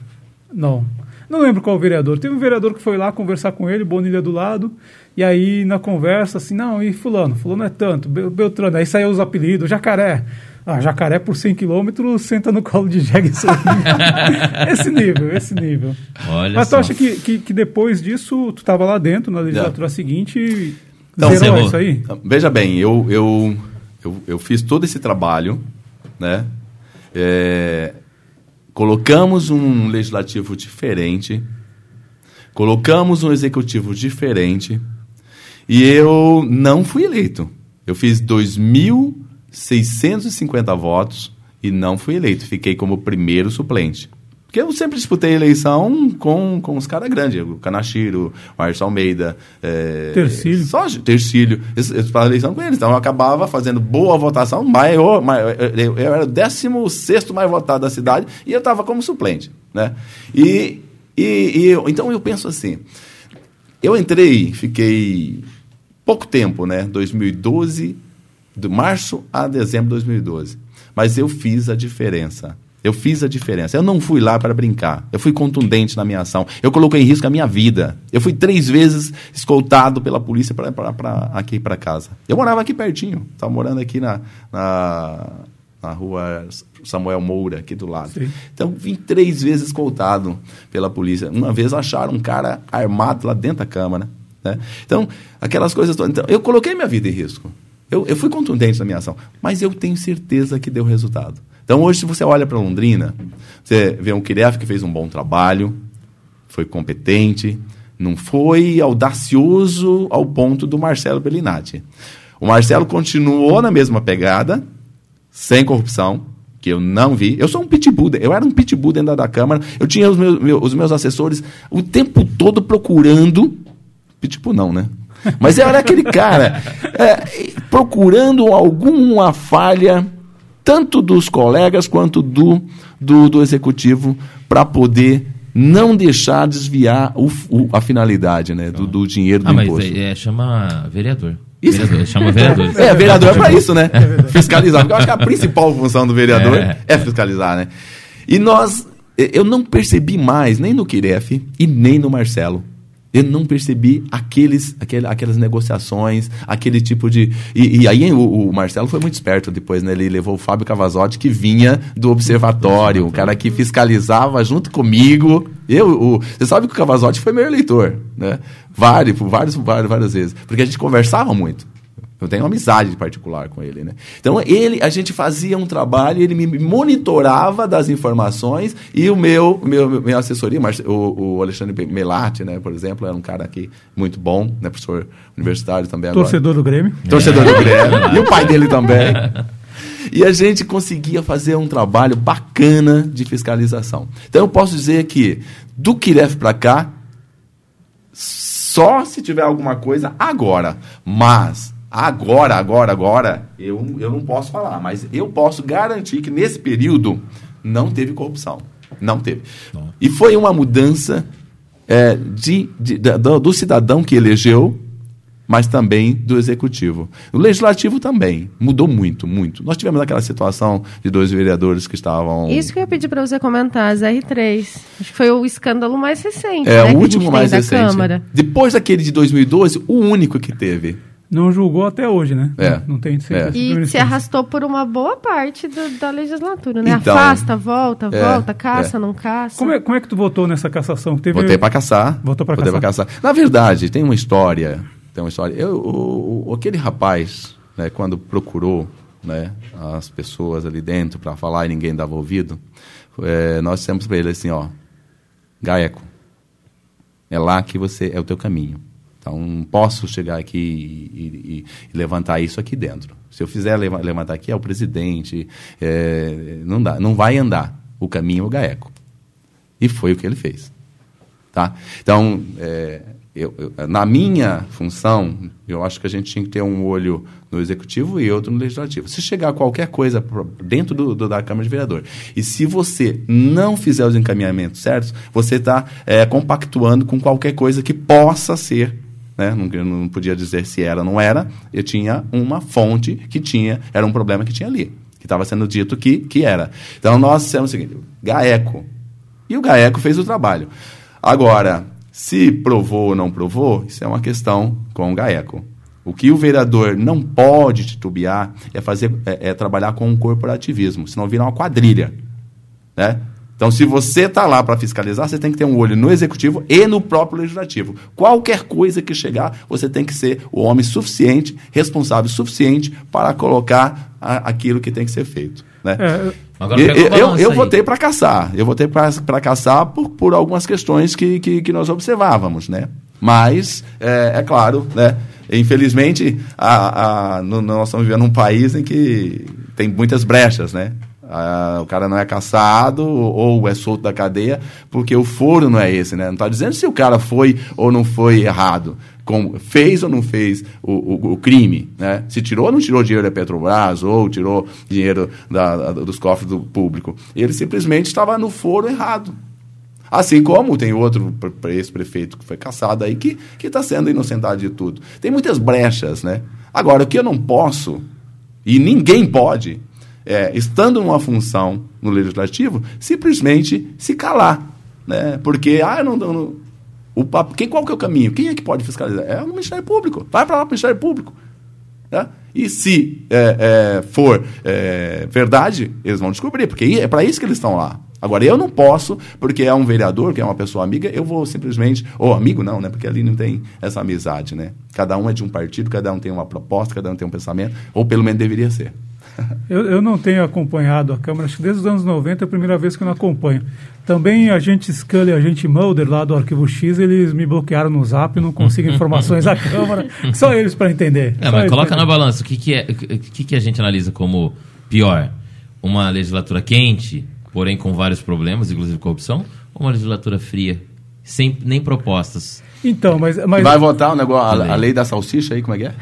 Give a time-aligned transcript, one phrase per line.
[0.54, 0.86] Não.
[1.30, 2.18] Não lembro qual vereador.
[2.18, 4.72] Teve um vereador que foi lá conversar com ele, Bonilha do lado,
[5.18, 7.36] e aí na conversa, assim, não, e fulano?
[7.36, 8.78] Fulano é tanto, Bel- Beltrano.
[8.78, 10.24] Aí saiu os apelidos, Jacaré.
[10.66, 13.32] Ah, jacaré por 100 quilômetros senta no colo de jegue
[14.72, 15.96] esse nível, esse nível.
[16.30, 16.80] Olha Mas tu só.
[16.80, 20.76] acha que, que, que depois disso, tu estava lá dentro, na legislatura seguinte, e
[21.18, 21.92] Então, zerou isso aí?
[21.92, 23.58] Então, Veja bem, eu, eu,
[24.04, 25.60] eu, eu fiz todo esse trabalho,
[26.20, 26.46] né?
[27.14, 27.96] É,
[28.74, 31.42] colocamos um legislativo diferente,
[32.54, 34.80] colocamos um executivo diferente,
[35.68, 37.50] e eu não fui eleito.
[37.88, 38.22] Eu fiz
[39.52, 41.32] 2.650 votos
[41.62, 42.46] e não fui eleito.
[42.46, 44.10] Fiquei como primeiro suplente.
[44.46, 49.38] Porque eu sempre disputei eleição com, com os caras grandes, o Canachiro, o Arson Almeida,
[49.64, 50.66] é, Tercílio.
[50.66, 51.62] Só Tercílio.
[51.74, 52.76] Eu, eu disputada eleição com eles.
[52.76, 57.84] Então eu acabava fazendo boa votação, maior, maior eu, eu era o 16 mais votado
[57.84, 59.50] da cidade e eu estava como suplente.
[59.74, 59.96] Né?
[60.36, 60.82] E,
[61.16, 61.24] e,
[61.56, 62.80] e eu- então eu penso assim:
[63.82, 65.46] eu entrei, fiquei
[66.04, 66.84] pouco tempo, né?
[66.92, 67.96] 2012,
[68.56, 70.58] de março a dezembro de 2012.
[70.96, 72.58] Mas eu fiz a diferença.
[72.84, 73.78] Eu fiz a diferença.
[73.78, 75.08] Eu não fui lá para brincar.
[75.12, 76.48] Eu fui contundente na minha ação.
[76.64, 77.96] Eu coloquei em risco a minha vida.
[78.12, 80.70] Eu fui três vezes escoltado pela polícia para
[81.34, 82.10] aqui para casa.
[82.28, 83.28] Eu morava aqui pertinho.
[83.34, 84.20] Estava morando aqui na,
[84.52, 85.28] na,
[85.82, 86.48] na rua
[86.84, 88.10] Samuel Moura, aqui do lado.
[88.10, 88.32] Sim.
[88.52, 90.40] Então, vim três vezes escoltado
[90.72, 91.30] pela polícia.
[91.30, 94.10] Uma vez acharam um cara armado lá dentro da Câmara.
[94.44, 94.58] Né?
[94.84, 95.08] Então,
[95.40, 96.10] aquelas coisas todas.
[96.10, 97.52] Então, eu coloquei minha vida em risco.
[97.92, 99.16] Eu, eu fui contundente na minha ação.
[99.42, 101.42] Mas eu tenho certeza que deu resultado.
[101.64, 103.14] Então, hoje, se você olha para Londrina,
[103.64, 105.76] você vê um Kiref que fez um bom trabalho,
[106.48, 107.60] foi competente,
[108.00, 111.84] não foi audacioso ao ponto do Marcelo Bellinati.
[112.40, 114.64] O Marcelo continuou na mesma pegada,
[115.30, 116.22] sem corrupção,
[116.60, 117.36] que eu não vi.
[117.40, 120.40] Eu sou um pitbull, eu era um pitbull dentro da Câmara, eu tinha os meus,
[120.42, 123.54] meu- os meus assessores o tempo todo procurando.
[124.20, 124.88] Pitbull não, né?
[125.40, 126.62] Mas era aquele cara
[126.98, 130.06] é, procurando alguma falha,
[130.64, 132.62] tanto dos colegas quanto do,
[133.00, 134.18] do, do executivo,
[134.50, 139.54] para poder não deixar desviar o, o, a finalidade né, do, do dinheiro do Ah,
[139.54, 139.94] mas imposto.
[139.98, 141.38] é, é, chama vereador.
[141.62, 141.78] Isso.
[141.80, 142.66] Vereador, chama vereador.
[142.80, 143.90] É, vereador é para isso, né?
[144.30, 144.82] Fiscalizar.
[144.82, 146.78] Porque eu acho que a principal função do vereador É.
[146.88, 147.68] é, fiscalizar, né?
[148.28, 152.64] E nós, eu não percebi mais, nem no Kiref e nem no Marcelo.
[153.14, 157.32] Eu não percebi aqueles, aquele, aquelas negociações, aquele tipo de.
[157.54, 159.92] E, e aí o, o Marcelo foi muito esperto depois, né?
[159.92, 165.50] Ele levou o Fábio Cavazotti, que vinha do observatório, o cara que fiscalizava junto comigo.
[165.68, 168.40] Eu, o, você sabe que o Cavazotti foi meu eleitor, né?
[168.74, 170.36] Vários, por vários, várias, várias vezes.
[170.48, 171.68] Porque a gente conversava muito.
[172.22, 173.94] Eu tenho uma amizade particular com ele, né?
[174.20, 179.60] Então ele, a gente fazia um trabalho, ele me monitorava das informações e o meu,
[179.64, 184.20] meu minha assessoria, o, o Alexandre Melati, né, por exemplo, era um cara aqui muito
[184.20, 186.24] bom, né, professor universitário também agora.
[186.24, 186.94] Torcedor do Grêmio.
[187.10, 188.16] Torcedor do Grêmio.
[188.16, 189.14] e o pai dele também.
[190.12, 194.08] E a gente conseguia fazer um trabalho bacana de fiscalização.
[194.28, 195.42] Então eu posso dizer que
[195.78, 196.90] do Kiref para cá,
[198.12, 200.78] só se tiver alguma coisa agora.
[201.06, 204.80] Mas agora, agora, agora, eu, eu não posso falar.
[204.80, 207.20] Mas eu posso garantir que nesse período
[207.64, 208.60] não teve corrupção.
[209.00, 209.42] Não teve.
[210.00, 211.26] E foi uma mudança
[211.88, 214.78] é, de, de- da- do, do cidadão que elegeu,
[215.48, 217.10] mas também do executivo.
[217.34, 219.64] O legislativo também mudou muito, muito.
[219.64, 222.50] Nós tivemos aquela situação de dois vereadores que estavam.
[222.50, 224.62] Isso que eu ia pedir para você comentar, as R3.
[225.00, 227.58] Acho que foi o escândalo mais recente, é né, que o a último mais da
[227.58, 227.88] recente.
[227.90, 228.24] Câmara.
[228.34, 230.98] Depois daquele de 2012, o único que teve.
[231.32, 232.52] Não julgou até hoje, né?
[232.58, 232.82] É.
[232.86, 233.20] Não tem É.
[233.22, 233.58] certeza.
[233.58, 236.92] E se arrastou por uma boa parte do- da legislatura, né?
[236.92, 239.00] Então, Afasta, volta, é, volta, caça, é.
[239.00, 239.58] não caça.
[239.58, 241.18] Como é, como é que tu votou nessa cassação?
[241.18, 241.40] Teve...
[241.42, 242.20] Votei para caçar.
[242.22, 243.06] Votou pra Votei caçar.
[243.06, 243.24] caçar.
[243.24, 244.84] Na verdade, tem uma história.
[245.14, 245.54] Tem uma história.
[245.54, 248.86] Eu, o, o- aquele rapaz, né, quando procurou
[249.24, 249.54] né,
[249.96, 252.60] as pessoas ali dentro para falar e ninguém dava ouvido,
[253.22, 254.68] é, nós dissemos para ele assim, ó,
[255.62, 256.02] Gaeco,
[257.30, 258.82] é lá que você é o teu caminho.
[259.22, 263.16] Então, não posso chegar aqui e, e- e levantar isso aqui dentro.
[263.30, 265.48] Se eu fizer leva- levantar aqui, é o presidente,
[265.80, 267.80] é, não dá, não vai andar.
[268.00, 268.92] O caminho é o Gaeco.
[269.80, 270.72] E foi o que ele fez.
[271.54, 271.76] Tá?
[272.02, 273.02] Então, é,
[273.36, 277.24] eu- eu- na minha função, eu acho que a gente tinha que ter um olho
[277.52, 279.08] no executivo e outro no legislativo.
[279.08, 280.24] Se chegar qualquer coisa
[280.64, 282.04] dentro do, do- da Câmara de Vereador,
[282.36, 285.86] e se você não fizer os encaminhamentos certos, você está
[286.30, 288.96] compactuando com qualquer coisa que possa ser.
[289.38, 289.54] Né?
[289.56, 293.40] Não, eu não podia dizer se era ou não era, eu tinha uma fonte que
[293.40, 296.72] tinha, era um problema que tinha ali, que estava sendo dito que, que era.
[297.00, 298.86] Então, nós dissemos o seguinte, GAECO,
[299.50, 300.70] e o GAECO fez o trabalho.
[301.22, 305.64] Agora, se provou ou não provou, isso é uma questão com o GAECO.
[306.04, 311.08] O que o vereador não pode titubear é, fazer, é, é trabalhar com um corporativismo,
[311.08, 312.14] senão vira uma quadrilha.
[312.98, 313.20] Né?
[313.62, 316.64] Então, se você está lá para fiscalizar, você tem que ter um olho no executivo
[316.68, 317.94] e no próprio legislativo.
[318.16, 324.16] Qualquer coisa que chegar, você tem que ser o homem suficiente, responsável suficiente para colocar
[324.20, 325.64] a- aquilo que tem que ser feito.
[325.84, 325.96] Né?
[326.00, 328.52] É, Agora Eu- eu, eu votei para caçar.
[328.56, 332.88] Eu votei para caçar por, por algumas questões que, que, que nós observávamos, né?
[333.20, 335.18] Mas, é, é claro, né?
[335.52, 339.46] Infelizmente, a, a, no- nós estamos vivendo num país em que
[339.76, 340.94] tem muitas brechas, né?
[341.34, 344.60] Ah, o cara não é caçado ou, é solto da cadeia
[344.90, 346.26] porque o foro não é esse, né?
[346.26, 350.22] Não está dizendo se o cara foi ou não foi errado, com, fez ou não
[350.22, 352.24] fez o, o, o crime, né?
[352.28, 356.50] Se tirou ou não tirou dinheiro da Petrobras ou tirou dinheiro da, da- dos cofres
[356.50, 357.16] do público.
[357.34, 359.34] Ele simplesmente estava no foro errado.
[360.10, 364.58] Assim como tem outro pre- pre- ex-prefeito que foi caçado aí que está sendo inocentado
[364.60, 365.02] de tudo.
[365.22, 366.42] Tem muitas brechas, né?
[366.74, 368.02] Agora, o que eu não posso,
[368.66, 369.80] e ninguém pode,
[370.26, 374.76] é, estando numa função no legislativo, simplesmente se calar.
[375.06, 375.40] Né?
[375.44, 376.56] Porque, ah, não, não,
[377.14, 378.32] o papo, quem, qual que é o caminho?
[378.32, 379.26] Quem é que pode fiscalizar?
[379.26, 380.26] É o Ministério Público.
[380.32, 381.34] Vai para lá para o Ministério Público.
[382.10, 382.28] né?
[382.54, 387.46] E se é, é, for é, verdade, eles vão descobrir, porque é para isso que
[387.46, 388.00] eles estão lá.
[388.22, 391.44] Agora, eu não posso, porque é um vereador, que é uma pessoa amiga, eu vou
[391.46, 392.06] simplesmente.
[392.20, 392.88] Ou amigo não, né?
[392.88, 394.74] Porque ali não tem essa amizade, né?
[394.94, 397.32] Cada um é de um partido, cada um tem uma proposta, cada um tem um
[397.32, 398.94] pensamento, ou pelo menos deveria ser.
[399.70, 402.48] Eu, eu não tenho acompanhado a Câmara, acho que desde os anos 90 é a
[402.48, 403.62] primeira vez que eu não acompanho.
[404.06, 407.90] Também a gente Scully e a gente Mulder lá do Arquivo X, eles me bloquearam
[407.90, 411.36] no zap, não consigo informações da Câmara, só eles para entender.
[411.40, 412.42] É, mas coloca na balança.
[412.42, 414.54] O que, que, é, o que, que a gente analisa como
[414.90, 415.32] pior?
[415.82, 420.82] Uma legislatura quente, porém com vários problemas, inclusive corrupção, ou uma legislatura fria,
[421.24, 422.64] sem nem propostas?
[422.84, 423.38] Então, mas.
[423.46, 425.94] mas Vai votar o negócio, a, a lei da salsicha aí, como é que é?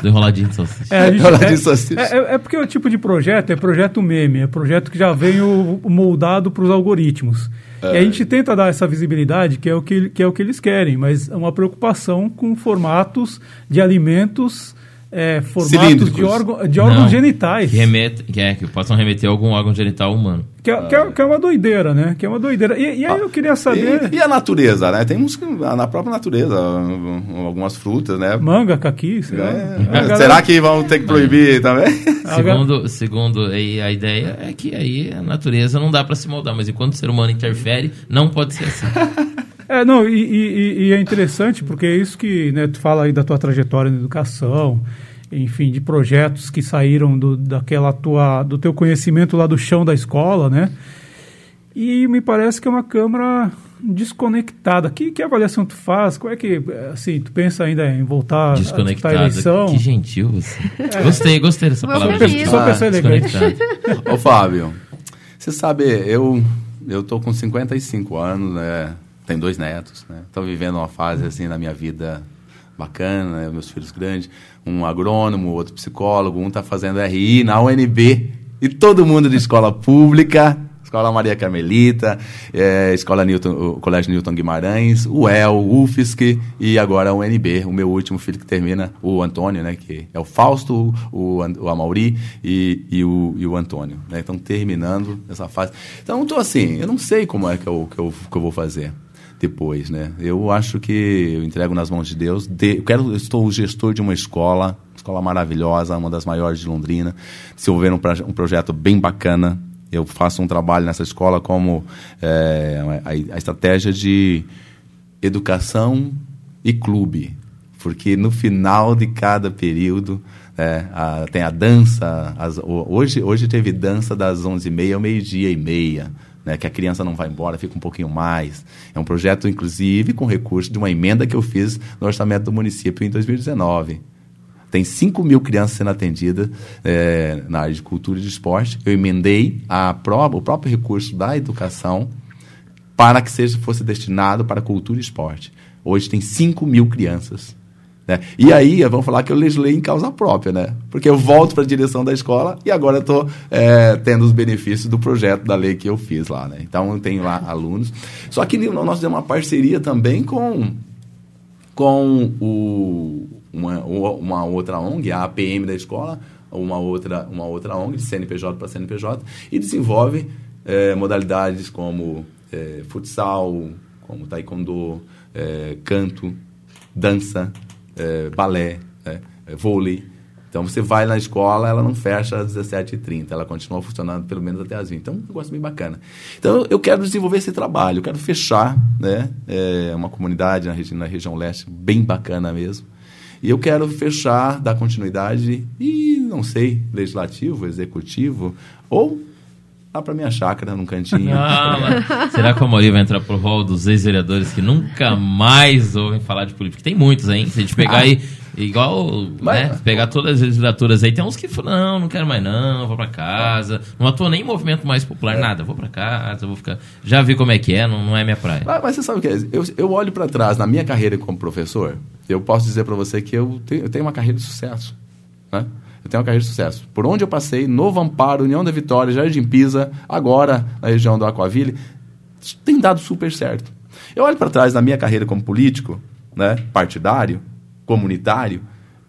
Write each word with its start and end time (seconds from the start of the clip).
Do 0.00 0.08
enroladinho 0.08 0.48
de 0.48 0.54
salsicha. 0.54 0.94
É, 0.94 1.10
gente- 1.12 1.20
Ela 1.26 1.38
é- 1.44 1.52
assim. 1.52 1.94
é- 1.98 2.02
é- 2.16 2.34
é 2.34 2.38
porque 2.38 2.56
o 2.56 2.66
tipo 2.66 2.88
de 2.88 2.96
projeto 2.96 3.50
é 3.50 3.56
projeto 3.56 4.00
meme, 4.00 4.40
é 4.40 4.46
projeto 4.46 4.90
que 4.90 4.98
já 4.98 5.12
vem 5.12 5.40
o, 5.40 5.80
o 5.82 5.90
moldado 5.90 6.50
para 6.50 6.62
os 6.64 6.70
algoritmos. 6.70 7.50
E 7.82 7.86
a 7.96 8.02
gente 8.02 8.24
tenta 8.26 8.54
dar 8.54 8.68
essa 8.68 8.86
visibilidade, 8.86 9.56
que 9.58 9.68
é, 9.68 9.74
o 9.74 9.80
que, 9.80 10.10
que 10.10 10.22
é 10.22 10.26
o 10.26 10.32
que 10.32 10.42
eles 10.42 10.60
querem, 10.60 10.98
mas 10.98 11.30
é 11.30 11.34
uma 11.34 11.50
preocupação 11.50 12.28
com 12.28 12.54
formatos 12.54 13.40
de 13.70 13.80
alimentos, 13.80 14.76
é, 15.10 15.40
formatos 15.40 16.12
de, 16.12 16.22
órgão, 16.22 16.68
de 16.68 16.78
órgãos 16.78 17.00
Não, 17.04 17.08
genitais. 17.08 17.70
Que, 17.70 17.76
remete, 17.78 18.22
que, 18.24 18.38
é, 18.38 18.54
que 18.54 18.66
possam 18.66 18.94
remeter 18.96 19.28
a 19.28 19.32
algum 19.32 19.48
órgão 19.48 19.74
genital 19.74 20.14
humano. 20.14 20.44
Que 20.62 20.70
é, 20.70 20.82
que, 20.86 20.94
é, 20.94 21.10
que 21.10 21.22
é 21.22 21.24
uma 21.24 21.38
doideira, 21.38 21.94
né? 21.94 22.14
Que 22.18 22.26
é 22.26 22.28
uma 22.28 22.38
doideira. 22.38 22.78
E, 22.78 23.00
e 23.00 23.06
aí 23.06 23.18
eu 23.18 23.30
queria 23.30 23.56
saber. 23.56 24.10
E, 24.12 24.16
e 24.16 24.22
a 24.22 24.28
natureza, 24.28 24.90
né? 24.92 25.04
Tem 25.04 25.16
uns 25.16 25.34
que- 25.36 25.44
na 25.46 25.86
própria 25.86 26.12
natureza, 26.12 26.60
um, 26.60 27.46
algumas 27.46 27.76
frutas, 27.76 28.18
né? 28.18 28.36
Manga, 28.36 28.76
caqui, 28.76 29.22
sei. 29.22 29.38
É, 29.38 29.78
galera- 29.90 30.16
Será 30.16 30.42
que 30.42 30.60
vão 30.60 30.84
ter 30.84 30.98
que 31.00 31.06
proibir 31.06 31.62
também? 31.62 31.90
Segundo, 32.34 32.88
segundo 32.88 33.46
aí, 33.46 33.80
a 33.80 33.90
ideia 33.90 34.38
é 34.40 34.52
que 34.52 34.74
aí 34.74 35.12
a 35.16 35.22
natureza 35.22 35.80
não 35.80 35.90
dá 35.90 36.04
pra 36.04 36.14
se 36.14 36.28
moldar, 36.28 36.54
mas 36.54 36.68
enquanto 36.68 36.92
o 36.92 36.96
ser 36.96 37.08
humano 37.08 37.30
interfere, 37.30 37.90
não 38.08 38.28
pode 38.28 38.54
ser 38.54 38.64
assim. 38.64 38.86
É, 39.72 39.84
não, 39.84 40.04
e, 40.08 40.14
e- 40.20 40.82
e 40.88 40.92
é 40.92 41.00
interessante 41.00 41.62
porque 41.62 41.86
é 41.86 41.94
isso 41.94 42.18
que 42.18 42.50
né, 42.50 42.66
tu 42.66 42.80
fala 42.80 43.04
aí 43.04 43.12
da 43.12 43.22
tua 43.22 43.38
trajetória 43.38 43.88
na 43.88 43.98
educação, 43.98 44.80
enfim, 45.32 45.70
de 45.70 45.80
projetos 45.80 46.50
que 46.50 46.62
saíram 46.62 47.18
do, 47.18 47.36
daquela 47.36 47.92
tua, 47.92 48.42
do 48.42 48.58
teu 48.58 48.74
conhecimento 48.74 49.36
lá 49.36 49.46
do 49.46 49.56
chão 49.56 49.84
da 49.84 49.94
escola, 49.94 50.50
né? 50.50 50.72
E 51.74 52.06
me 52.08 52.20
parece 52.20 52.60
que 52.60 52.66
é 52.66 52.70
uma 52.70 52.82
câmara 52.82 53.50
desconectada. 53.82 54.90
Que, 54.90 55.10
que 55.12 55.22
avaliação 55.22 55.64
tu 55.64 55.74
faz? 55.74 56.18
Qual 56.18 56.32
é 56.32 56.36
que, 56.36 56.60
assim, 56.92 57.20
tu 57.20 57.32
pensa 57.32 57.64
ainda 57.64 57.86
em 57.88 58.02
voltar 58.02 58.52
a 58.52 58.54
disputar 58.54 58.80
a 58.80 58.84
Desconectada. 58.84 59.14
eleição? 59.16 59.66
Que 59.66 59.78
gentil 59.78 60.28
você. 60.30 60.58
Gostei, 61.02 61.38
gostei 61.38 61.70
dessa 61.70 61.86
Foi 61.86 61.96
palavra. 61.98 62.28
gentil. 62.28 62.46
Só 62.50 62.64
pessoa 62.64 62.88
elegante. 62.88 63.22
Desconectada. 63.22 64.12
Ô 64.12 64.18
Fábio, 64.18 64.74
você 65.38 65.52
sabe, 65.52 65.84
eu 65.84 66.42
eu 66.88 67.02
tô 67.02 67.20
com 67.20 67.32
55 67.32 68.16
anos, 68.16 68.54
né? 68.54 68.94
Tenho 69.26 69.38
dois 69.38 69.56
netos, 69.56 70.04
né? 70.08 70.22
Tô 70.32 70.42
vivendo 70.42 70.74
uma 70.74 70.88
fase 70.88 71.24
assim 71.24 71.46
na 71.46 71.56
minha 71.56 71.72
vida 71.72 72.20
bacana, 72.80 73.42
né? 73.42 73.50
meus 73.50 73.70
filhos 73.70 73.92
grandes, 73.92 74.28
um 74.66 74.84
agrônomo, 74.84 75.50
outro 75.50 75.74
psicólogo, 75.74 76.40
um 76.40 76.50
tá 76.50 76.62
fazendo 76.62 77.00
RI 77.00 77.44
na 77.44 77.60
UNB 77.60 78.32
e 78.60 78.68
todo 78.68 79.06
mundo 79.06 79.30
de 79.30 79.36
escola 79.36 79.72
pública, 79.72 80.58
Escola 80.82 81.12
Maria 81.12 81.36
Carmelita, 81.36 82.18
eh, 82.52 82.92
Escola 82.92 83.24
Newton, 83.24 83.50
o 83.50 83.80
Colégio 83.80 84.10
Newton 84.10 84.34
Guimarães, 84.34 85.06
o 85.06 85.28
EL, 85.28 85.52
o 85.52 85.84
UFSC 85.84 86.36
e 86.58 86.80
agora 86.80 87.10
a 87.10 87.14
UNB, 87.14 87.64
o 87.64 87.72
meu 87.72 87.88
último 87.88 88.18
filho 88.18 88.40
que 88.40 88.44
termina, 88.44 88.92
o 89.00 89.22
Antônio, 89.22 89.62
né, 89.62 89.76
que 89.76 90.08
é 90.12 90.18
o 90.18 90.24
Fausto, 90.24 90.92
o, 91.12 91.38
o 91.60 91.68
Amauri 91.68 92.18
e, 92.42 92.84
e, 92.90 93.04
o, 93.04 93.34
e 93.38 93.46
o 93.46 93.56
Antônio, 93.56 94.00
né, 94.10 94.18
estão 94.18 94.36
terminando 94.36 95.20
essa 95.28 95.46
fase. 95.46 95.72
Então, 96.02 96.24
estou 96.24 96.38
assim, 96.38 96.80
eu 96.80 96.88
não 96.88 96.98
sei 96.98 97.24
como 97.24 97.48
é 97.48 97.56
que 97.56 97.68
eu, 97.68 97.88
que 97.88 97.98
eu, 97.98 98.12
que 98.28 98.36
eu 98.36 98.42
vou 98.42 98.50
fazer 98.50 98.92
depois, 99.40 99.88
né? 99.90 100.12
Eu 100.18 100.50
acho 100.50 100.78
que 100.78 100.92
eu 100.92 101.42
entrego 101.42 101.74
nas 101.74 101.88
mãos 101.90 102.06
de 102.06 102.14
Deus. 102.14 102.46
De, 102.46 102.76
eu 102.76 102.82
quero, 102.84 103.10
eu 103.10 103.16
estou 103.16 103.44
o 103.46 103.50
gestor 103.50 103.94
de 103.94 104.02
uma 104.02 104.12
escola, 104.12 104.78
escola 104.94 105.20
maravilhosa, 105.22 105.96
uma 105.96 106.10
das 106.10 106.26
maiores 106.26 106.60
de 106.60 106.68
Londrina, 106.68 107.16
desenvolvendo 107.56 107.94
um, 107.94 107.98
proje- 107.98 108.22
um 108.22 108.32
projeto 108.32 108.72
bem 108.72 109.00
bacana. 109.00 109.58
Eu 109.90 110.04
faço 110.06 110.40
um 110.42 110.46
trabalho 110.46 110.84
nessa 110.86 111.02
escola 111.02 111.40
como 111.40 111.84
é, 112.22 113.00
a, 113.04 113.34
a 113.34 113.38
estratégia 113.38 113.92
de 113.92 114.44
educação 115.20 116.12
e 116.64 116.72
clube, 116.72 117.36
porque 117.82 118.16
no 118.16 118.30
final 118.30 118.94
de 118.94 119.06
cada 119.06 119.50
período 119.50 120.20
é, 120.56 120.84
a- 120.92 121.24
tem 121.32 121.42
a 121.42 121.50
dança. 121.50 122.34
as- 122.38 122.60
hoje, 122.62 123.22
hoje 123.22 123.48
teve 123.48 123.72
dança 123.72 124.14
das 124.14 124.40
11h30 124.44 124.94
ao 124.94 125.00
meio-dia 125.00 125.50
e 125.50 125.56
meia. 125.56 126.10
Né, 126.44 126.56
que 126.56 126.66
a 126.66 126.70
criança 126.70 127.04
não 127.04 127.14
vai 127.14 127.28
embora, 127.28 127.58
fica 127.58 127.76
um 127.76 127.80
pouquinho 127.80 128.08
mais. 128.08 128.64
É 128.94 128.98
um 128.98 129.04
projeto, 129.04 129.46
inclusive, 129.46 130.14
com 130.14 130.24
recurso 130.24 130.72
de 130.72 130.78
uma 130.78 130.90
emenda 130.90 131.26
que 131.26 131.36
eu 131.36 131.42
fiz 131.42 131.78
no 132.00 132.06
orçamento 132.06 132.44
do 132.44 132.52
município 132.52 133.04
em 133.04 133.10
2019. 133.10 134.00
Tem 134.70 134.82
5 134.82 135.22
mil 135.22 135.40
crianças 135.40 135.76
sendo 135.76 135.90
atendidas 135.90 136.48
é, 136.82 137.42
na 137.48 137.60
área 137.60 137.74
de 137.74 137.82
cultura 137.82 138.18
e 138.18 138.22
de 138.22 138.28
esporte. 138.28 138.78
Eu 138.86 138.92
emendei 138.94 139.60
a 139.68 139.92
pró- 139.92 140.26
o 140.32 140.40
próprio 140.40 140.70
recurso 140.70 141.14
da 141.14 141.36
educação 141.36 142.08
para 142.96 143.20
que 143.20 143.30
seja, 143.30 143.58
fosse 143.58 143.82
destinado 143.84 144.44
para 144.44 144.62
cultura 144.62 144.98
e 144.98 145.02
esporte. 145.02 145.52
Hoje 145.84 146.08
tem 146.08 146.20
5 146.20 146.66
mil 146.66 146.86
crianças. 146.86 147.54
Né? 148.10 148.20
E 148.36 148.52
aí, 148.52 148.82
vamos 148.82 149.06
falar 149.06 149.22
que 149.22 149.30
eu 149.30 149.36
legislei 149.36 149.72
em 149.72 149.80
causa 149.80 150.10
própria, 150.10 150.52
né? 150.52 150.74
Porque 150.90 151.08
eu 151.08 151.16
volto 151.16 151.54
para 151.54 151.62
a 151.62 151.66
direção 151.66 152.04
da 152.04 152.12
escola 152.12 152.58
e 152.64 152.70
agora 152.70 152.98
estou 152.98 153.28
tendo 154.04 154.24
os 154.24 154.32
benefícios 154.32 154.88
do 154.88 154.98
projeto 154.98 155.44
da 155.44 155.54
lei 155.54 155.76
que 155.76 155.88
eu 155.88 155.96
fiz 155.96 156.26
lá, 156.26 156.48
né? 156.48 156.58
Então, 156.60 156.92
eu 156.92 156.98
tenho 156.98 157.22
lá 157.22 157.40
alunos. 157.46 157.92
Só 158.28 158.44
que 158.44 158.58
nós 158.58 158.98
temos 158.98 159.16
uma 159.16 159.22
parceria 159.22 159.78
também 159.78 160.24
com 160.24 160.72
com 161.80 162.32
o, 162.40 163.26
uma, 163.52 163.78
uma 163.78 164.44
outra 164.44 164.78
ONG, 164.78 165.10
a 165.12 165.22
APM 165.22 165.64
da 165.64 165.74
escola, 165.74 166.20
uma 166.50 166.78
outra, 166.78 167.26
uma 167.30 167.46
outra 167.46 167.74
ONG, 167.74 167.96
de 167.96 168.02
CNPJ 168.02 168.58
para 168.58 168.68
CNPJ, 168.68 169.22
e 169.50 169.58
desenvolve 169.58 170.28
eh, 170.64 170.94
modalidades 170.94 171.70
como 171.70 172.26
eh, 172.52 172.82
futsal, 172.88 173.70
como 174.06 174.26
taekwondo, 174.26 175.00
eh, 175.34 175.78
canto, 175.82 176.34
dança, 176.94 177.50
eh, 178.00 178.30
balé, 178.34 178.78
né, 179.04 179.20
eh, 179.46 179.54
vôlei. 179.54 180.04
Então 180.48 180.66
você 180.66 180.80
vai 180.80 181.06
na 181.06 181.16
escola, 181.16 181.68
ela 181.68 181.82
não 181.82 181.94
fecha 181.94 182.38
às 182.38 182.56
17h30, 182.56 183.30
ela 183.30 183.44
continua 183.44 183.80
funcionando 183.80 184.26
pelo 184.26 184.42
menos 184.42 184.60
até 184.60 184.74
às 184.74 184.90
20 184.90 185.00
Então 185.00 185.14
é 185.14 185.16
um 185.16 185.20
negócio 185.20 185.52
bem 185.52 185.60
bacana. 185.60 186.00
Então 186.38 186.66
eu 186.68 186.80
quero 186.80 187.02
desenvolver 187.02 187.38
esse 187.38 187.52
trabalho, 187.52 187.98
eu 187.98 188.02
quero 188.02 188.18
fechar 188.18 188.76
né, 188.98 189.30
é, 189.46 189.94
uma 189.94 190.08
comunidade 190.08 190.66
na, 190.66 190.74
regi 190.74 190.92
na 190.92 191.06
região 191.06 191.36
leste 191.36 191.70
bem 191.70 192.02
bacana 192.02 192.52
mesmo. 192.52 192.86
E 193.42 193.48
eu 193.48 193.58
quero 193.58 193.86
fechar, 193.88 194.60
dar 194.60 194.74
continuidade 194.74 195.66
e, 195.78 196.18
não 196.20 196.42
sei, 196.42 196.82
legislativo, 196.92 197.66
executivo, 197.66 198.54
ou 198.90 199.18
lá 199.92 200.00
para 200.02 200.14
minha 200.14 200.30
chácara, 200.30 200.76
num 200.76 200.86
cantinho. 200.86 201.32
Ah, 201.36 202.28
será 202.30 202.54
que 202.54 202.62
o 202.62 202.66
Amaury 202.66 202.90
vai 202.90 203.00
entrar 203.02 203.20
pro 203.20 203.36
rol 203.36 203.64
dos 203.64 203.86
ex-vereadores 203.86 204.52
que 204.52 204.62
nunca 204.62 205.16
mais 205.16 205.96
ouvem 205.96 206.20
falar 206.20 206.44
de 206.44 206.54
política? 206.54 206.82
Tem 206.82 206.94
muitos, 206.94 207.28
hein? 207.28 207.46
Se 207.46 207.58
a 207.58 207.62
gente 207.62 207.74
pegar 207.74 207.98
aí, 207.98 208.20
igual, 208.56 209.26
Mas- 209.40 209.70
né? 209.70 209.80
Pegar 209.82 210.06
todas 210.06 210.34
as 210.36 210.40
legislaturas 210.42 211.02
aí, 211.02 211.10
tem 211.12 211.24
uns 211.24 211.36
que 211.36 211.48
falam, 211.48 211.72
não, 211.76 211.98
não 212.00 212.08
quero 212.08 212.26
mais 212.26 212.42
não, 212.42 212.86
vou 212.86 212.96
pra 212.96 213.08
casa. 213.08 213.80
Não 213.98 214.06
atua 214.06 214.30
nem 214.30 214.42
em 214.42 214.44
movimento 214.44 214.86
mais 214.86 215.04
popular, 215.04 215.36
nada. 215.36 215.64
Vou 215.64 215.74
pra 215.74 215.88
casa, 215.88 216.46
vou 216.46 216.54
ficar... 216.54 216.78
Já 217.02 217.20
vi 217.22 217.34
como 217.34 217.50
é 217.50 217.58
que 217.58 217.74
é, 217.74 217.86
não, 217.86 218.04
não 218.04 218.16
é 218.16 218.22
minha 218.22 218.36
praia. 218.36 218.62
Mas, 218.64 218.82
mas 218.82 218.94
você 218.94 219.02
sabe 219.02 219.18
o 219.18 219.22
que 219.22 219.28
é? 219.28 219.38
Eu, 219.52 219.64
eu 219.76 219.90
olho 219.92 220.12
para 220.12 220.28
trás, 220.28 220.56
na 220.56 220.66
minha 220.68 220.84
carreira 220.84 221.18
como 221.18 221.36
professor, 221.36 221.96
eu 222.28 222.40
posso 222.40 222.64
dizer 222.66 222.84
para 222.84 222.94
você 222.94 223.20
que 223.20 223.36
eu 223.36 223.60
tenho, 223.66 223.82
eu 223.84 223.88
tenho 223.90 224.04
uma 224.04 224.12
carreira 224.12 224.36
de 224.36 224.44
sucesso. 224.44 224.96
Né? 225.50 225.64
Eu 226.04 226.10
tenho 226.10 226.20
uma 226.20 226.24
carreira 226.24 226.42
de 226.42 226.48
sucesso. 226.48 226.88
Por 226.94 227.06
onde 227.06 227.22
eu 227.22 227.28
passei, 227.28 227.66
Novo 227.66 228.00
Amparo, 228.00 228.44
União 228.44 228.64
da 228.64 228.70
Vitória, 228.70 229.12
Jardim 229.12 229.42
Pisa, 229.44 229.90
agora 230.08 230.66
na 230.80 230.88
região 230.88 231.18
do 231.18 231.24
Aquaville, 231.26 231.74
tem 232.64 232.78
dado 232.80 233.00
super 233.00 233.30
certo. 233.32 233.70
Eu 234.16 234.24
olho 234.24 234.36
para 234.36 234.48
trás 234.50 234.72
na 234.74 234.80
minha 234.80 234.96
carreira 234.96 235.26
como 235.26 235.42
político, 235.42 236.00
né, 236.34 236.56
partidário, 236.72 237.40
comunitário, 237.84 238.62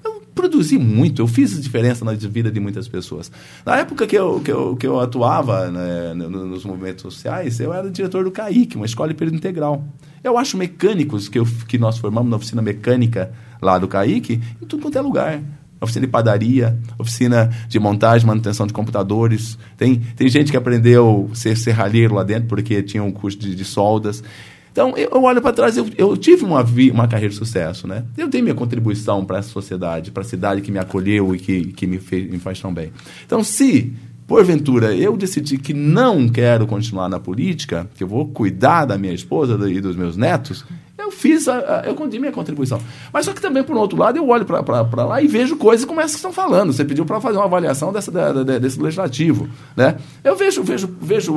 eu 0.04 0.22
produzi 0.34 0.78
muito, 0.78 1.22
eu 1.22 1.28
fiz 1.28 1.62
diferença 1.62 2.04
na 2.04 2.14
vida 2.14 2.52
de 2.52 2.60
muitas 2.60 2.88
pessoas. 2.88 3.32
Na 3.66 3.78
época 3.78 4.08
que 4.08 4.18
eu, 4.18 4.40
que 4.42 4.52
eu, 4.52 4.76
que 4.76 4.86
eu 4.88 5.00
atuava 5.00 5.70
né, 5.70 6.14
no- 6.14 6.30
nos 6.46 6.66
movimentos 6.66 7.02
sociais, 7.04 7.60
eu 7.60 7.74
era 7.74 7.90
diretor 7.92 8.24
do 8.24 8.32
CAIC, 8.32 8.76
uma 8.76 8.86
escola 8.86 9.10
de 9.10 9.16
período 9.16 9.36
integral. 9.38 9.84
Eu 10.24 10.38
acho 10.38 10.58
mecânicos 10.58 11.30
que, 11.30 11.38
eu, 11.40 11.46
que 11.68 11.78
nós 11.78 11.98
formamos 11.98 12.30
na 12.30 12.38
oficina 12.38 12.62
mecânica 12.62 13.32
lá 13.62 13.78
do 13.78 13.88
CAIC 13.88 14.42
em 14.62 14.66
tudo 14.66 14.82
quanto 14.82 14.98
é 14.98 15.02
lugar. 15.02 15.42
Oficina 15.82 16.06
de 16.06 16.12
padaria, 16.12 16.78
oficina 16.98 17.50
de 17.68 17.80
montagem, 17.80 18.28
manutenção 18.28 18.68
de 18.68 18.74
computadores. 18.74 19.58
Tem, 19.76 20.00
tem 20.16 20.30
gente 20.30 20.52
que 20.52 20.58
aprendeu 20.58 21.28
a 21.32 21.36
ser 21.36 21.58
serralheiro 21.58 22.14
lá 22.14 22.24
dentro 22.24 22.48
porque 22.48 22.84
tinha 22.84 23.04
um 23.04 23.12
curso 23.12 23.40
de, 23.40 23.56
de 23.56 23.66
soldas. 23.66 24.24
Então, 24.72 24.96
eu, 24.96 25.10
eu 25.12 25.24
olho 25.24 25.42
para 25.42 25.52
trás, 25.52 25.76
eu, 25.76 25.88
eu 25.98 26.16
tive 26.16 26.46
uma, 26.46 26.64
uma 26.94 27.08
carreira 27.08 27.30
de 27.30 27.36
sucesso, 27.36 27.88
né? 27.88 28.06
Eu 28.18 28.30
dei 28.30 28.42
minha 28.42 28.56
contribuição 28.56 29.26
para 29.26 29.40
essa 29.40 29.50
sociedade, 29.50 30.12
para 30.12 30.22
a 30.22 30.26
cidade 30.26 30.62
que 30.62 30.72
me 30.72 30.80
acolheu 30.80 31.36
e 31.36 31.40
que, 31.40 31.74
que 31.74 31.86
me, 31.86 32.00
fez, 32.00 32.30
me 32.30 32.40
faz 32.40 32.60
tão 32.60 32.74
bem. 32.74 32.92
Então, 33.26 33.44
se, 33.44 33.92
porventura, 34.26 34.96
eu 34.96 35.18
decidir 35.18 35.58
que 35.58 35.74
não 35.74 36.30
quero 36.30 36.66
continuar 36.66 37.10
na 37.10 37.20
política, 37.20 37.90
que 37.96 38.04
eu 38.04 38.08
vou 38.08 38.30
cuidar 38.30 38.86
da 38.86 38.98
minha 38.98 39.14
esposa 39.14 39.60
e 39.70 39.82
dos 39.82 39.98
meus 39.98 40.16
netos, 40.16 40.64
eu 41.12 41.18
fiz, 41.18 41.48
a, 41.48 41.58
a, 41.58 41.84
eu 41.86 41.94
contei 41.94 42.20
minha 42.20 42.32
contribuição. 42.32 42.80
Mas 43.12 43.26
só 43.26 43.34
que 43.34 43.42
também, 43.42 43.62
por 43.64 43.76
outro 43.76 43.98
lado, 43.98 44.18
eu 44.18 44.28
olho 44.28 44.46
para 44.46 45.04
lá 45.04 45.22
e 45.22 45.28
vejo 45.28 45.58
coisas 45.58 45.86
como 45.86 46.00
essas 46.00 46.14
que 46.14 46.18
estão 46.18 46.32
falando. 46.32 46.72
Você 46.72 46.86
pediu 46.86 47.06
para 47.06 47.20
fazer 47.20 47.38
uma 47.38 47.46
avaliação 47.46 47.92
dessa, 47.92 48.10
da, 48.10 48.32
da, 48.32 48.58
desse 48.58 48.82
legislativo. 48.82 49.50
Né? 49.76 49.98
Eu 50.24 50.36
vejo, 50.36 50.64
vejo, 50.64 50.90
vejo 51.02 51.34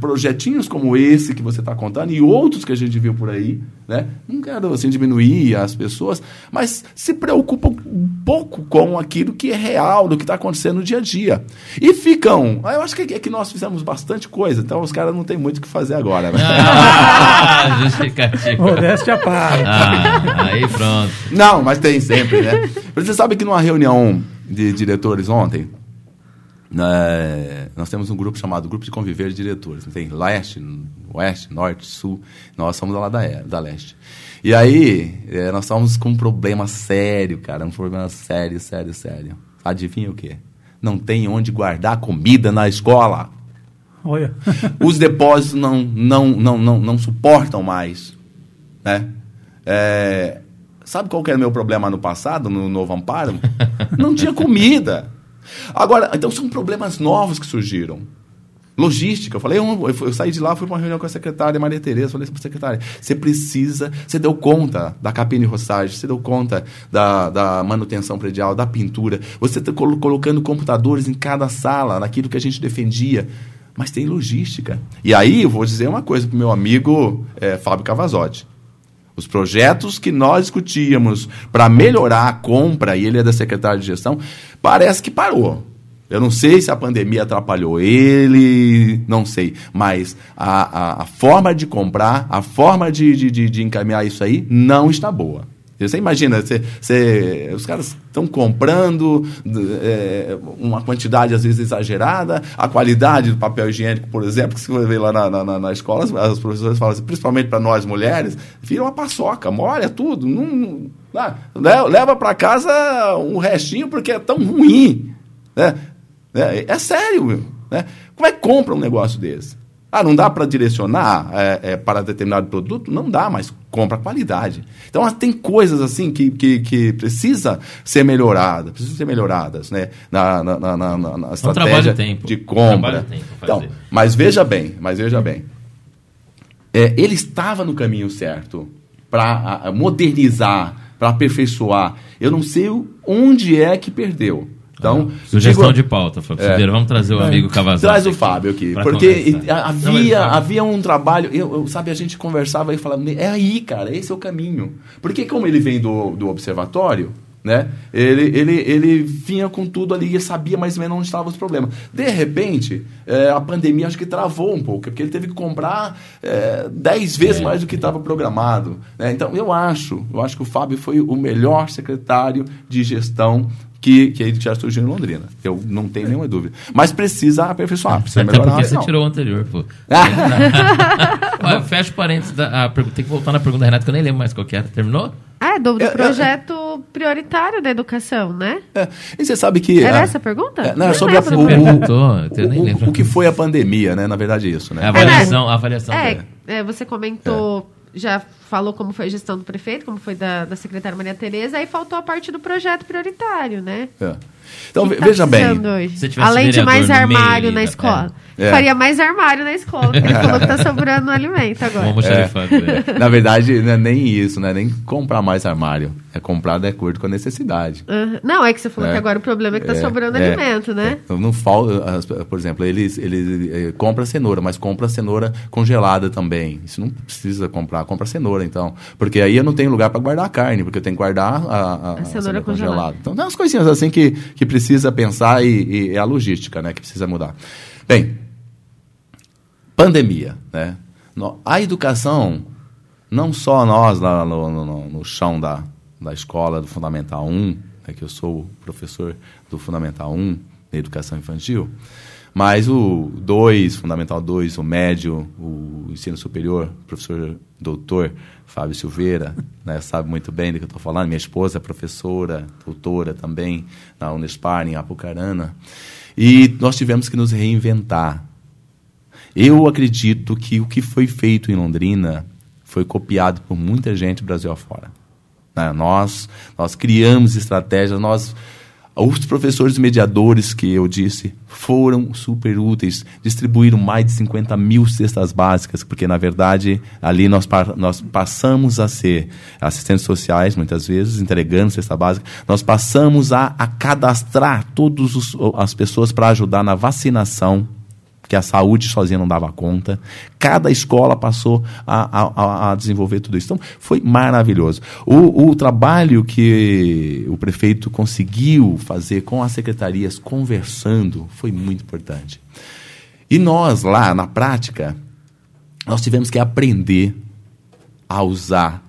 projetinhos 0.00 0.68
como 0.68 0.96
esse 0.96 1.34
que 1.34 1.42
você 1.42 1.60
está 1.60 1.74
contando 1.74 2.12
e 2.12 2.20
outros 2.20 2.64
que 2.64 2.72
a 2.72 2.76
gente 2.76 2.98
viu 2.98 3.12
por 3.12 3.28
aí. 3.28 3.60
Né? 3.86 4.06
Não 4.28 4.40
quero 4.40 4.72
assim, 4.72 4.88
diminuir 4.88 5.56
as 5.56 5.74
pessoas, 5.74 6.22
mas 6.50 6.84
se 6.94 7.12
preocupa 7.14 7.68
um 7.68 8.08
pouco 8.24 8.62
com 8.64 8.98
aquilo 8.98 9.32
que 9.32 9.50
é 9.50 9.56
real, 9.56 10.08
do 10.08 10.16
que 10.16 10.22
está 10.22 10.34
acontecendo 10.34 10.76
no 10.76 10.84
dia 10.84 10.98
a 10.98 11.00
dia. 11.00 11.44
E 11.80 11.92
ficam. 11.92 12.60
Eu 12.62 12.82
acho 12.82 12.94
que 12.94 13.14
é 13.14 13.18
que 13.18 13.28
nós 13.28 13.50
fizemos 13.50 13.82
bastante 13.82 14.28
coisa, 14.28 14.60
então 14.60 14.80
os 14.80 14.92
caras 14.92 15.14
não 15.14 15.24
têm 15.24 15.36
muito 15.36 15.58
o 15.58 15.60
que 15.60 15.68
fazer 15.68 15.94
agora. 15.94 16.30
Né? 16.30 16.38
Ah, 16.42 17.80
justificativa. 17.82 18.62
Modéstia 18.92 19.16
parte. 19.16 19.64
Ah, 19.64 20.44
aí 20.44 20.68
pronto. 20.68 21.12
Não, 21.30 21.62
mas 21.62 21.78
tem 21.78 21.98
sempre, 21.98 22.42
né? 22.42 22.68
Você 22.94 23.14
sabe 23.14 23.36
que 23.36 23.44
numa 23.44 23.60
reunião 23.60 24.22
de 24.46 24.72
diretores 24.72 25.30
ontem, 25.30 25.70
né, 26.70 27.68
nós 27.74 27.88
temos 27.88 28.10
um 28.10 28.16
grupo 28.16 28.38
chamado 28.38 28.68
Grupo 28.68 28.84
de 28.84 28.90
Conviver 28.90 29.30
de 29.30 29.34
Diretores. 29.34 29.86
Tem 29.86 30.08
leste, 30.08 30.62
oeste, 31.12 31.52
norte, 31.52 31.86
sul. 31.86 32.20
Nós 32.56 32.76
somos 32.76 32.94
lá 32.94 33.08
da, 33.08 33.20
da 33.42 33.58
leste. 33.58 33.96
E 34.44 34.54
aí, 34.54 35.20
é, 35.28 35.50
nós 35.50 35.64
estamos 35.64 35.96
com 35.96 36.10
um 36.10 36.16
problema 36.16 36.66
sério, 36.66 37.38
cara. 37.38 37.64
Um 37.64 37.70
problema 37.70 38.08
sério, 38.10 38.60
sério, 38.60 38.92
sério. 38.92 39.38
Adivinha 39.64 40.10
o 40.10 40.14
quê? 40.14 40.36
Não 40.82 40.98
tem 40.98 41.28
onde 41.28 41.50
guardar 41.50 41.98
comida 41.98 42.52
na 42.52 42.68
escola. 42.68 43.30
Olha. 44.04 44.34
Os 44.80 44.98
depósitos 44.98 45.54
não, 45.54 45.82
não, 45.82 46.28
não, 46.28 46.58
não, 46.58 46.78
não 46.80 46.98
suportam 46.98 47.62
mais. 47.62 48.20
Né? 48.84 49.08
É, 49.64 50.40
sabe 50.84 51.08
qual 51.08 51.22
que 51.22 51.30
era 51.30 51.36
o 51.36 51.40
meu 51.40 51.52
problema 51.52 51.88
no 51.88 51.98
passado, 51.98 52.50
no 52.50 52.68
Novo 52.68 52.92
Amparo? 52.92 53.38
Não 53.96 54.14
tinha 54.14 54.32
comida. 54.32 55.10
Agora, 55.74 56.10
então 56.14 56.30
são 56.30 56.48
problemas 56.48 56.98
novos 56.98 57.38
que 57.38 57.46
surgiram. 57.46 58.00
Logística, 58.76 59.36
eu 59.36 59.40
falei, 59.40 59.58
eu, 59.58 59.88
eu 59.88 60.12
saí 60.14 60.30
de 60.30 60.40
lá, 60.40 60.56
fui 60.56 60.66
para 60.66 60.74
uma 60.74 60.80
reunião 60.80 60.98
com 60.98 61.04
a 61.04 61.08
secretária 61.08 61.60
Maria 61.60 61.78
Tereza, 61.78 62.08
falei 62.08 62.26
para 62.26 62.38
a 62.38 62.42
secretária, 62.42 62.80
você 62.98 63.14
precisa, 63.14 63.92
você 64.06 64.18
deu 64.18 64.34
conta 64.34 64.96
da 65.00 65.12
capina 65.12 65.44
e 65.44 65.46
roçagem, 65.46 65.94
você 65.94 66.06
deu 66.06 66.18
conta 66.18 66.64
da, 66.90 67.28
da 67.28 67.62
manutenção 67.62 68.18
predial, 68.18 68.54
da 68.54 68.66
pintura, 68.66 69.20
você 69.38 69.58
está 69.58 69.72
colocando 69.72 70.40
computadores 70.40 71.06
em 71.06 71.12
cada 71.12 71.50
sala, 71.50 72.00
naquilo 72.00 72.30
que 72.30 72.36
a 72.36 72.40
gente 72.40 72.60
defendia 72.60 73.28
mas 73.74 73.90
tem 73.90 74.06
logística. 74.06 74.78
E 75.02 75.14
aí 75.14 75.42
eu 75.42 75.50
vou 75.50 75.64
dizer 75.64 75.88
uma 75.88 76.02
coisa 76.02 76.26
para 76.26 76.34
o 76.34 76.38
meu 76.38 76.50
amigo 76.50 77.24
é, 77.36 77.56
Fábio 77.56 77.84
Cavazotti. 77.84 78.46
Os 79.14 79.26
projetos 79.26 79.98
que 79.98 80.10
nós 80.10 80.42
discutíamos 80.42 81.28
para 81.50 81.68
melhorar 81.68 82.28
a 82.28 82.32
compra, 82.32 82.96
e 82.96 83.06
ele 83.06 83.18
é 83.18 83.22
da 83.22 83.32
secretária 83.32 83.78
de 83.78 83.86
gestão, 83.86 84.18
parece 84.60 85.02
que 85.02 85.10
parou. 85.10 85.62
Eu 86.12 86.20
não 86.20 86.30
sei 86.30 86.60
se 86.60 86.70
a 86.70 86.76
pandemia 86.76 87.22
atrapalhou 87.22 87.80
ele, 87.80 89.02
não 89.08 89.24
sei. 89.24 89.54
Mas 89.72 90.14
a, 90.36 91.00
a, 91.00 91.02
a 91.02 91.06
forma 91.06 91.54
de 91.54 91.66
comprar, 91.66 92.26
a 92.28 92.42
forma 92.42 92.92
de, 92.92 93.16
de, 93.30 93.48
de 93.48 93.62
encaminhar 93.62 94.06
isso 94.06 94.22
aí 94.22 94.46
não 94.50 94.90
está 94.90 95.10
boa. 95.10 95.48
Você 95.88 95.98
imagina, 95.98 96.40
você, 96.40 96.62
você, 96.80 97.52
os 97.54 97.66
caras 97.66 97.96
estão 98.06 98.26
comprando 98.26 99.26
é, 99.82 100.36
uma 100.58 100.82
quantidade 100.82 101.34
às 101.34 101.44
vezes 101.44 101.60
exagerada, 101.60 102.42
a 102.56 102.68
qualidade 102.68 103.30
do 103.30 103.36
papel 103.36 103.68
higiênico, 103.70 104.08
por 104.08 104.24
exemplo, 104.24 104.54
que 104.54 104.60
você 104.60 104.86
vê 104.86 104.98
lá 104.98 105.12
na, 105.12 105.44
na, 105.44 105.58
na 105.58 105.72
escola, 105.72 106.04
as 106.20 106.38
professores 106.38 106.78
falam 106.78 106.92
assim, 106.92 107.02
principalmente 107.02 107.48
para 107.48 107.60
nós 107.60 107.84
mulheres, 107.84 108.36
vira 108.60 108.82
uma 108.82 108.92
paçoca, 108.92 109.50
molha 109.50 109.88
tudo, 109.88 110.26
não, 110.26 110.46
não, 110.46 110.90
ah, 111.14 111.36
leva 111.54 112.16
para 112.16 112.34
casa 112.34 113.16
um 113.16 113.38
restinho 113.38 113.88
porque 113.88 114.12
é 114.12 114.18
tão 114.18 114.42
ruim. 114.42 115.14
Né? 115.54 115.74
É, 116.34 116.64
é 116.66 116.78
sério, 116.78 117.24
meu. 117.24 117.44
Né? 117.70 117.84
Como 118.14 118.26
é 118.26 118.32
que 118.32 118.40
compra 118.40 118.74
um 118.74 118.78
negócio 118.78 119.18
desse? 119.18 119.61
Ah, 119.94 120.02
não 120.02 120.16
dá 120.16 120.30
para 120.30 120.46
direcionar 120.46 121.28
é, 121.34 121.60
é, 121.72 121.76
para 121.76 122.00
determinado 122.00 122.46
produto? 122.46 122.90
Não 122.90 123.10
dá, 123.10 123.28
mas 123.28 123.52
compra 123.70 123.98
qualidade. 123.98 124.64
Então, 124.88 125.08
tem 125.12 125.30
coisas 125.30 125.82
assim 125.82 126.10
que, 126.10 126.30
que, 126.30 126.60
que 126.60 126.94
precisa 126.94 127.60
ser 127.84 128.02
melhorada, 128.02 128.70
precisam 128.70 128.96
ser 128.96 129.04
melhoradas, 129.04 129.70
né? 129.70 129.90
Na, 130.10 130.42
na, 130.42 130.58
na, 130.58 130.76
na, 130.78 130.96
na 131.18 131.28
É 131.28 131.34
estratégia 131.34 131.92
tempo. 131.92 132.26
de 132.26 132.38
compra. 132.38 133.02
Tempo 133.02 133.22
então, 133.42 133.64
mas 133.90 134.14
veja 134.14 134.42
bem, 134.42 134.76
mas 134.80 134.96
veja 134.98 135.20
bem. 135.20 135.44
É, 136.72 136.94
ele 136.96 137.14
estava 137.14 137.62
no 137.62 137.74
caminho 137.74 138.08
certo 138.08 138.66
para 139.10 139.70
modernizar, 139.74 140.74
para 140.98 141.10
aperfeiçoar. 141.10 141.96
Eu 142.18 142.30
não 142.30 142.42
sei 142.42 142.70
onde 143.06 143.60
é 143.60 143.76
que 143.76 143.90
perdeu. 143.90 144.48
Então, 144.82 145.12
ah, 145.12 145.26
sugestão 145.26 145.68
digo, 145.68 145.74
de 145.74 145.88
pauta, 145.88 146.20
Fábio 146.20 146.44
é, 146.44 146.66
vamos 146.66 146.88
trazer 146.88 147.14
o 147.14 147.20
amigo 147.20 147.48
Cavazzari. 147.48 148.02
Traz 148.02 148.06
o 148.06 148.12
Fábio 148.12 148.50
aqui, 148.50 148.74
porque 148.82 149.36
havia, 149.48 150.18
não, 150.18 150.34
havia 150.34 150.64
um 150.64 150.82
trabalho, 150.82 151.30
eu, 151.32 151.54
eu, 151.54 151.66
sabe, 151.68 151.90
a 151.90 151.94
gente 151.94 152.18
conversava 152.18 152.74
e 152.74 152.76
falava, 152.76 153.08
é 153.10 153.28
aí, 153.28 153.60
cara, 153.60 153.94
esse 153.94 154.10
é 154.10 154.14
o 154.14 154.18
caminho. 154.18 154.74
Porque 155.00 155.24
como 155.24 155.46
ele 155.46 155.60
vem 155.60 155.80
do, 155.80 156.10
do 156.10 156.28
observatório, 156.28 157.12
né? 157.44 157.68
Ele, 157.92 158.38
ele, 158.38 158.54
ele 158.60 159.02
vinha 159.02 159.48
com 159.48 159.66
tudo 159.66 159.94
ali, 159.94 160.06
ele 160.06 160.20
sabia 160.20 160.56
mais 160.56 160.76
ou 160.76 160.82
menos 160.82 160.98
onde 160.98 161.06
estavam 161.06 161.28
os 161.28 161.36
problemas. 161.36 161.74
De 161.92 162.08
repente, 162.08 162.86
é, 163.06 163.30
a 163.30 163.40
pandemia 163.40 163.86
acho 163.86 163.98
que 163.98 164.06
travou 164.06 164.54
um 164.54 164.62
pouco, 164.62 164.82
porque 164.82 165.02
ele 165.02 165.10
teve 165.10 165.26
que 165.26 165.34
comprar 165.34 165.98
é, 166.22 166.68
dez 166.70 167.16
vezes 167.16 167.40
é. 167.40 167.44
mais 167.44 167.60
do 167.60 167.66
que 167.66 167.74
estava 167.74 167.98
programado. 167.98 168.78
Né? 168.96 169.10
Então, 169.10 169.34
eu 169.34 169.52
acho, 169.52 170.06
eu 170.12 170.22
acho 170.22 170.36
que 170.36 170.42
o 170.42 170.46
Fábio 170.46 170.78
foi 170.78 171.00
o 171.00 171.16
melhor 171.16 171.68
secretário 171.68 172.44
de 172.68 172.84
gestão 172.84 173.50
que, 173.82 174.12
que 174.12 174.40
já 174.40 174.54
surgiu 174.54 174.84
em 174.84 174.86
Londrina. 174.86 175.24
Eu 175.42 175.60
não 175.66 175.88
tenho 175.88 176.06
nenhuma 176.06 176.28
dúvida. 176.28 176.54
Mas 176.72 176.92
precisa 176.92 177.46
aperfeiçoar, 177.46 178.00
precisa 178.00 178.22
Até 178.22 178.30
melhorar. 178.30 178.52
porque 178.52 178.68
você 178.68 178.78
tirou 178.78 179.02
o 179.02 179.06
anterior, 179.06 179.44
pô. 179.50 179.64
Olha, 181.42 181.62
fecha 181.62 181.92
parênteses. 181.92 182.32
Da, 182.32 182.66
a, 182.66 182.68
tem 182.68 183.04
que 183.04 183.10
voltar 183.10 183.32
na 183.32 183.40
pergunta 183.40 183.58
da 183.58 183.64
Renata, 183.66 183.84
que 183.84 183.90
eu 183.90 183.92
nem 183.92 184.02
lembro 184.02 184.20
mais 184.20 184.32
qual 184.32 184.46
que 184.46 184.54
era. 184.54 184.68
Terminou? 184.68 185.12
Ah, 185.40 185.58
do, 185.58 185.76
do 185.76 185.90
projeto 185.90 186.52
eu, 186.52 186.56
eu, 186.56 186.84
prioritário 186.92 187.60
da 187.60 187.70
educação, 187.70 188.32
né? 188.32 188.62
É, 188.72 188.86
e 189.18 189.24
você 189.24 189.34
sabe 189.34 189.58
que... 189.58 189.82
Era 189.82 189.98
a, 189.98 190.02
essa 190.02 190.18
a 190.18 190.20
pergunta? 190.20 190.62
É, 190.62 190.76
não, 190.76 190.86
era 190.86 190.94
sobre 190.94 191.16
a, 191.16 191.20
o, 191.20 191.24
o, 191.24 192.86
o, 192.86 192.88
o, 192.90 192.92
que 192.92 193.02
foi 193.02 193.26
a 193.26 193.32
pandemia, 193.32 193.96
né? 193.96 194.06
Na 194.06 194.14
verdade 194.14 194.46
é 194.46 194.50
isso, 194.50 194.72
né? 194.72 194.84
A 194.84 194.90
avaliação, 194.90 195.48
a 195.48 195.54
avaliação 195.54 195.92
é, 195.92 196.20
é, 196.46 196.62
você 196.62 196.84
comentou... 196.84 197.68
Já 197.94 198.20
falou 198.20 198.72
como 198.72 198.92
foi 198.92 199.06
a 199.06 199.08
gestão 199.08 199.36
do 199.36 199.44
prefeito, 199.44 199.84
como 199.84 199.98
foi 199.98 200.14
da, 200.14 200.44
da 200.44 200.56
secretária 200.56 200.96
Maria 200.96 201.14
Tereza, 201.14 201.58
aí 201.58 201.66
faltou 201.66 201.98
a 201.98 202.02
parte 202.02 202.30
do 202.30 202.38
projeto 202.38 202.84
prioritário, 202.84 203.62
né? 203.62 203.88
É. 204.00 204.16
Então, 204.70 204.88
tá 204.88 205.04
veja 205.04 205.26
bem. 205.26 205.44
Além 206.18 206.50
de 206.50 206.62
mais 206.62 206.90
armário 206.90 207.52
na 207.52 207.62
escola. 207.62 208.12
É. 208.38 208.50
Faria 208.50 208.74
mais 208.74 208.98
armário 208.98 209.44
na 209.44 209.52
escola, 209.52 209.92
porque 209.92 209.98
ele 209.98 210.14
falou 210.14 210.38
que 210.38 210.44
está 210.44 210.58
sobrando 210.64 211.10
alimento 211.10 211.62
agora. 211.62 211.86
Vamos 211.86 212.04
é. 212.06 212.30
Na 212.98 213.08
verdade, 213.08 213.60
não 213.60 213.72
é 213.72 213.76
nem 213.76 214.08
isso, 214.08 214.40
não 214.40 214.48
é 214.48 214.54
nem 214.54 214.70
comprar 214.86 215.20
mais 215.20 215.44
armário. 215.44 215.92
É 216.14 216.20
comprar 216.20 216.58
de 216.58 216.68
acordo 216.68 217.00
com 217.00 217.06
a 217.06 217.08
necessidade. 217.08 217.84
Uhum. 217.88 218.18
Não, 218.22 218.44
é 218.44 218.52
que 218.52 218.60
você 218.60 218.68
falou 218.68 218.90
é. 218.90 218.92
que 218.92 218.98
agora 218.98 219.18
o 219.18 219.22
problema 219.22 219.56
é 219.56 219.60
que 219.60 219.66
está 219.66 219.78
é. 219.78 219.80
sobrando 219.80 220.18
é. 220.18 220.26
alimento, 220.26 220.74
né? 220.74 220.98
Então, 221.04 221.18
não 221.18 221.32
falta, 221.32 222.02
por 222.28 222.38
exemplo, 222.38 222.66
eles, 222.66 222.98
eles 222.98 223.50
eh, 223.50 223.72
compram 223.78 224.04
cenoura, 224.04 224.40
mas 224.42 224.58
compra 224.58 224.88
cenoura 224.90 225.32
congelada 225.50 226.10
também. 226.10 226.60
Isso 226.66 226.82
não 226.82 226.90
precisa 226.90 227.48
comprar, 227.48 227.84
compra 227.84 228.06
cenoura, 228.06 228.44
então. 228.44 228.74
Porque 228.98 229.22
aí 229.22 229.36
eu 229.36 229.44
não 229.44 229.54
tenho 229.54 229.70
lugar 229.70 229.88
para 229.88 230.00
guardar 230.00 230.26
a 230.26 230.28
carne, 230.28 230.62
porque 230.62 230.78
eu 230.78 230.82
tenho 230.82 230.94
que 230.94 230.98
guardar 230.98 231.34
a, 231.34 231.56
a, 231.56 231.92
a, 231.92 232.00
a 232.00 232.04
cenoura, 232.04 232.42
congelada. 232.42 232.42
congelada. 232.42 232.96
Então, 233.00 233.14
tem 233.14 233.24
umas 233.24 233.36
coisinhas 233.36 233.66
assim 233.66 233.88
que, 233.88 234.10
que 234.10 234.41
precisa 234.46 234.90
pensar 234.90 235.44
e, 235.44 235.90
é 235.90 235.98
a 235.98 236.04
logística, 236.04 236.62
né, 236.62 236.72
que 236.72 236.80
precisa 236.80 237.06
mudar. 237.06 237.34
Bem, 237.86 238.18
pandemia, 239.76 240.36
né? 240.52 240.76
A 241.44 241.60
educação, 241.60 242.46
não 243.10 243.32
só 243.32 243.66
nós 243.66 244.00
lá 244.00 244.24
no, 244.24 244.50
no, 244.50 244.88
no 244.88 245.04
chão 245.04 245.38
da, 245.38 245.62
da 246.00 246.12
escola 246.12 246.60
do 246.60 246.66
Fundamental 246.66 247.26
1, 247.26 247.58
né, 247.86 247.94
que 247.94 248.02
eu 248.02 248.08
sou 248.08 248.48
professor 248.64 249.14
do 249.50 249.58
Fundamental 249.58 250.12
1, 250.12 250.38
na 250.72 250.78
educação 250.78 251.18
infantil, 251.18 251.68
mas 252.34 252.68
o 252.68 253.10
2, 253.14 253.76
Fundamental 253.76 254.20
2, 254.20 254.56
o 254.58 254.62
médio, 254.62 255.28
o 255.38 255.86
ensino 255.90 256.16
superior, 256.16 256.70
professor 256.86 257.36
doutor 257.60 258.12
Fábio 258.46 258.74
Silveira, 258.74 259.34
né, 259.64 259.80
sabe 259.80 260.08
muito 260.08 260.32
bem 260.32 260.52
do 260.52 260.58
que 260.58 260.64
eu 260.64 260.66
estou 260.66 260.80
falando. 260.80 261.08
Minha 261.08 261.18
esposa 261.18 261.58
é 261.58 261.60
professora, 261.60 262.46
doutora 262.64 263.12
também, 263.14 263.66
na 264.00 264.12
Unespar, 264.12 264.66
em 264.66 264.74
Apucarana. 264.74 265.54
E 266.16 266.56
nós 266.60 266.76
tivemos 266.76 267.08
que 267.08 267.16
nos 267.16 267.32
reinventar. 267.32 268.24
Eu 269.34 269.66
acredito 269.66 270.36
que 270.36 270.60
o 270.60 270.66
que 270.66 270.82
foi 270.82 271.06
feito 271.06 271.50
em 271.50 271.54
Londrina 271.54 272.26
foi 272.64 272.84
copiado 272.84 273.40
por 273.42 273.56
muita 273.56 273.94
gente 273.94 274.22
Brasil 274.22 274.50
afora. 274.50 274.90
Né? 275.54 275.72
Nós, 275.72 276.28
nós 276.56 276.74
criamos 276.74 277.36
estratégias, 277.36 277.98
nós 278.00 278.34
Os 278.94 279.24
professores 279.24 279.78
mediadores 279.78 280.52
que 280.52 280.70
eu 280.70 280.86
disse 280.86 281.34
foram 281.46 282.12
super 282.12 282.58
úteis, 282.58 283.06
distribuíram 283.22 283.78
mais 283.78 284.04
de 284.04 284.12
50 284.12 284.54
mil 284.56 284.86
cestas 284.86 285.32
básicas, 285.32 285.82
porque 285.82 286.06
na 286.06 286.18
verdade 286.18 286.80
ali 287.00 287.26
nós, 287.26 287.48
nós 287.76 288.02
passamos 288.02 288.78
a 288.78 288.88
ser 288.88 289.28
assistentes 289.58 290.04
sociais, 290.04 290.56
muitas 290.56 290.86
vezes, 290.86 291.22
entregando 291.22 291.70
cesta 291.70 291.96
básica, 291.96 292.26
nós 292.46 292.62
passamos 292.62 293.32
a, 293.32 293.54
a 293.58 293.66
cadastrar 293.66 294.64
todas 294.74 295.34
as 295.54 295.72
pessoas 295.72 296.12
para 296.12 296.28
ajudar 296.28 296.62
na 296.62 296.74
vacinação 296.74 297.66
que 298.28 298.36
a 298.36 298.42
saúde 298.42 298.88
sozinha 298.88 299.18
não 299.18 299.28
dava 299.28 299.52
conta. 299.52 300.00
Cada 300.38 300.70
escola 300.70 301.16
passou 301.16 301.62
a, 301.86 302.20
a, 302.22 302.72
a 302.72 302.74
desenvolver 302.74 303.20
tudo 303.20 303.36
isso. 303.36 303.52
Então, 303.52 303.66
foi 303.78 304.00
maravilhoso. 304.00 304.80
O, 305.04 305.50
o, 305.50 305.54
trabalho 305.54 306.24
que 306.24 307.26
o 307.28 307.36
prefeito 307.36 307.90
conseguiu 307.90 308.78
fazer 308.78 309.22
com 309.22 309.42
as 309.42 309.52
secretarias, 309.52 310.18
conversando, 310.18 311.26
foi 311.30 311.52
muito 311.52 311.82
importante. 311.82 312.40
E 313.30 313.38
nós, 313.38 313.82
lá 313.82 314.14
na 314.14 314.26
prática, 314.26 314.96
nós 315.86 316.00
tivemos 316.00 316.30
que 316.30 316.38
aprender 316.38 317.14
a 318.08 318.22
usar 318.22 318.82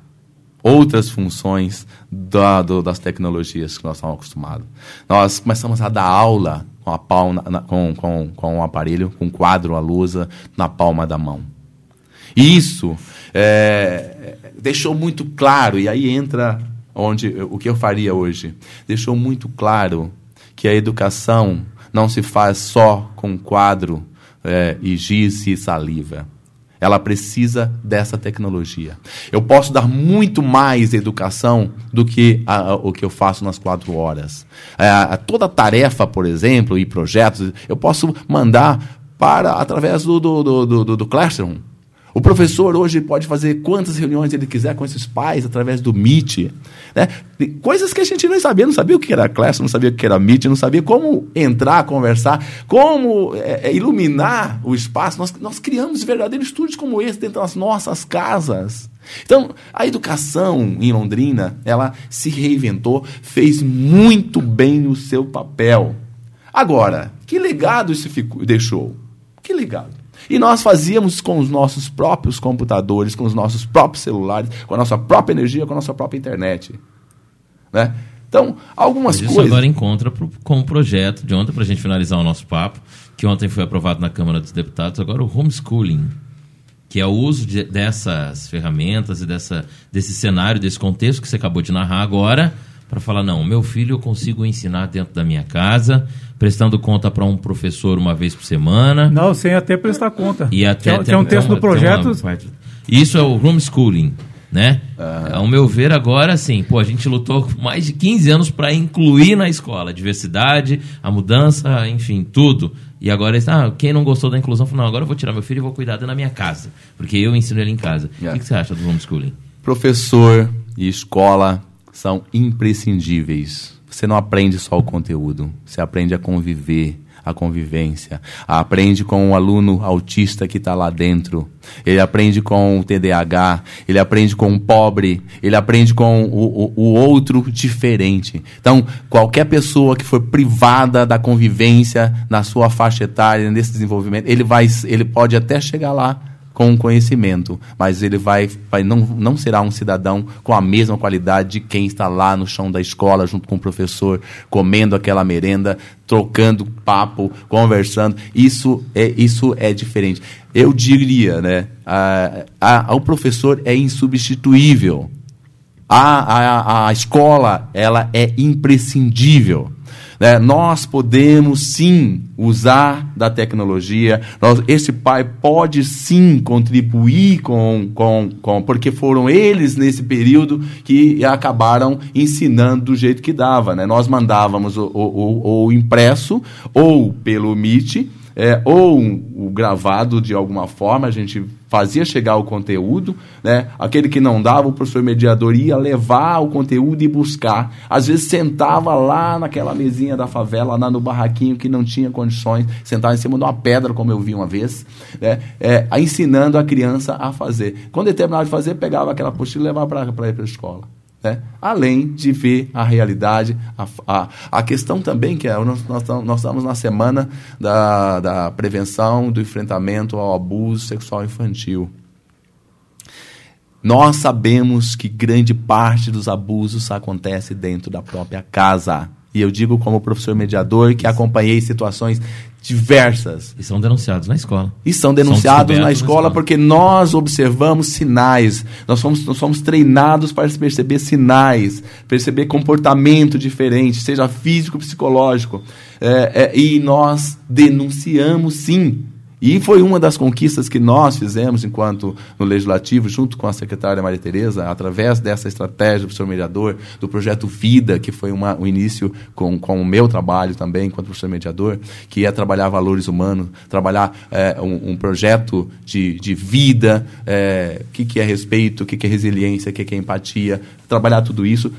outras 0.62 1.10
funções 1.10 1.86
da, 2.10 2.62
do, 2.62 2.82
das 2.82 3.00
tecnologias 3.00 3.78
que 3.78 3.84
nós 3.84 3.98
estamos 3.98 4.16
acostumados. 4.16 4.66
Nós 5.10 5.40
começamos 5.40 5.82
a 5.82 5.90
dar 5.90 6.04
aula 6.04 6.66
com 6.84 6.92
a 6.92 6.98
palma, 6.98 7.44
na, 7.50 7.62
com, 7.62 7.94
com, 7.96 8.32
com 8.36 8.58
um 8.58 8.64
aparelho, 8.64 9.10
com 9.18 9.26
um 9.26 9.30
quadro, 9.30 9.76
a 9.76 9.80
lousa 9.80 10.30
na 10.58 10.68
palma 10.68 11.08
da 11.08 11.18
mão. 11.18 11.42
Isso 12.36 12.98
é, 13.34 14.38
deixou 14.60 14.94
muito 14.94 15.26
claro, 15.26 15.80
e 15.80 15.88
aí 15.88 16.10
entra 16.10 16.60
onde 16.94 17.28
o 17.50 17.58
que 17.58 17.70
eu 17.70 17.76
faria 17.76 18.14
hoje. 18.14 18.54
Deixou 18.88 19.16
muito 19.16 19.48
claro 19.50 20.12
que 20.56 20.68
a 20.68 20.74
educação 20.74 21.62
não 21.92 22.10
se 22.10 22.22
faz 22.22 22.58
só 22.58 23.12
com 23.16 23.38
quadro 23.38 24.04
é, 24.44 24.78
e 24.82 24.98
giz 24.98 25.48
e 25.48 25.56
saliva. 25.56 26.28
Ela 26.84 27.00
precisa 27.00 27.72
dessa 27.82 28.18
tecnologia. 28.18 28.98
Eu 29.32 29.42
posso 29.42 29.72
dar 29.72 29.88
muito 29.88 30.44
mais 30.44 30.94
educação 30.94 31.72
do 31.94 32.04
que 32.04 32.44
a, 32.46 32.72
a, 32.72 32.76
o 32.76 32.92
que 32.92 33.06
eu 33.06 33.10
faço 33.10 33.46
nas 33.46 33.58
quatro 33.58 33.96
horas. 33.96 34.46
É, 34.78 35.16
toda 35.16 35.48
tarefa, 35.48 36.06
por 36.06 36.26
exemplo, 36.26 36.78
e 36.78 36.86
projetos, 36.86 37.54
eu 37.70 37.78
posso 37.78 38.14
mandar 38.28 39.00
para 39.18 39.54
através 39.54 40.04
do, 40.04 40.20
do, 40.20 40.44
do, 40.44 40.84
do, 40.84 40.98
do 40.98 41.06
Classroom. 41.06 41.56
O 42.14 42.22
professor 42.22 42.76
hoje 42.76 43.02
pode 43.02 43.26
fazer 43.26 43.62
quantas 43.62 43.98
reuniões 43.98 44.32
ele 44.32 44.46
quiser 44.46 44.76
com 44.76 44.86
esses 44.86 45.04
pais 45.04 45.46
através 45.46 45.82
do 45.82 45.92
Meet. 45.92 46.52
Né? 46.94 47.08
Coisas 47.60 47.92
que 47.92 48.02
a 48.02 48.04
gente 48.04 48.28
não 48.28 48.40
sabia, 48.40 48.68
não 48.68 48.74
sabia 48.74 48.96
o 48.96 49.00
que 49.00 49.12
era 49.12 49.28
Class, 49.28 49.60
não 49.60 49.68
sabia 49.68 49.90
o 49.90 49.94
que 49.94 50.06
era 50.06 50.20
Meet, 50.20 50.46
não 50.46 50.56
sabia 50.56 50.84
como 50.84 51.28
entrar, 51.34 51.84
conversar, 51.86 52.46
como 52.68 53.34
é, 53.36 53.62
é, 53.64 53.76
iluminar 53.76 54.62
o 54.64 54.76
espaço. 54.76 55.18
Nós, 55.18 55.34
nós 55.42 55.58
criamos 55.58 56.04
verdadeiros 56.04 56.50
estúdios 56.50 56.76
como 56.76 57.02
esse 57.02 57.20
dentro 57.20 57.42
das 57.42 57.56
nossas 57.56 58.06
casas. 58.06 58.88
Então, 59.26 59.50
a 59.74 59.88
educação 59.88 60.78
em 60.80 60.94
Londrina, 60.94 61.58
ela 61.66 61.94
se 62.12 62.30
reinventou, 62.30 63.04
fez 63.24 63.64
muito 63.64 64.40
bem 64.40 64.86
o 64.86 64.96
seu 64.96 65.26
papel. 65.26 65.96
Agora, 66.54 67.12
que 67.26 67.40
legado 67.40 67.92
isso 67.92 68.08
ficou, 68.08 68.46
deixou? 68.46 68.96
Que 69.42 69.52
legado? 69.52 70.03
E 70.30 70.40
nós 70.40 70.62
fazíamos 70.62 71.22
com 71.22 71.40
os 71.40 71.50
nossos 71.50 71.90
próprios 71.90 72.40
computadores, 72.40 73.16
com 73.16 73.24
os 73.24 73.34
nossos 73.34 73.66
próprios 73.66 74.04
celulares, 74.04 74.50
com 74.66 74.74
a 74.74 74.78
nossa 74.78 74.98
própria 74.98 75.34
energia, 75.34 75.66
com 75.66 75.74
a 75.74 75.76
nossa 75.76 75.94
própria 75.94 76.18
internet. 76.18 76.80
Né? 77.72 77.94
Então, 78.34 78.58
algumas 78.76 79.18
Mas 79.18 79.26
isso 79.26 79.36
coisas. 79.36 79.52
agora 79.52 79.66
encontra 79.66 80.10
pro, 80.10 80.30
com 80.44 80.60
o 80.60 80.64
projeto 80.64 81.24
de 81.24 81.36
ontem, 81.36 81.52
para 81.52 81.62
a 81.64 81.66
gente 81.66 81.82
finalizar 81.82 82.18
o 82.20 82.24
nosso 82.24 82.48
papo, 82.48 82.80
que 83.16 83.28
ontem 83.28 83.48
foi 83.48 83.64
aprovado 83.64 84.02
na 84.02 84.10
Câmara 84.10 84.40
dos 84.40 84.52
Deputados, 84.52 85.00
agora 85.00 85.24
o 85.24 85.32
homeschooling, 85.32 86.10
que 86.90 87.00
é 87.00 87.06
o 87.06 87.12
uso 87.12 87.46
de, 87.46 87.64
dessas 87.64 88.48
ferramentas 88.48 89.22
e 89.22 89.28
dessa, 89.28 89.66
desse 89.92 90.14
cenário, 90.14 90.60
desse 90.60 90.80
contexto 90.80 91.22
que 91.22 91.28
você 91.28 91.36
acabou 91.36 91.62
de 91.62 91.72
narrar 91.72 92.02
agora, 92.02 92.56
para 92.94 93.02
falar: 93.02 93.24
não, 93.24 93.44
meu 93.44 93.64
filho 93.64 93.96
eu 93.96 94.00
consigo 94.00 94.46
ensinar 94.46 94.86
dentro 94.86 95.14
da 95.14 95.24
minha 95.24 95.44
casa, 95.44 96.08
prestando 96.38 96.78
conta 96.78 97.10
para 97.10 97.26
um 97.26 97.36
professor 97.36 97.98
uma 97.98 98.14
vez 98.14 98.36
por 98.36 98.46
semana. 98.46 99.10
Não, 99.10 99.34
sem 99.34 99.54
até 99.54 99.76
prestar 99.76 100.12
conta. 100.12 100.48
E 100.52 100.66
até 100.66 100.96
tem, 100.98 101.06
tem 101.06 101.16
um 101.16 101.26
texto 101.26 101.48
do 101.48 101.60
projeto. 101.60 102.12
Isso 102.88 103.18
é 103.18 103.22
o 103.22 103.34
homeschooling, 103.44 104.14
né? 104.52 104.82
Uhum. 104.98 105.36
Ao 105.36 105.48
meu 105.48 105.68
ver, 105.68 105.92
agora 105.92 106.38
sim, 106.38 106.64
pô, 106.64 106.78
a 106.78 106.84
gente 106.84 107.10
lutou 107.10 107.50
mais 107.60 107.86
de 107.86 107.94
15 107.94 108.30
anos 108.30 108.52
para 108.52 108.72
incluir 108.72 109.36
na 109.36 109.50
escola 109.50 109.90
a 109.90 109.94
diversidade, 109.94 110.80
a 111.02 111.10
mudança, 111.10 111.88
enfim, 111.88 112.24
tudo. 112.24 112.74
E 113.02 113.10
agora, 113.10 113.38
ah, 113.48 113.72
quem 113.78 113.92
não 113.92 114.04
gostou 114.04 114.30
da 114.30 114.38
inclusão, 114.38 114.66
falou, 114.66 114.84
não, 114.84 114.88
agora 114.88 115.04
eu 115.04 115.08
vou 115.08 115.16
tirar 115.16 115.34
meu 115.34 115.42
filho 115.42 115.60
e 115.60 115.62
vou 115.62 115.74
cuidar 115.74 115.96
dele 115.96 116.08
na 116.08 116.16
minha 116.16 116.30
casa, 116.30 116.70
porque 116.96 117.18
eu 117.18 117.36
ensino 117.36 117.60
ele 117.60 117.72
em 117.72 117.76
casa. 117.76 118.10
Yeah. 118.20 118.38
O 118.38 118.40
que 118.40 118.46
você 118.46 118.54
acha 118.54 118.76
do 118.76 118.88
homeschooling? 118.88 119.34
Professor 119.62 120.50
e 120.78 120.88
escola 120.88 121.62
são 121.94 122.24
imprescindíveis 122.34 123.82
você 123.94 124.08
não 124.08 124.16
aprende 124.16 124.58
só 124.58 124.78
o 124.78 124.84
conteúdo, 124.84 125.52
você 125.64 125.80
aprende 125.80 126.16
a 126.16 126.18
conviver, 126.18 127.00
a 127.24 127.32
convivência. 127.32 128.20
Aprende 128.48 129.04
com 129.04 129.30
o 129.30 129.36
aluno 129.36 129.84
autista 129.84 130.48
que 130.48 130.58
está 130.58 130.74
lá 130.74 130.90
dentro. 130.90 131.48
Ele 131.86 132.00
aprende 132.00 132.42
com 132.42 132.80
o 132.80 132.84
TDAH, 132.84 133.64
ele 133.88 134.00
aprende 134.00 134.36
com 134.36 134.52
o 134.52 134.60
pobre, 134.60 135.22
ele 135.44 135.56
aprende 135.56 135.94
com 135.94 136.24
o, 136.24 136.74
o, 136.74 136.74
o 136.76 136.94
outro 136.96 137.46
diferente. 137.52 138.44
Então, 138.60 138.84
qualquer 139.10 139.46
pessoa 139.46 139.96
que 139.96 140.04
for 140.04 140.22
privada 140.22 141.06
da 141.06 141.20
convivência 141.20 142.12
na 142.28 142.42
sua 142.42 142.70
faixa 142.72 143.04
etária, 143.04 143.52
nesse 143.52 143.72
desenvolvimento, 143.74 144.28
ele, 144.28 144.44
vai, 144.44 144.68
ele 144.86 145.06
pode 145.06 145.36
até 145.36 145.62
chegar 145.62 145.94
lá 145.94 146.33
com 146.54 146.78
conhecimento, 146.78 147.60
mas 147.78 148.04
ele 148.04 148.18
vai, 148.18 148.50
vai 148.70 148.84
não, 148.84 148.98
não 148.98 149.36
será 149.36 149.62
um 149.62 149.72
cidadão 149.72 150.26
com 150.44 150.54
a 150.54 150.62
mesma 150.62 150.98
qualidade 150.98 151.54
de 151.54 151.60
quem 151.60 151.86
está 151.86 152.08
lá 152.08 152.38
no 152.38 152.46
chão 152.46 152.72
da 152.72 152.80
escola 152.80 153.26
junto 153.26 153.48
com 153.48 153.56
o 153.56 153.60
professor, 153.60 154.22
comendo 154.50 154.96
aquela 154.96 155.24
merenda, 155.24 155.78
trocando 156.06 156.66
papo, 156.86 157.32
conversando. 157.50 158.16
Isso 158.36 158.84
é, 158.94 159.14
isso 159.18 159.56
é 159.58 159.74
diferente. 159.74 160.22
Eu 160.54 160.72
diria, 160.72 161.42
né? 161.42 161.68
A, 161.84 162.46
a, 162.62 162.96
o 162.96 163.02
professor 163.02 163.60
é 163.66 163.76
insubstituível. 163.76 165.10
A, 165.90 166.20
a, 166.20 166.88
a 166.88 166.94
escola 166.94 167.70
ela 167.74 168.10
é 168.14 168.32
imprescindível. 168.38 169.73
Né? 170.24 170.40
Nós 170.40 170.86
podemos 170.86 171.74
sim 171.74 172.22
usar 172.38 173.12
da 173.14 173.30
tecnologia, 173.30 174.22
nós, 174.42 174.64
esse 174.70 174.94
pai 174.94 175.26
pode 175.26 175.84
sim 175.84 176.40
contribuir 176.40 177.42
com, 177.42 177.90
com, 177.94 178.30
com, 178.42 178.62
porque 178.62 178.90
foram 178.90 179.30
eles 179.30 179.76
nesse 179.76 180.02
período 180.02 180.62
que 180.86 181.26
acabaram 181.26 182.00
ensinando 182.16 182.86
do 182.86 182.96
jeito 182.96 183.22
que 183.22 183.34
dava. 183.34 183.76
Né? 183.76 183.86
Nós 183.86 184.08
mandávamos 184.08 184.78
o, 184.78 184.86
o, 184.94 185.02
o, 185.02 185.66
o 185.66 185.74
impresso 185.74 186.42
ou 186.74 187.12
pelo 187.12 187.54
Meet 187.54 188.08
é, 188.36 188.62
ou 188.66 189.00
o 189.00 189.50
gravado 189.50 190.22
de 190.22 190.34
alguma 190.34 190.68
forma, 190.68 191.08
a 191.08 191.12
gente 191.12 191.44
fazia 191.68 192.06
chegar 192.06 192.36
o 192.36 192.44
conteúdo, 192.44 193.16
né? 193.44 193.70
aquele 193.80 194.08
que 194.08 194.20
não 194.20 194.42
dava, 194.42 194.68
o 194.68 194.72
professor 194.72 195.02
mediador 195.02 195.56
ia 195.56 195.76
levar 195.76 196.40
o 196.40 196.50
conteúdo 196.50 197.02
e 197.02 197.08
buscar. 197.08 197.74
Às 197.90 198.08
vezes 198.08 198.30
sentava 198.30 198.94
lá 198.94 199.40
naquela 199.40 199.74
mesinha 199.74 200.16
da 200.16 200.28
favela, 200.28 200.78
lá 200.78 200.92
no 200.92 201.00
barraquinho 201.00 201.56
que 201.56 201.68
não 201.68 201.84
tinha 201.84 202.12
condições, 202.12 202.68
sentava 202.84 203.16
em 203.16 203.18
cima 203.18 203.38
de 203.38 203.44
uma 203.44 203.54
pedra, 203.54 203.94
como 203.94 204.12
eu 204.12 204.20
vi 204.20 204.36
uma 204.36 204.46
vez, 204.46 204.86
né? 205.20 205.40
é, 205.60 205.88
ensinando 206.00 206.58
a 206.58 206.64
criança 206.64 207.16
a 207.16 207.32
fazer. 207.32 207.90
Quando 207.92 208.08
ele 208.08 208.16
terminava 208.16 208.46
de 208.46 208.52
fazer, 208.52 208.76
pegava 208.76 209.12
aquela 209.12 209.30
apostila 209.30 209.64
e 209.64 209.68
levava 209.68 209.88
para 209.88 210.42
a 210.42 210.44
escola. 210.44 211.03
Né? 211.24 211.42
além 211.62 212.12
de 212.12 212.34
ver 212.34 212.70
a 212.74 212.84
realidade. 212.84 213.58
A, 213.78 213.88
a, 214.06 214.30
a 214.52 214.62
questão 214.62 215.02
também, 215.02 215.38
que 215.38 215.48
é, 215.48 215.58
nós, 215.64 215.88
nós, 215.88 216.04
nós 216.04 216.40
estamos 216.40 216.66
na 216.66 216.76
semana 216.76 217.30
da, 217.58 218.20
da 218.20 218.52
prevenção 218.52 219.32
do 219.32 219.40
enfrentamento 219.40 220.18
ao 220.18 220.36
abuso 220.36 220.86
sexual 220.86 221.24
infantil. 221.24 221.90
Nós 223.82 224.18
sabemos 224.18 224.96
que 224.96 225.08
grande 225.08 225.54
parte 225.54 226.12
dos 226.12 226.28
abusos 226.28 226.92
acontece 226.92 227.56
dentro 227.56 227.90
da 227.90 228.02
própria 228.02 228.46
casa. 228.52 229.10
E 229.34 229.42
eu 229.42 229.50
digo 229.50 229.78
como 229.78 230.00
professor 230.00 230.36
mediador 230.36 230.94
que 230.94 231.08
acompanhei 231.08 231.60
situações 231.60 232.22
diversas. 232.62 233.54
E 233.60 233.64
são 233.64 233.80
denunciados 233.80 234.28
na 234.28 234.36
escola. 234.36 234.74
E 234.86 234.94
são 234.94 235.14
denunciados 235.14 235.76
são 235.76 235.84
na, 235.84 235.92
escola 235.92 236.22
na, 236.22 236.28
escola 236.28 236.32
porque 236.32 236.56
nós 236.56 237.14
observamos 237.14 237.88
sinais. 237.88 238.66
Nós 238.88 239.00
somos, 239.00 239.26
nós 239.26 239.38
somos 239.38 239.62
treinados 239.62 240.32
para 240.32 240.48
perceber 240.50 241.00
sinais, 241.00 241.84
perceber 242.08 242.46
comportamento 242.46 243.38
diferente, 243.38 244.02
seja 244.02 244.28
físico, 244.30 244.78
psicológico. 244.78 245.62
É, 246.00 246.52
é, 246.54 246.58
e 246.58 246.80
nós 246.80 247.38
denunciamos 247.50 248.56
sim. 248.56 249.06
E 249.46 249.60
foi 249.60 249.82
uma 249.82 250.00
das 250.00 250.16
conquistas 250.16 250.70
que 250.70 250.80
nós 250.80 251.18
fizemos 251.18 251.66
enquanto 251.66 252.16
no 252.40 252.46
Legislativo, 252.46 253.10
junto 253.10 253.36
com 253.36 253.46
a 253.46 253.52
secretária 253.52 254.02
Maria 254.02 254.18
Tereza, 254.18 254.70
através 254.70 255.20
dessa 255.20 255.50
estratégia 255.50 256.00
do 256.00 256.06
professor 256.06 256.26
mediador, 256.26 256.78
do 256.98 257.10
projeto 257.10 257.46
Vida, 257.46 258.00
que 258.00 258.10
foi 258.10 258.32
uma, 258.32 258.58
o 258.58 258.66
início 258.66 259.12
com, 259.36 259.60
com 259.60 259.82
o 259.82 259.86
meu 259.86 260.08
trabalho 260.08 260.56
também, 260.56 260.88
enquanto 260.88 261.08
professor 261.08 261.30
mediador, 261.30 261.78
que 262.10 262.26
é 262.26 262.32
trabalhar 262.32 262.70
valores 262.70 263.10
humanos, 263.10 263.50
trabalhar 263.68 264.16
é, 264.32 264.62
um, 264.62 264.92
um, 264.92 264.96
projeto 264.96 265.70
de, 265.84 266.18
de 266.22 266.34
vida, 266.34 267.06
o 267.06 267.24
é, 267.28 267.82
que, 267.92 268.06
que 268.06 268.22
é 268.22 268.24
respeito, 268.24 268.84
o 268.84 268.86
que, 268.86 268.96
que 268.96 269.06
é 269.06 269.10
resiliência, 269.10 269.72
o 269.72 269.74
que, 269.74 269.84
que 269.84 269.94
é 269.94 269.98
empatia, 269.98 270.62
trabalhar 270.88 271.22
tudo 271.22 271.46
isso. 271.46 271.70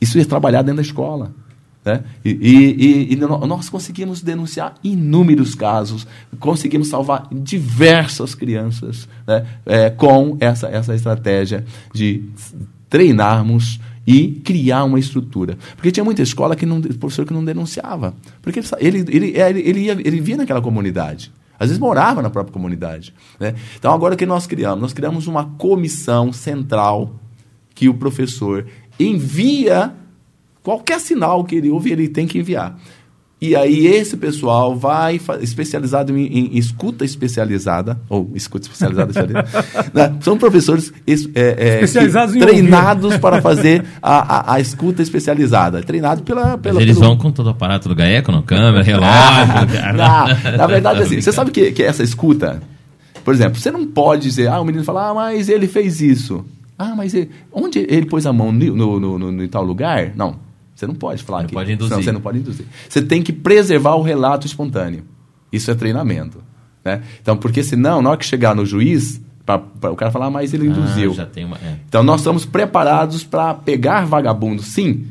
Isso 0.00 0.18
é 0.18 0.24
trabalhar 0.24 0.62
dentro 0.62 0.76
da 0.76 0.82
escola. 0.82 1.32
Né? 1.88 2.04
E, 2.22 2.30
e, 2.30 3.12
e, 3.14 3.16
nós 3.16 3.70
conseguimos 3.70 4.20
denunciar 4.20 4.74
inúmeros 4.84 5.54
casos, 5.54 6.06
conseguimos 6.38 6.88
salvar 6.88 7.26
diversas 7.32 8.34
crianças 8.34 9.08
né? 9.26 9.46
é, 9.64 9.88
com 9.88 10.36
essa, 10.38 10.68
essa 10.68 10.94
estratégia 10.94 11.64
de 11.94 12.24
treinarmos 12.90 13.80
e 14.06 14.32
criar 14.44 14.84
uma 14.84 14.98
estrutura. 14.98 15.56
Porque 15.76 15.90
tinha 15.90 16.04
muita 16.04 16.20
escola 16.20 16.54
que 16.54 16.66
não, 16.66 16.82
professor 16.82 17.24
que 17.24 17.32
não 17.32 17.42
denunciava. 17.42 18.14
Porque 18.42 18.60
ele, 18.80 18.98
ele, 19.08 19.32
ele, 19.34 19.60
ele, 19.60 19.80
ia, 19.80 19.92
ele 19.92 20.20
via 20.20 20.36
naquela 20.36 20.60
comunidade. 20.60 21.32
Às 21.58 21.68
vezes 21.68 21.78
morava 21.78 22.20
na 22.20 22.28
própria 22.28 22.52
comunidade. 22.52 23.14
Né? 23.40 23.54
Então, 23.78 23.94
agora 23.94 24.12
o 24.12 24.16
que 24.18 24.26
nós 24.26 24.46
criamos? 24.46 24.82
Nós 24.82 24.92
criamos 24.92 25.26
uma 25.26 25.46
comissão 25.56 26.34
central 26.34 27.14
que 27.74 27.88
o 27.88 27.94
professor 27.94 28.66
envia 29.00 29.94
Qualquer 30.68 31.00
sinal 31.00 31.44
que 31.44 31.56
ele 31.56 31.70
ouve, 31.70 31.90
ele 31.90 32.08
tem 32.08 32.26
que 32.26 32.38
enviar. 32.38 32.78
E 33.40 33.56
aí 33.56 33.86
esse 33.86 34.18
pessoal 34.18 34.76
vai 34.76 35.18
especializado 35.40 36.14
em, 36.14 36.26
em, 36.26 36.58
escuta 36.58 37.06
especializada 37.06 37.98
ou 38.06 38.30
escuta 38.34 38.68
especializada, 38.68 39.46
né? 39.94 40.18
são 40.20 40.36
professores 40.36 40.92
é, 41.06 41.12
é, 41.14 41.74
especializados 41.76 42.34
que, 42.34 42.40
treinados 42.40 43.16
para 43.16 43.40
fazer 43.40 43.82
a, 44.02 44.52
a, 44.52 44.54
a, 44.56 44.60
escuta 44.60 45.00
especializada, 45.00 45.82
treinado 45.82 46.22
pela, 46.22 46.58
pela 46.58 46.74
Mas 46.74 46.82
eles 46.82 46.98
pelo... 46.98 47.08
vão 47.08 47.16
com 47.16 47.32
todo 47.32 47.46
o 47.46 47.50
aparato 47.50 47.88
do 47.88 47.94
GAECO, 47.94 48.30
no 48.30 48.42
câmera, 48.42 48.82
relógio. 48.84 49.96
na, 49.96 50.26
na 50.54 50.66
verdade, 50.66 51.00
assim, 51.04 51.18
você 51.18 51.32
sabe 51.32 51.50
que, 51.50 51.72
que 51.72 51.82
essa 51.82 52.02
escuta, 52.02 52.60
por 53.24 53.32
exemplo, 53.32 53.58
você 53.58 53.70
não 53.70 53.86
pode 53.86 54.24
dizer, 54.24 54.48
ah, 54.48 54.60
o 54.60 54.66
menino 54.66 54.84
fala, 54.84 55.08
ah, 55.08 55.14
mas 55.14 55.48
ele 55.48 55.66
fez 55.66 56.02
isso. 56.02 56.44
Ah, 56.78 56.94
mas 56.94 57.14
ele, 57.14 57.30
onde 57.50 57.78
ele 57.88 58.04
pôs 58.04 58.26
a 58.26 58.34
mão 58.34 58.52
no, 58.52 58.76
no, 58.76 59.00
no, 59.00 59.18
no, 59.18 59.32
no 59.32 59.48
tal 59.48 59.64
lugar? 59.64 60.12
Não. 60.14 60.46
Você 60.78 60.86
não 60.86 60.94
pode 60.94 61.24
falar 61.24 61.40
não 61.40 61.48
que. 61.48 61.54
Pode 61.54 61.72
induzir. 61.72 61.96
Não, 61.96 62.02
você 62.04 62.12
não 62.12 62.20
pode 62.20 62.38
induzir. 62.38 62.64
Você 62.88 63.02
tem 63.02 63.20
que 63.20 63.32
preservar 63.32 63.96
o 63.96 64.02
relato 64.02 64.46
espontâneo. 64.46 65.02
Isso 65.52 65.68
é 65.72 65.74
treinamento. 65.74 66.38
Né? 66.84 67.02
Então, 67.20 67.36
porque 67.36 67.64
senão, 67.64 68.00
na 68.00 68.10
hora 68.10 68.18
que 68.18 68.24
chegar 68.24 68.54
no 68.54 68.64
juiz, 68.64 69.20
pra, 69.44 69.58
pra 69.58 69.90
o 69.90 69.96
cara 69.96 70.12
falar, 70.12 70.26
ah, 70.26 70.30
mas 70.30 70.54
ele 70.54 70.68
induziu. 70.68 71.10
Ah, 71.10 71.14
já 71.14 71.26
tem 71.26 71.44
uma, 71.44 71.56
é. 71.56 71.78
Então, 71.88 72.04
nós 72.04 72.20
estamos 72.20 72.46
preparados 72.46 73.24
para 73.24 73.54
pegar 73.54 74.06
vagabundo, 74.06 74.62
sim, 74.62 75.08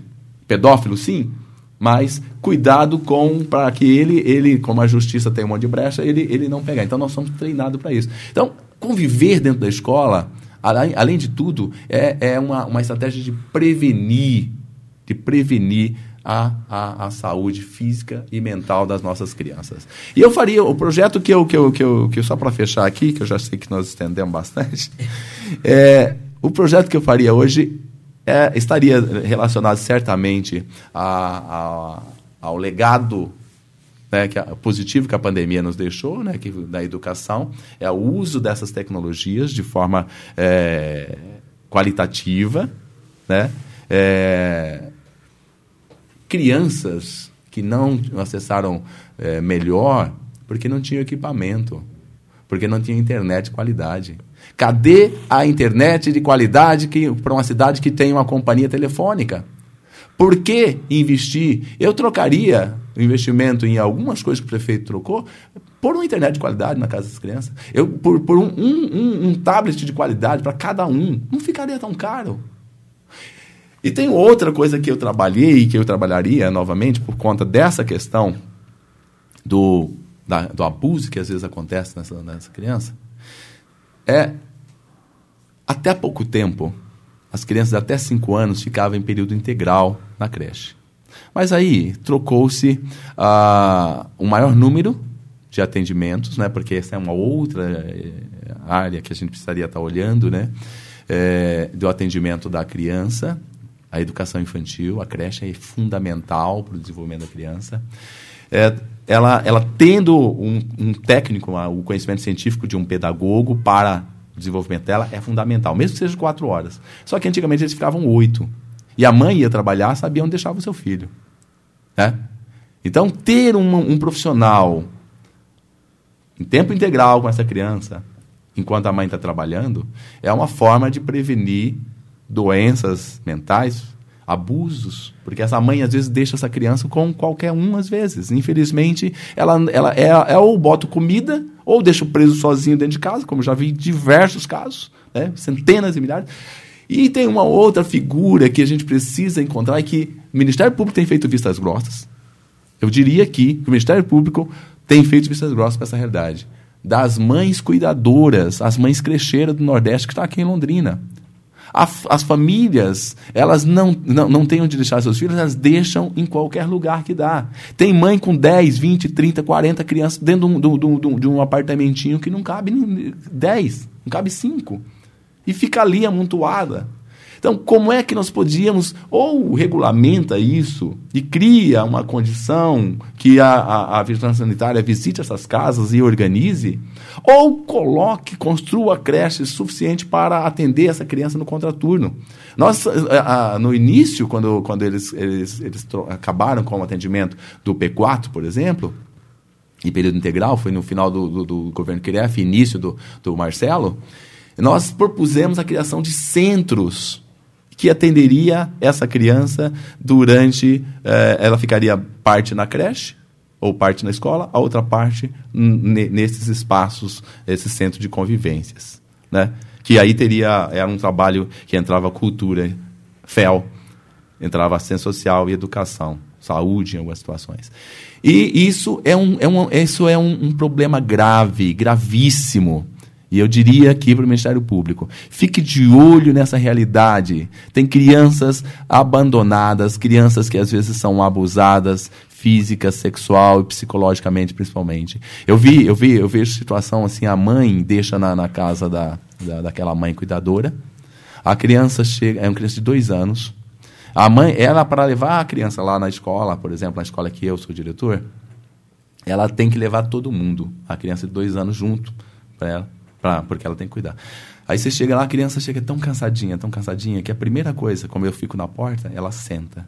pedófilo, 0.47 0.95
sim, 0.95 1.31
mas 1.77 2.21
cuidado 2.41 2.97
com 2.97 3.43
para 3.43 3.69
que 3.69 3.83
ele, 3.83 4.21
ele, 4.25 4.59
como 4.59 4.79
a 4.79 4.87
justiça 4.87 5.29
tem 5.29 5.43
um 5.43 5.49
monte 5.49 5.61
de 5.61 5.67
brecha, 5.67 6.01
ele, 6.01 6.21
ele 6.29 6.47
não 6.47 6.63
pegar. 6.63 6.85
Então, 6.85 6.97
nós 6.97 7.11
somos 7.11 7.29
treinados 7.31 7.81
para 7.81 7.91
isso. 7.91 8.07
Então, 8.31 8.53
conviver 8.79 9.41
dentro 9.41 9.59
da 9.59 9.67
escola, 9.67 10.31
além, 10.63 10.93
além 10.95 11.17
de 11.17 11.27
tudo, 11.27 11.73
é, 11.89 12.15
é 12.21 12.39
uma, 12.39 12.65
uma 12.65 12.79
estratégia 12.79 13.21
de 13.21 13.33
prevenir 13.51 14.55
de 15.07 15.15
prevenir 15.15 15.95
a, 16.23 16.51
a, 16.69 17.05
a, 17.05 17.11
saúde 17.11 17.61
física 17.61 18.25
e 18.29 18.41
mental 18.41 18.85
das 18.85 19.01
nossas 19.01 19.33
crianças. 19.33 19.87
E 20.13 20.19
eu 20.19 20.29
faria 20.29 20.61
o 20.61 20.75
projeto 20.75 21.21
que 21.21 21.33
eu, 21.33 21.45
que 21.45 21.55
eu, 21.55 21.71
que 21.71 21.81
eu, 21.81 22.09
que 22.09 22.19
eu 22.19 22.23
só 22.23 22.35
para 22.35 22.51
fechar 22.51 22.85
aqui, 22.85 23.13
que 23.13 23.23
eu 23.23 23.25
já 23.25 23.39
sei 23.39 23.57
que 23.57 23.71
nós 23.71 23.87
estendemos 23.87 24.33
bastante, 24.33 24.91
é, 25.63 26.17
o 26.41 26.51
projeto 26.51 26.89
que 26.89 26.97
eu 26.97 27.01
faria 27.01 27.33
hoje 27.33 27.79
é, 28.25 28.51
estaria 28.55 28.99
relacionado 28.99 29.77
certamente 29.77 30.65
a, 30.93 31.37
a, 31.55 32.03
ao 32.41 32.57
legado 32.57 33.31
né, 34.11 34.27
que 34.27 34.37
a, 34.37 34.43
positivo 34.43 35.07
que 35.07 35.15
a 35.15 35.19
pandemia 35.19 35.61
nos 35.63 35.77
deixou, 35.77 36.21
né, 36.25 36.37
que, 36.37 36.51
da 36.51 36.83
educação, 36.83 37.51
é 37.79 37.89
o 37.89 37.95
uso 37.95 38.41
dessas 38.41 38.69
tecnologias 38.69 39.51
de 39.51 39.63
forma 39.63 40.07
é, 40.35 41.17
qualitativa, 41.69 42.69
né, 43.29 43.49
é, 43.89 44.89
crianças 46.27 47.31
que 47.49 47.61
não 47.61 47.99
acessaram 48.17 48.83
é, 49.17 49.41
melhor 49.41 50.13
porque 50.47 50.69
não 50.69 50.79
tinham 50.79 51.01
equipamento, 51.01 51.83
porque 52.47 52.67
não 52.67 52.79
tinha 52.81 52.97
internet 52.97 53.45
de 53.45 53.51
qualidade. 53.51 54.17
Cadê 54.55 55.11
a 55.29 55.45
internet 55.45 56.11
de 56.11 56.21
qualidade 56.21 56.87
para 57.21 57.33
uma 57.33 57.43
cidade 57.43 57.81
que 57.81 57.91
tem 57.91 58.13
uma 58.13 58.23
companhia 58.23 58.69
telefônica? 58.69 59.43
Por 60.17 60.37
que 60.37 60.77
investir? 60.89 61.75
Eu 61.79 61.93
trocaria 61.93 62.75
o 62.95 63.01
investimento 63.01 63.65
em 63.65 63.77
algumas 63.77 64.23
coisas 64.23 64.39
que 64.39 64.47
o 64.47 64.49
prefeito 64.49 64.85
trocou 64.85 65.25
por 65.79 65.95
uma 65.95 66.05
internet 66.05 66.33
de 66.33 66.39
qualidade 66.39 66.79
na 66.79 66.87
casa 66.87 67.07
das 67.07 67.19
crianças. 67.19 67.53
Eu, 67.73 67.87
por 67.87 68.21
por 68.21 68.37
um, 68.37 68.47
um, 68.47 69.27
um 69.29 69.33
tablet 69.35 69.85
de 69.85 69.93
qualidade 69.93 70.41
para 70.41 70.53
cada 70.53 70.87
um. 70.87 71.21
Não 71.31 71.39
ficaria 71.39 71.77
tão 71.77 71.93
caro. 71.93 72.39
E 73.87 73.91
tem 73.91 74.09
outra 74.09 74.51
coisa 74.51 74.77
que 74.77 74.91
eu 74.91 74.97
trabalhei 74.97 75.59
e 75.59 75.65
que 75.65 75.77
eu 75.77 75.85
trabalharia 75.85 76.51
novamente 76.51 76.99
por 76.99 77.15
conta 77.15 77.45
dessa 77.45 77.85
questão 77.85 78.35
do, 79.45 79.91
da, 80.27 80.41
do 80.47 80.61
abuso 80.61 81.09
que 81.09 81.17
às 81.17 81.29
vezes 81.29 81.41
acontece 81.41 81.95
nessa, 81.95 82.21
nessa 82.21 82.49
criança. 82.49 82.93
É, 84.05 84.33
até 85.65 85.93
pouco 85.93 86.25
tempo, 86.25 86.75
as 87.31 87.45
crianças 87.45 87.75
até 87.75 87.97
5 87.97 88.35
anos 88.35 88.61
ficavam 88.61 88.97
em 88.97 89.01
período 89.01 89.33
integral 89.33 90.01
na 90.19 90.27
creche. 90.27 90.75
Mas 91.33 91.53
aí 91.53 91.95
trocou-se 92.03 92.71
uh, 93.17 94.05
um 94.19 94.27
maior 94.27 94.53
número 94.53 94.99
de 95.49 95.61
atendimentos, 95.61 96.37
né, 96.37 96.49
porque 96.49 96.75
essa 96.75 96.95
é 96.95 96.97
uma 96.97 97.13
outra 97.13 97.63
eh, 97.63 98.11
área 98.67 99.01
que 99.01 99.13
a 99.13 99.15
gente 99.15 99.29
precisaria 99.29 99.63
estar 99.63 99.79
olhando, 99.79 100.29
né, 100.29 100.51
é, 101.07 101.69
do 101.73 101.87
atendimento 101.87 102.49
da 102.49 102.65
criança 102.65 103.39
a 103.91 104.01
educação 104.01 104.41
infantil, 104.41 105.01
a 105.01 105.05
creche 105.05 105.49
é 105.49 105.53
fundamental 105.53 106.63
para 106.63 106.75
o 106.75 106.79
desenvolvimento 106.79 107.21
da 107.21 107.27
criança. 107.27 107.81
É, 108.51 108.75
ela, 109.05 109.41
ela 109.45 109.67
tendo 109.77 110.17
um, 110.17 110.61
um 110.77 110.93
técnico, 110.93 111.51
o 111.51 111.83
conhecimento 111.83 112.21
científico 112.21 112.67
de 112.67 112.75
um 112.75 112.83
pedagogo 112.83 113.55
para 113.57 114.03
o 114.35 114.39
desenvolvimento 114.39 114.83
dela 114.83 115.07
é 115.11 115.21
fundamental, 115.21 115.73
mesmo 115.73 115.93
que 115.93 115.99
seja 115.99 116.15
quatro 116.17 116.47
horas. 116.47 116.79
Só 117.05 117.19
que 117.19 117.27
antigamente 117.27 117.63
eles 117.63 117.73
ficavam 117.73 118.05
oito. 118.05 118.47
E 118.97 119.05
a 119.05 119.11
mãe 119.11 119.37
ia 119.37 119.49
trabalhar, 119.49 119.95
sabia 119.95 120.23
onde 120.23 120.31
deixava 120.31 120.59
o 120.59 120.61
seu 120.61 120.73
filho. 120.73 121.09
Né? 121.95 122.17
Então, 122.83 123.09
ter 123.09 123.55
um, 123.55 123.75
um 123.75 123.97
profissional 123.97 124.83
em 126.39 126.43
tempo 126.43 126.73
integral 126.73 127.21
com 127.21 127.29
essa 127.29 127.43
criança, 127.43 128.03
enquanto 128.55 128.85
a 128.85 128.91
mãe 128.91 129.05
está 129.05 129.17
trabalhando, 129.17 129.87
é 130.21 130.31
uma 130.31 130.47
forma 130.47 130.91
de 130.91 130.99
prevenir 130.99 131.75
doenças 132.29 133.21
mentais, 133.25 133.83
abusos, 134.25 135.13
porque 135.23 135.41
essa 135.41 135.59
mãe 135.61 135.81
às 135.81 135.93
vezes 135.93 136.09
deixa 136.09 136.35
essa 136.35 136.49
criança 136.49 136.87
com 136.87 137.13
qualquer 137.13 137.53
um 137.53 137.77
às 137.77 137.87
vezes. 137.87 138.29
Infelizmente, 138.29 139.13
ela, 139.35 139.57
ela 139.71 139.93
é, 139.95 140.33
é 140.33 140.37
ou 140.37 140.57
bota 140.57 140.85
comida 140.85 141.45
ou 141.65 141.81
deixa 141.81 142.05
preso 142.05 142.35
sozinho 142.35 142.77
dentro 142.77 142.93
de 142.93 142.99
casa, 142.99 143.25
como 143.25 143.41
já 143.41 143.53
vi 143.53 143.71
diversos 143.71 144.45
casos, 144.45 144.91
né? 145.13 145.31
centenas 145.35 145.95
e 145.95 146.01
milhares. 146.01 146.29
E 146.89 147.09
tem 147.09 147.27
uma 147.27 147.43
outra 147.43 147.83
figura 147.83 148.49
que 148.49 148.61
a 148.61 148.65
gente 148.65 148.85
precisa 148.85 149.41
encontrar 149.41 149.79
e 149.79 149.83
que 149.83 150.13
o 150.33 150.37
Ministério 150.37 150.71
Público 150.73 150.95
tem 150.95 151.05
feito 151.05 151.27
vistas 151.27 151.59
grossas. 151.59 152.07
Eu 152.79 152.89
diria 152.89 153.23
aqui 153.23 153.55
que 153.55 153.67
o 153.67 153.71
Ministério 153.71 154.03
Público 154.03 154.49
tem 154.85 155.03
feito 155.03 155.27
vistas 155.27 155.51
grossas 155.53 155.77
para 155.77 155.85
essa 155.85 155.97
realidade. 155.97 156.47
Das 156.83 157.17
mães 157.17 157.59
cuidadoras, 157.59 158.61
as 158.61 158.77
mães 158.77 159.01
crecheiras 159.01 159.55
do 159.55 159.63
Nordeste 159.63 160.07
que 160.07 160.13
está 160.13 160.23
aqui 160.23 160.41
em 160.41 160.45
Londrina. 160.45 161.01
A, 161.73 161.87
as 162.09 162.23
famílias, 162.23 163.15
elas 163.33 163.63
não, 163.63 163.95
não, 164.05 164.29
não 164.29 164.45
têm 164.45 164.61
onde 164.61 164.75
deixar 164.75 165.01
seus 165.01 165.19
filhos, 165.19 165.37
elas 165.37 165.55
deixam 165.55 166.11
em 166.15 166.25
qualquer 166.25 166.65
lugar 166.65 167.03
que 167.03 167.13
dá. 167.13 167.47
Tem 167.75 167.93
mãe 167.93 168.17
com 168.17 168.35
10, 168.35 168.77
20, 168.77 169.09
30, 169.09 169.43
40 169.43 169.83
crianças 169.83 170.19
dentro 170.19 170.47
de 170.59 170.67
um, 170.67 170.77
de 170.77 171.07
um, 171.07 171.19
de 171.19 171.27
um 171.27 171.41
apartamentinho 171.41 172.19
que 172.19 172.29
não 172.29 172.43
cabe 172.43 172.71
10, 173.31 173.89
não 174.05 174.11
cabe 174.11 174.29
5. 174.29 174.81
E 175.45 175.53
fica 175.53 175.81
ali 175.81 176.05
amontoada. 176.05 176.87
Então, 177.37 177.55
como 177.57 177.91
é 177.91 178.01
que 178.01 178.15
nós 178.15 178.29
podíamos, 178.29 178.95
ou 179.09 179.53
regulamenta 179.53 180.37
isso 180.37 180.97
e 181.13 181.21
cria 181.21 181.83
uma 181.83 182.03
condição 182.03 182.95
que 183.17 183.39
a, 183.39 183.49
a, 183.49 183.99
a 183.99 184.03
vigilância 184.03 184.43
sanitária 184.43 184.81
visite 184.81 185.21
essas 185.21 185.45
casas 185.45 185.93
e 185.93 186.01
organize, 186.01 186.79
ou 187.23 187.59
coloque, 187.59 188.35
construa 188.35 188.97
creche 188.97 189.45
suficiente 189.45 190.05
para 190.05 190.45
atender 190.45 190.87
essa 190.87 191.05
criança 191.05 191.37
no 191.37 191.45
contraturno. 191.45 192.15
Nós, 192.55 192.85
a, 192.87 193.53
a, 193.53 193.59
no 193.59 193.73
início, 193.73 194.27
quando, 194.27 194.61
quando 194.63 194.83
eles, 194.83 195.13
eles, 195.13 195.61
eles 195.61 195.87
acabaram 196.09 196.63
com 196.63 196.79
o 196.79 196.83
atendimento 196.83 197.37
do 197.63 197.75
P4, 197.75 198.29
por 198.29 198.43
exemplo, 198.43 198.93
e 199.85 199.91
período 199.91 200.17
integral, 200.17 200.57
foi 200.57 200.71
no 200.71 200.81
final 200.81 201.11
do, 201.11 201.27
do, 201.27 201.45
do 201.45 201.71
governo 201.71 202.01
Kiref, 202.01 202.41
início 202.41 202.79
do, 202.79 202.97
do 203.21 203.37
Marcelo, 203.37 203.97
nós 204.57 204.91
propusemos 204.91 205.59
a 205.59 205.63
criação 205.63 206.01
de 206.01 206.11
centros 206.11 207.23
que 207.77 207.91
atenderia 207.91 208.69
essa 208.81 209.07
criança 209.07 209.71
durante. 209.99 210.83
Eh, 211.03 211.37
ela 211.39 211.57
ficaria 211.57 211.95
parte 212.23 212.55
na 212.55 212.65
creche 212.65 213.15
ou 213.61 213.73
parte 213.73 214.03
na 214.03 214.09
escola, 214.09 214.49
a 214.51 214.59
outra 214.59 214.83
parte 214.83 215.31
nesses 215.53 216.47
espaços, 216.47 217.23
esse 217.45 217.69
centro 217.69 217.99
de 217.99 218.09
convivências. 218.09 218.99
Né? 219.31 219.53
Que 219.83 219.99
aí 219.99 220.13
teria. 220.13 220.69
Era 220.71 220.87
um 220.87 220.97
trabalho 220.97 221.47
que 221.67 221.77
entrava 221.77 222.09
cultura, 222.09 222.75
FEL, 223.23 223.65
entrava 224.41 224.75
assistência 224.75 225.03
social 225.03 225.47
e 225.47 225.53
educação, 225.53 226.17
saúde 226.39 226.95
em 226.95 226.99
algumas 226.99 227.19
situações. 227.19 227.71
E 228.23 228.67
isso 228.67 228.99
é 229.05 229.15
um, 229.15 229.37
é 229.39 229.47
um, 229.47 229.69
isso 229.71 230.07
é 230.09 230.17
um, 230.17 230.47
um 230.47 230.51
problema 230.51 230.99
grave, 230.99 231.73
gravíssimo 231.73 232.87
e 233.29 233.39
eu 233.39 233.47
diria 233.47 233.91
aqui 233.91 234.15
para 234.15 234.23
o 234.23 234.27
Ministério 234.27 234.61
Público: 234.61 235.07
fique 235.29 235.61
de 235.61 235.87
olho 235.87 236.33
nessa 236.33 236.57
realidade. 236.57 237.49
Tem 237.73 237.85
crianças 237.85 238.63
abandonadas, 238.87 239.97
crianças 239.97 240.47
que 240.47 240.57
às 240.57 240.71
vezes 240.71 240.97
são 240.97 241.21
abusadas 241.21 242.09
física, 242.29 242.91
sexual 242.91 243.61
e 243.61 243.63
psicologicamente, 243.65 244.53
principalmente. 244.53 245.19
Eu 245.45 245.57
vi, 245.57 245.85
eu 245.85 245.95
vi, 245.95 246.13
eu 246.13 246.27
vejo 246.27 246.53
situação 246.53 247.03
assim: 247.03 247.25
a 247.25 247.35
mãe 247.35 247.83
deixa 247.83 248.17
na, 248.17 248.35
na 248.35 248.47
casa 248.47 248.89
da, 248.89 249.19
da, 249.41 249.61
daquela 249.63 249.93
mãe 249.93 250.13
cuidadora, 250.13 250.73
a 251.43 251.55
criança 251.55 252.03
chega, 252.05 252.39
é 252.39 252.47
uma 252.47 252.55
criança 252.55 252.75
de 252.75 252.81
dois 252.81 253.11
anos. 253.11 253.53
A 254.15 254.29
mãe, 254.29 254.55
ela 254.57 254.83
para 254.85 255.05
levar 255.05 255.41
a 255.41 255.45
criança 255.45 255.81
lá 255.83 255.99
na 255.99 256.09
escola, 256.09 256.55
por 256.55 256.71
exemplo, 256.71 256.95
na 256.95 257.03
escola 257.03 257.29
que 257.29 257.45
eu 257.45 257.57
sou 257.57 257.75
diretor, 257.75 258.23
ela 259.25 259.49
tem 259.49 259.69
que 259.69 259.77
levar 259.77 260.03
todo 260.03 260.31
mundo, 260.31 260.71
a 260.87 260.95
criança 260.95 261.27
de 261.27 261.33
dois 261.33 261.55
anos 261.55 261.75
junto 261.75 262.11
para 262.57 262.69
ela 262.69 262.96
pra, 263.21 263.41
porque 263.41 263.65
ela 263.65 263.75
tem 263.75 263.87
que 263.87 263.93
cuidar. 263.93 264.15
Aí 264.67 264.77
você 264.77 264.91
chega 264.91 265.15
lá, 265.15 265.23
a 265.23 265.27
criança 265.27 265.59
chega 265.59 265.81
tão 265.81 265.97
cansadinha, 265.97 266.57
tão 266.57 266.69
cansadinha, 266.69 267.21
que 267.21 267.31
a 267.31 267.35
primeira 267.35 267.73
coisa, 267.73 268.07
como 268.07 268.25
eu 268.25 268.33
fico 268.33 268.57
na 268.57 268.67
porta, 268.67 269.11
ela 269.13 269.31
senta. 269.31 269.87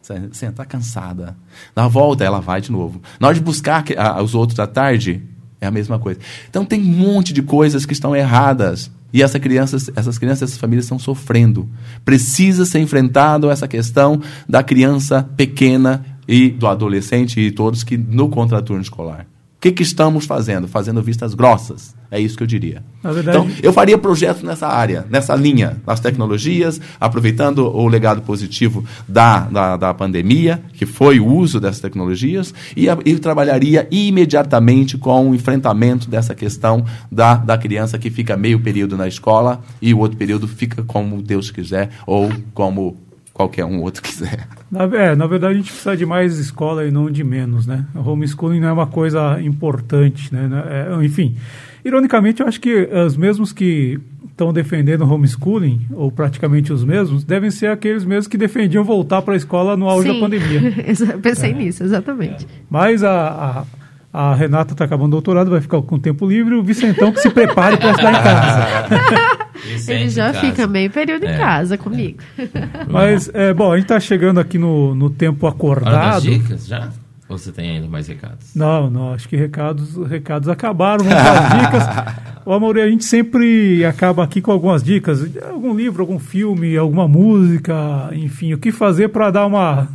Senta, 0.00 0.52
tá 0.52 0.64
cansada. 0.64 1.36
Na 1.76 1.86
volta, 1.86 2.24
ela 2.24 2.40
vai 2.40 2.62
de 2.62 2.72
novo. 2.72 3.02
Na 3.20 3.28
hora 3.28 3.34
de 3.34 3.42
buscar 3.42 3.84
os 4.22 4.34
outros 4.34 4.58
à 4.58 4.66
tarde, 4.66 5.22
é 5.60 5.66
a 5.66 5.70
mesma 5.70 5.98
coisa. 5.98 6.18
Então 6.48 6.64
tem 6.64 6.80
um 6.80 6.84
monte 6.84 7.32
de 7.34 7.42
coisas 7.42 7.84
que 7.84 7.92
estão 7.92 8.16
erradas. 8.16 8.90
E 9.12 9.22
essa 9.22 9.38
crianças, 9.38 9.90
essas 9.94 10.18
crianças, 10.18 10.50
essas 10.50 10.58
famílias 10.58 10.84
estão 10.84 10.98
sofrendo. 10.98 11.68
Precisa 12.04 12.64
ser 12.64 12.78
enfrentado 12.78 13.50
essa 13.50 13.68
questão 13.68 14.22
da 14.48 14.62
criança 14.62 15.28
pequena 15.36 16.04
e 16.26 16.50
do 16.50 16.66
adolescente 16.66 17.40
e 17.40 17.50
todos 17.50 17.82
que 17.82 17.96
no 17.96 18.28
contraturno 18.28 18.82
escolar. 18.82 19.26
O 19.58 19.60
que, 19.60 19.72
que 19.72 19.82
estamos 19.82 20.24
fazendo? 20.24 20.68
Fazendo 20.68 21.02
vistas 21.02 21.34
grossas. 21.34 21.92
É 22.12 22.20
isso 22.20 22.36
que 22.36 22.44
eu 22.44 22.46
diria. 22.46 22.80
Verdade... 23.02 23.30
Então, 23.30 23.50
eu 23.60 23.72
faria 23.72 23.98
projetos 23.98 24.44
nessa 24.44 24.68
área, 24.68 25.04
nessa 25.10 25.34
linha, 25.34 25.78
nas 25.84 25.98
tecnologias, 25.98 26.80
aproveitando 27.00 27.66
o 27.66 27.88
legado 27.88 28.22
positivo 28.22 28.84
da, 29.08 29.40
da, 29.40 29.76
da 29.76 29.92
pandemia, 29.92 30.62
que 30.74 30.86
foi 30.86 31.18
o 31.18 31.26
uso 31.26 31.58
dessas 31.58 31.80
tecnologias, 31.80 32.54
e, 32.76 32.86
e 33.04 33.18
trabalharia 33.18 33.88
imediatamente 33.90 34.96
com 34.96 35.28
o 35.28 35.34
enfrentamento 35.34 36.08
dessa 36.08 36.36
questão 36.36 36.84
da, 37.10 37.34
da 37.34 37.58
criança 37.58 37.98
que 37.98 38.10
fica 38.10 38.36
meio 38.36 38.60
período 38.60 38.96
na 38.96 39.08
escola 39.08 39.60
e 39.82 39.92
o 39.92 39.98
outro 39.98 40.16
período 40.16 40.46
fica 40.46 40.84
como 40.84 41.20
Deus 41.20 41.50
quiser 41.50 41.90
ou 42.06 42.30
como 42.54 43.07
qualquer 43.38 43.64
um 43.64 43.80
outro 43.80 44.02
quiser. 44.02 44.48
Na, 44.68 44.82
é, 44.82 45.14
na 45.14 45.24
verdade, 45.28 45.54
a 45.54 45.56
gente 45.56 45.70
precisa 45.70 45.96
de 45.96 46.04
mais 46.04 46.38
escola 46.38 46.84
e 46.84 46.90
não 46.90 47.08
de 47.08 47.22
menos, 47.22 47.68
né? 47.68 47.86
Homeschooling 47.94 48.58
não 48.58 48.68
é 48.68 48.72
uma 48.72 48.88
coisa 48.88 49.40
importante, 49.40 50.34
né? 50.34 50.50
É, 50.68 51.04
enfim, 51.04 51.36
ironicamente, 51.84 52.42
eu 52.42 52.48
acho 52.48 52.60
que 52.60 52.88
os 53.06 53.16
mesmos 53.16 53.52
que 53.52 54.00
estão 54.28 54.52
defendendo 54.52 55.02
o 55.02 55.12
homeschooling, 55.12 55.86
ou 55.92 56.10
praticamente 56.10 56.72
os 56.72 56.84
mesmos, 56.84 57.22
devem 57.22 57.48
ser 57.48 57.68
aqueles 57.68 58.04
mesmos 58.04 58.26
que 58.26 58.36
defendiam 58.36 58.82
voltar 58.82 59.22
para 59.22 59.34
a 59.34 59.36
escola 59.36 59.76
no 59.76 59.88
auge 59.88 60.08
Sim. 60.08 60.14
da 60.14 60.20
pandemia. 60.20 60.74
Pensei 61.22 61.52
é. 61.52 61.54
nisso, 61.54 61.84
exatamente. 61.84 62.44
Mas 62.68 63.04
a, 63.04 63.64
a, 64.12 64.30
a 64.30 64.34
Renata 64.34 64.74
está 64.74 64.84
acabando 64.84 65.08
o 65.08 65.10
doutorado, 65.12 65.48
vai 65.48 65.60
ficar 65.60 65.80
com 65.82 65.96
tempo 65.96 66.26
livre, 66.26 66.54
o 66.54 66.62
Vicentão 66.62 67.12
que 67.12 67.20
se 67.20 67.30
prepare 67.30 67.76
para 67.76 67.90
estudar 67.92 68.10
em 68.10 68.22
casa. 68.22 69.38
Ele 69.86 70.08
já 70.08 70.32
fica 70.32 70.66
meio 70.66 70.90
período 70.90 71.26
é. 71.26 71.34
em 71.34 71.38
casa 71.38 71.78
comigo. 71.78 72.18
Mas, 72.88 73.30
é, 73.32 73.52
bom, 73.52 73.72
a 73.72 73.76
gente 73.76 73.84
está 73.84 74.00
chegando 74.00 74.40
aqui 74.40 74.58
no, 74.58 74.94
no 74.94 75.10
tempo 75.10 75.46
acordado. 75.46 75.94
Hora 75.94 76.12
das 76.12 76.22
dicas, 76.22 76.66
já? 76.66 76.90
Ou 77.28 77.36
você 77.36 77.52
tem 77.52 77.76
ainda 77.76 77.86
mais 77.86 78.08
recados? 78.08 78.54
Não, 78.54 78.88
não, 78.88 79.12
acho 79.12 79.28
que 79.28 79.36
recados, 79.36 79.96
recados 80.08 80.48
acabaram. 80.48 81.04
Vamos 81.04 81.22
as 81.22 81.60
dicas. 81.60 82.28
O 82.48 82.52
Amor, 82.54 82.78
a 82.78 82.88
gente 82.88 83.04
sempre 83.04 83.84
acaba 83.84 84.24
aqui 84.24 84.40
com 84.40 84.50
algumas 84.50 84.82
dicas. 84.82 85.20
Algum 85.50 85.76
livro, 85.76 86.00
algum 86.00 86.18
filme, 86.18 86.78
alguma 86.78 87.06
música, 87.06 88.08
enfim, 88.14 88.54
o 88.54 88.58
que 88.58 88.72
fazer 88.72 89.08
para 89.08 89.30
dar 89.30 89.44
uma 89.44 89.86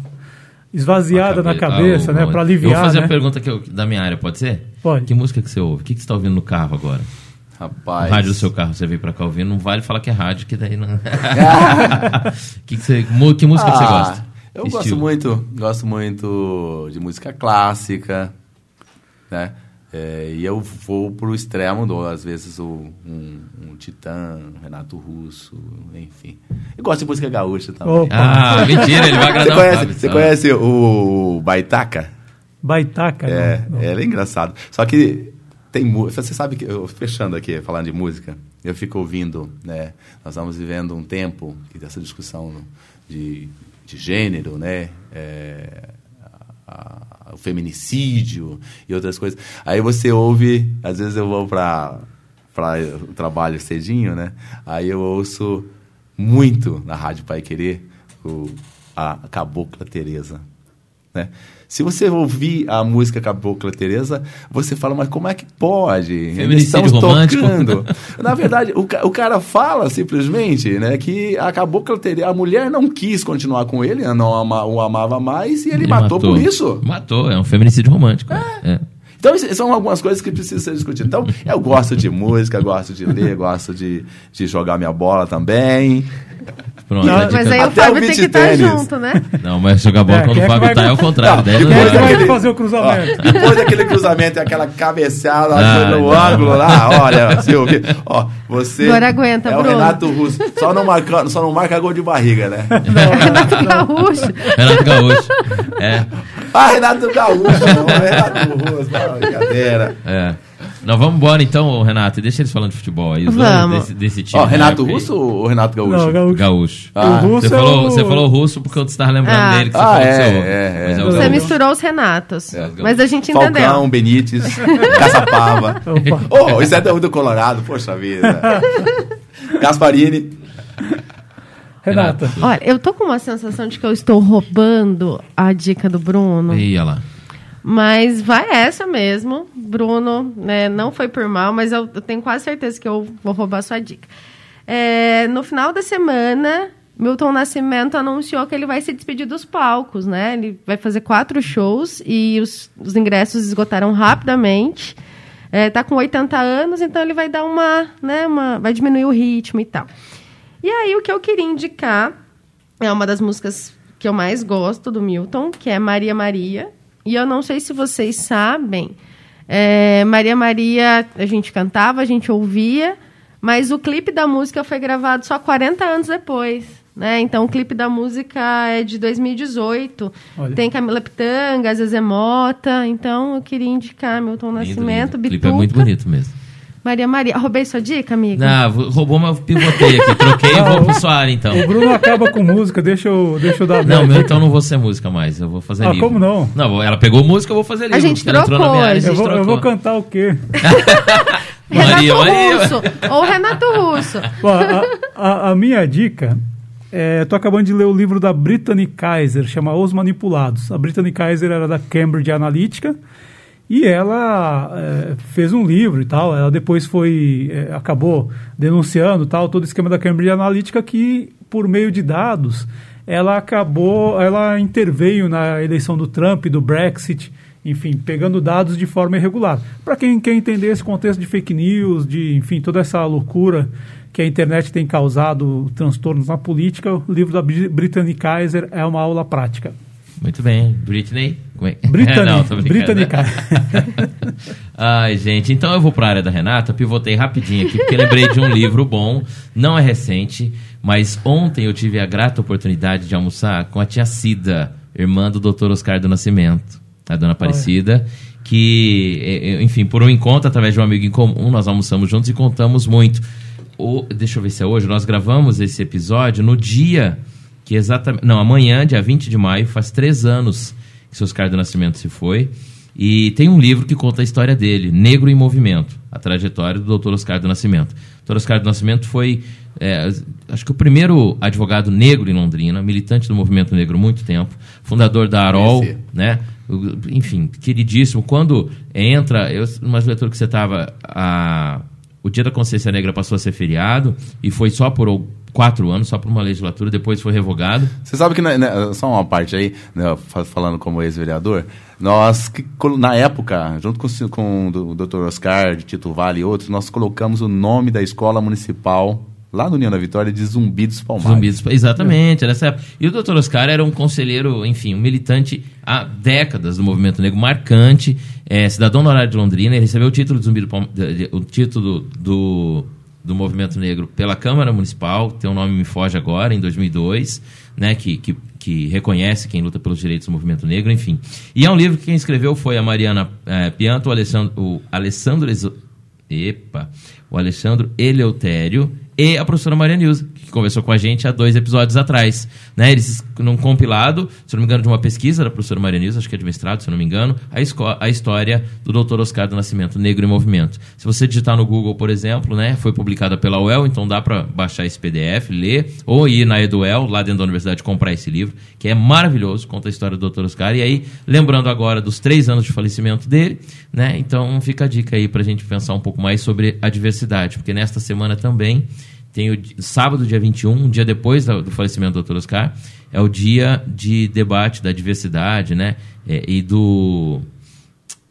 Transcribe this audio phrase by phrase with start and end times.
[0.72, 2.26] esvaziada na cabeça, ah, né?
[2.28, 2.74] Para aliviar.
[2.74, 3.06] Eu vou fazer né?
[3.06, 4.68] a pergunta que eu, da minha área, pode ser?
[4.84, 5.06] Pode.
[5.06, 5.82] Que música que você ouve?
[5.82, 7.02] O que, que você está ouvindo no carro agora?
[7.64, 8.12] Rapaz.
[8.12, 10.14] O rádio do seu carro, você veio pra cá ouvindo, não vale falar que é
[10.14, 11.00] rádio, que daí não.
[12.66, 14.26] que, que, você, que música ah, que você gosta?
[14.54, 14.84] Eu Estilo.
[14.84, 18.34] gosto muito, gosto muito de música clássica,
[19.32, 19.54] né?
[19.94, 25.56] É, e eu vou pro extremo, do, às vezes o, um, um Titã, Renato Russo,
[25.94, 26.40] enfim.
[26.76, 27.94] Eu gosto de música gaúcha também.
[27.94, 28.16] Opa.
[28.16, 32.10] Ah, mentira, ele vai agradar Você conhece, você conhece o Baitaca?
[32.62, 33.28] Baitaca?
[33.28, 33.86] É, não, não.
[33.86, 34.56] é, ele é engraçado.
[34.72, 35.32] Só que
[35.74, 39.94] tem você sabe que eu fechando aqui falando de música eu fico ouvindo né
[40.24, 42.64] nós estamos vivendo um tempo dessa discussão
[43.10, 43.50] de,
[43.84, 45.90] de gênero né é,
[46.68, 47.02] a,
[47.32, 49.40] a, o feminicídio e outras coisas.
[49.66, 52.00] Aí você ouve às vezes eu vou para
[52.54, 54.32] para o trabalho cedinho né
[54.64, 55.66] aí eu ouço
[56.16, 57.82] muito na rádio Pai Querer
[58.24, 58.48] o,
[58.96, 60.40] a Cabocla Teresa
[61.16, 61.30] né
[61.74, 64.22] se você ouvir a música Cabocla Teresa,
[64.52, 66.14] você fala, mas como é que pode?
[66.14, 67.84] Eles estão tocando.
[68.22, 72.88] Na verdade, o, o cara fala simplesmente né, que a Cabocla Teresa, a mulher não
[72.88, 76.40] quis continuar com ele, não ama, o amava mais e ele, ele matou, matou, por
[76.40, 76.80] isso.
[76.84, 78.32] Matou, é um feminicídio romântico.
[78.32, 78.46] É.
[78.64, 78.80] É.
[79.18, 81.08] Então, são algumas coisas que precisam ser discutidas.
[81.08, 86.06] Então, eu gosto de música, gosto de ler, gosto de, de jogar minha bola também.
[86.94, 89.22] Pronto, não, mas aí o Fábio tem que estar tá junto, né?
[89.42, 91.38] Não, mas jogar bola é, quando o Fábio está é o contrário.
[91.38, 93.18] Não, depois não daquele, fazer o cruzamento.
[93.20, 96.12] Ó, depois daquele cruzamento e aquela cabeçada ah, no não.
[96.12, 99.70] ângulo lá, olha, Silvio, ó, você Agora aguenta, é Bruno.
[99.70, 100.38] o Renato Russo.
[100.60, 102.66] Só não, marca, só não marca gol de barriga, né?
[102.70, 104.34] Não, Renato Gaúcho.
[104.56, 105.30] Renato Gaúcho.
[105.80, 106.06] É.
[106.54, 109.96] Ah, Renato Gaúcho, não, Renato Russo, não, brincadeira.
[110.06, 110.36] É.
[110.84, 113.26] Nós vamos embora então, Renato, deixa eles falando de futebol aí.
[113.26, 113.80] Vamos.
[113.80, 114.42] Desse, desse time.
[114.42, 115.98] Ó, Renato Russo ou Renato Gaúcho?
[115.98, 116.36] Não, Gaúcho.
[116.36, 116.92] Gaúcho.
[116.94, 117.22] Ah.
[117.22, 119.58] Você, falou, você falou russo porque eu estava lembrando ah.
[119.58, 120.24] dele que você ah, falou é, seu.
[120.26, 122.54] É, é, você misturou os Renatos.
[122.54, 123.64] É, mas a gente entendeu.
[123.64, 124.44] Falcão, Benítez,
[125.00, 125.82] Caçapava.
[126.30, 128.42] oh, isso é do Colorado, poxa vida.
[129.62, 130.38] Gasparini.
[131.82, 132.30] Renata.
[132.42, 136.58] Olha, eu tô com uma sensação de que eu estou roubando a dica do Bruno.
[136.58, 137.00] E lá.
[137.64, 140.34] Mas vai essa mesmo, Bruno.
[140.36, 143.62] né, não foi por mal, mas eu, eu tenho quase certeza que eu vou roubar
[143.62, 144.08] sua dica.
[144.68, 150.06] É, no final da semana, Milton Nascimento anunciou que ele vai se despedir dos palcos,
[150.06, 150.34] né?
[150.34, 154.96] Ele vai fazer quatro shows e os, os ingressos esgotaram rapidamente.
[155.52, 159.12] É, tá com 80 anos, então ele vai dar uma, né, uma, vai diminuir o
[159.12, 159.86] ritmo e tal.
[160.64, 162.26] E aí o que eu queria indicar
[162.80, 166.72] é uma das músicas que eu mais gosto do Milton, que é Maria Maria.
[167.06, 168.92] E eu não sei se vocês sabem,
[169.48, 172.96] é, Maria Maria a gente cantava, a gente ouvia,
[173.42, 176.84] mas o clipe da música foi gravado só 40 anos depois.
[176.96, 177.20] Né?
[177.22, 180.14] Então o clipe da música é de 2018.
[180.38, 180.56] Olha.
[180.56, 182.86] Tem Camila Pitanga, Zezé Mota.
[182.88, 185.28] Então eu queria indicar Milton Lindo, Nascimento, lindo.
[185.28, 186.43] O clipe é muito bonito mesmo.
[186.84, 187.38] Maria Maria.
[187.38, 188.42] Roubei sua dica, amigo?
[188.44, 190.16] Não, roubou, mas eu pivotei aqui.
[190.16, 191.58] Troquei e vou pro sua área, então.
[191.58, 194.62] O Bruno acaba com música, deixa eu, deixa eu dar Não, meu, então não vou
[194.62, 195.40] ser música mais.
[195.40, 196.08] Eu vou fazer Ah, livro.
[196.08, 196.50] como não?
[196.56, 198.02] Não, ela pegou música, eu vou fazer livro.
[198.02, 199.08] gente ela entrou na trocou minha área, a hoje.
[199.08, 199.54] Eu gente vou, eu trocou.
[199.54, 200.36] vou cantar o quê?
[201.70, 202.58] Maria, Renato Maria.
[202.58, 202.82] Russo.
[203.12, 204.22] Ou Renato Russo.
[204.42, 204.84] Bom, a,
[205.16, 206.38] a- a minha dica
[206.92, 210.72] é, tô acabando de ler o livro da Brittany Kaiser, chama Os Manipulados.
[210.72, 212.94] A Brittany Kaiser era da Cambridge Analytica
[213.70, 216.36] e ela é, fez um livro e tal.
[216.36, 221.68] Ela depois foi é, acabou denunciando tal todo o esquema da Cambridge Analytica que por
[221.68, 222.68] meio de dados
[223.06, 227.34] ela acabou, ela interveio na eleição do Trump, do Brexit,
[227.66, 229.60] enfim, pegando dados de forma irregular.
[229.84, 233.70] Para quem quer entender esse contexto de fake news, de, enfim, toda essa loucura
[234.12, 238.86] que a internet tem causado transtornos na política, o livro da Bri- Brittany Kaiser é
[238.86, 239.74] uma aula prática.
[240.24, 240.72] Muito bem.
[240.72, 241.38] Britney?
[241.62, 241.88] É?
[241.88, 242.96] Brittany, Não, tô brincando.
[242.96, 243.34] Brittany Kaiser.
[244.74, 248.30] Ai, gente, então eu vou para a área da Renata, pivotei rapidinho aqui, porque lembrei
[248.30, 249.22] de um livro bom,
[249.54, 254.06] não é recente, mas ontem eu tive a grata oportunidade de almoçar com a tia
[254.06, 255.72] Cida, irmã do Dr.
[255.72, 258.06] Oscar do Nascimento, a dona Aparecida,
[258.46, 262.34] que, enfim, por um encontro através de um amigo em comum, nós almoçamos juntos e
[262.34, 263.22] contamos muito.
[263.78, 267.18] O, deixa eu ver se é hoje, nós gravamos esse episódio no dia
[267.74, 268.24] que exatamente.
[268.24, 270.76] Não, amanhã, dia 20 de maio, faz três anos
[271.10, 272.52] que seu Oscar do Nascimento se foi.
[272.96, 277.00] E tem um livro que conta a história dele, Negro em Movimento, a trajetória do
[277.00, 277.14] Dr.
[277.14, 277.94] Oscar do Nascimento.
[277.94, 278.36] O Dr.
[278.36, 279.42] Oscar do Nascimento foi,
[279.80, 280.08] é,
[280.50, 284.56] acho que o primeiro advogado negro em Londrina, militante do movimento negro há muito tempo,
[284.84, 285.84] fundador da AROL,
[286.14, 286.42] né?
[287.10, 288.22] Enfim, queridíssimo.
[288.22, 290.94] Quando entra, eu, numa leitura que você estava,
[292.22, 295.10] o Dia da Consciência Negra passou a ser feriado e foi só por
[295.54, 297.88] quatro anos, só por uma legislatura, depois foi revogado.
[298.04, 301.66] Você sabe que, né, né, só uma parte aí, né, fa- falando como ex-vereador,
[302.00, 302.52] nós,
[302.98, 305.18] na época, junto com, com o Dr.
[305.28, 309.76] Oscar, de Tito Vale e outros, nós colocamos o nome da escola municipal, lá no
[309.76, 311.58] União da Vitória, de Zumbi dos Palmares.
[311.58, 312.84] Zumbis, exatamente, nessa época.
[313.00, 313.36] E o Dr.
[313.36, 318.18] Oscar era um conselheiro, enfim, um militante há décadas do movimento negro, marcante,
[318.50, 320.68] é, cidadão honorário de Londrina, ele recebeu o título de Zumbi do
[321.32, 322.84] o título do,
[323.24, 327.42] do movimento negro pela Câmara Municipal, tem um nome me foge agora, em 2002,
[327.78, 331.20] né, que, que, que reconhece quem luta pelos direitos do movimento negro, enfim.
[331.56, 334.82] E é um livro que quem escreveu foi a Mariana eh, Pianto, o Alessandro, o
[334.92, 335.50] Alessandro
[336.30, 336.90] Epa,
[337.30, 341.98] o Alexandre Eleutério e a professora Maria Nilza, conversou com a gente há dois episódios
[341.98, 342.48] atrás.
[342.78, 342.92] Né?
[342.92, 346.36] Eles, num compilado, se não me engano, de uma pesquisa da professora Maria acho que
[346.36, 349.20] é de mestrado, se não me engano, a, a história do Dr.
[349.20, 350.80] Oscar do Nascimento, Negro em Movimento.
[350.96, 354.44] Se você digitar no Google, por exemplo, né, foi publicada pela UEL, então dá para
[354.44, 358.54] baixar esse PDF, ler, ou ir na Eduel, lá dentro da universidade, comprar esse livro,
[358.78, 360.44] que é maravilhoso, conta a história do Dr.
[360.44, 360.76] Oscar.
[360.76, 363.60] E aí, lembrando agora dos três anos de falecimento dele,
[363.92, 366.90] né, então fica a dica aí para a gente pensar um pouco mais sobre a
[366.90, 368.88] diversidade, porque nesta semana também
[369.34, 372.38] tem o sábado, dia 21, um dia depois do falecimento do Dr.
[372.38, 372.74] Oscar,
[373.12, 375.98] é o dia de debate da diversidade, né?
[376.28, 377.42] é, e do.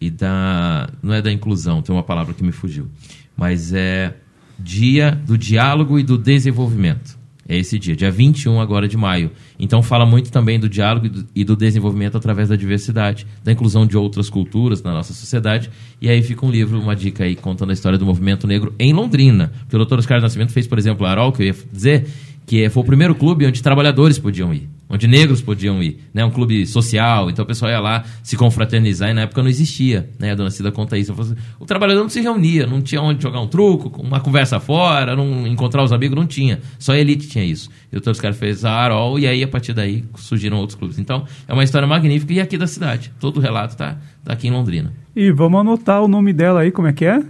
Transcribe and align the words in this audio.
E 0.01 0.11
da. 0.11 0.89
Não 1.03 1.15
é 1.15 1.23
da 1.23 1.31
inclusão, 1.31 1.83
tem 1.83 1.95
uma 1.95 2.03
palavra 2.03 2.35
que 2.35 2.43
me 2.43 2.53
fugiu. 2.53 2.89
Mas 3.37 3.73
é 3.73 4.15
dia 4.59 5.11
do 5.11 5.37
diálogo 5.37 5.99
e 5.99 6.03
do 6.03 6.19
desenvolvimento. 6.19 7.19
É 7.49 7.57
esse 7.57 7.79
dia, 7.79 7.97
dia 7.97 8.11
21 8.11 8.61
agora 8.61 8.87
de 8.87 8.97
maio. 8.97 9.31
Então 9.59 9.83
fala 9.83 10.07
muito 10.07 10.31
também 10.31 10.61
do 10.61 10.69
diálogo 10.69 11.07
e 11.07 11.09
do, 11.09 11.27
e 11.35 11.45
do 11.45 11.57
desenvolvimento 11.57 12.17
através 12.17 12.49
da 12.49 12.57
diversidade, 12.57 13.27
da 13.43 13.51
inclusão 13.51 13.85
de 13.85 13.97
outras 13.97 14.31
culturas 14.31 14.83
na 14.83 14.93
nossa 14.93 15.13
sociedade. 15.13 15.69
E 16.01 16.09
aí 16.09 16.23
fica 16.23 16.47
um 16.47 16.51
livro, 16.51 16.81
uma 16.81 16.95
dica 16.95 17.25
aí, 17.25 17.35
contando 17.35 17.71
a 17.71 17.73
história 17.73 17.99
do 17.99 18.07
movimento 18.07 18.47
negro 18.47 18.73
em 18.79 18.93
Londrina. 18.93 19.53
Porque 19.63 19.77
o 19.77 19.85
Dr. 19.85 19.99
Oscar 19.99 20.21
Nascimento 20.21 20.53
fez, 20.53 20.67
por 20.67 20.79
exemplo, 20.79 21.05
a 21.05 21.11
Arol, 21.11 21.33
que 21.33 21.43
eu 21.43 21.47
ia 21.47 21.57
dizer, 21.73 22.07
que 22.47 22.69
foi 22.69 22.83
o 22.83 22.87
primeiro 22.87 23.15
clube 23.15 23.47
onde 23.47 23.63
trabalhadores 23.63 24.19
podiam 24.19 24.53
ir, 24.53 24.69
onde 24.93 25.09
negros 25.09 25.41
podiam 25.43 25.83
ir, 25.83 25.99
né? 26.15 26.25
Um 26.25 26.31
clube 26.31 26.65
social, 26.67 27.29
então 27.31 27.43
o 27.45 27.49
pessoal 27.49 27.71
ia 27.73 27.81
lá 27.81 28.05
se 28.23 28.37
confraternizar 28.37 29.09
e 29.11 29.15
na 29.15 29.23
época 29.23 29.43
não 29.43 29.49
existia, 29.49 30.09
né? 30.21 30.33
A 30.33 30.35
dona 30.35 30.51
Cida 30.51 30.71
conta 30.71 30.97
isso. 30.99 31.13
Assim, 31.19 31.35
o 31.59 31.65
trabalhador 31.65 32.03
não 32.03 32.09
se 32.11 32.21
reunia, 32.21 32.67
não 32.67 32.81
tinha 32.83 33.01
onde 33.01 33.23
jogar 33.23 33.41
um 33.41 33.47
truco, 33.49 34.01
uma 34.03 34.21
conversa 34.21 34.61
fora, 34.61 35.17
não 35.17 35.47
encontrar 35.47 35.83
os 35.83 35.93
amigos, 35.93 36.15
não 36.17 36.27
tinha. 36.27 36.61
Só 36.79 36.93
a 36.93 36.99
elite 36.99 37.27
tinha 37.29 37.45
isso. 37.45 37.69
E 37.91 37.97
o. 37.97 38.03
Oscar 38.13 38.35
fez 38.35 38.63
a 38.65 38.71
Arol 38.71 39.19
e 39.19 39.27
aí 39.27 39.43
a 39.43 39.49
partir 39.49 39.73
daí 39.73 40.05
surgiram 40.17 40.59
outros 40.59 40.79
clubes. 40.79 40.99
Então 40.99 41.25
é 41.49 41.53
uma 41.55 41.65
história 41.65 41.89
magnífica 41.89 42.31
e 42.35 42.41
aqui 42.41 42.59
da 42.59 42.67
cidade. 42.67 43.11
Todo 43.19 43.39
o 43.39 43.41
relato 43.41 43.75
tá, 43.75 43.97
tá 44.23 44.35
aqui 44.35 44.49
em 44.49 44.51
Londrina. 44.51 44.93
E 45.17 45.31
vamos 45.33 45.59
anotar 45.61 46.03
o 46.03 46.09
nome 46.09 46.35
dela 46.35 46.61
aí, 46.61 46.71
como 46.71 46.89
é 46.89 46.93
que 46.93 47.07
é? 47.07 47.23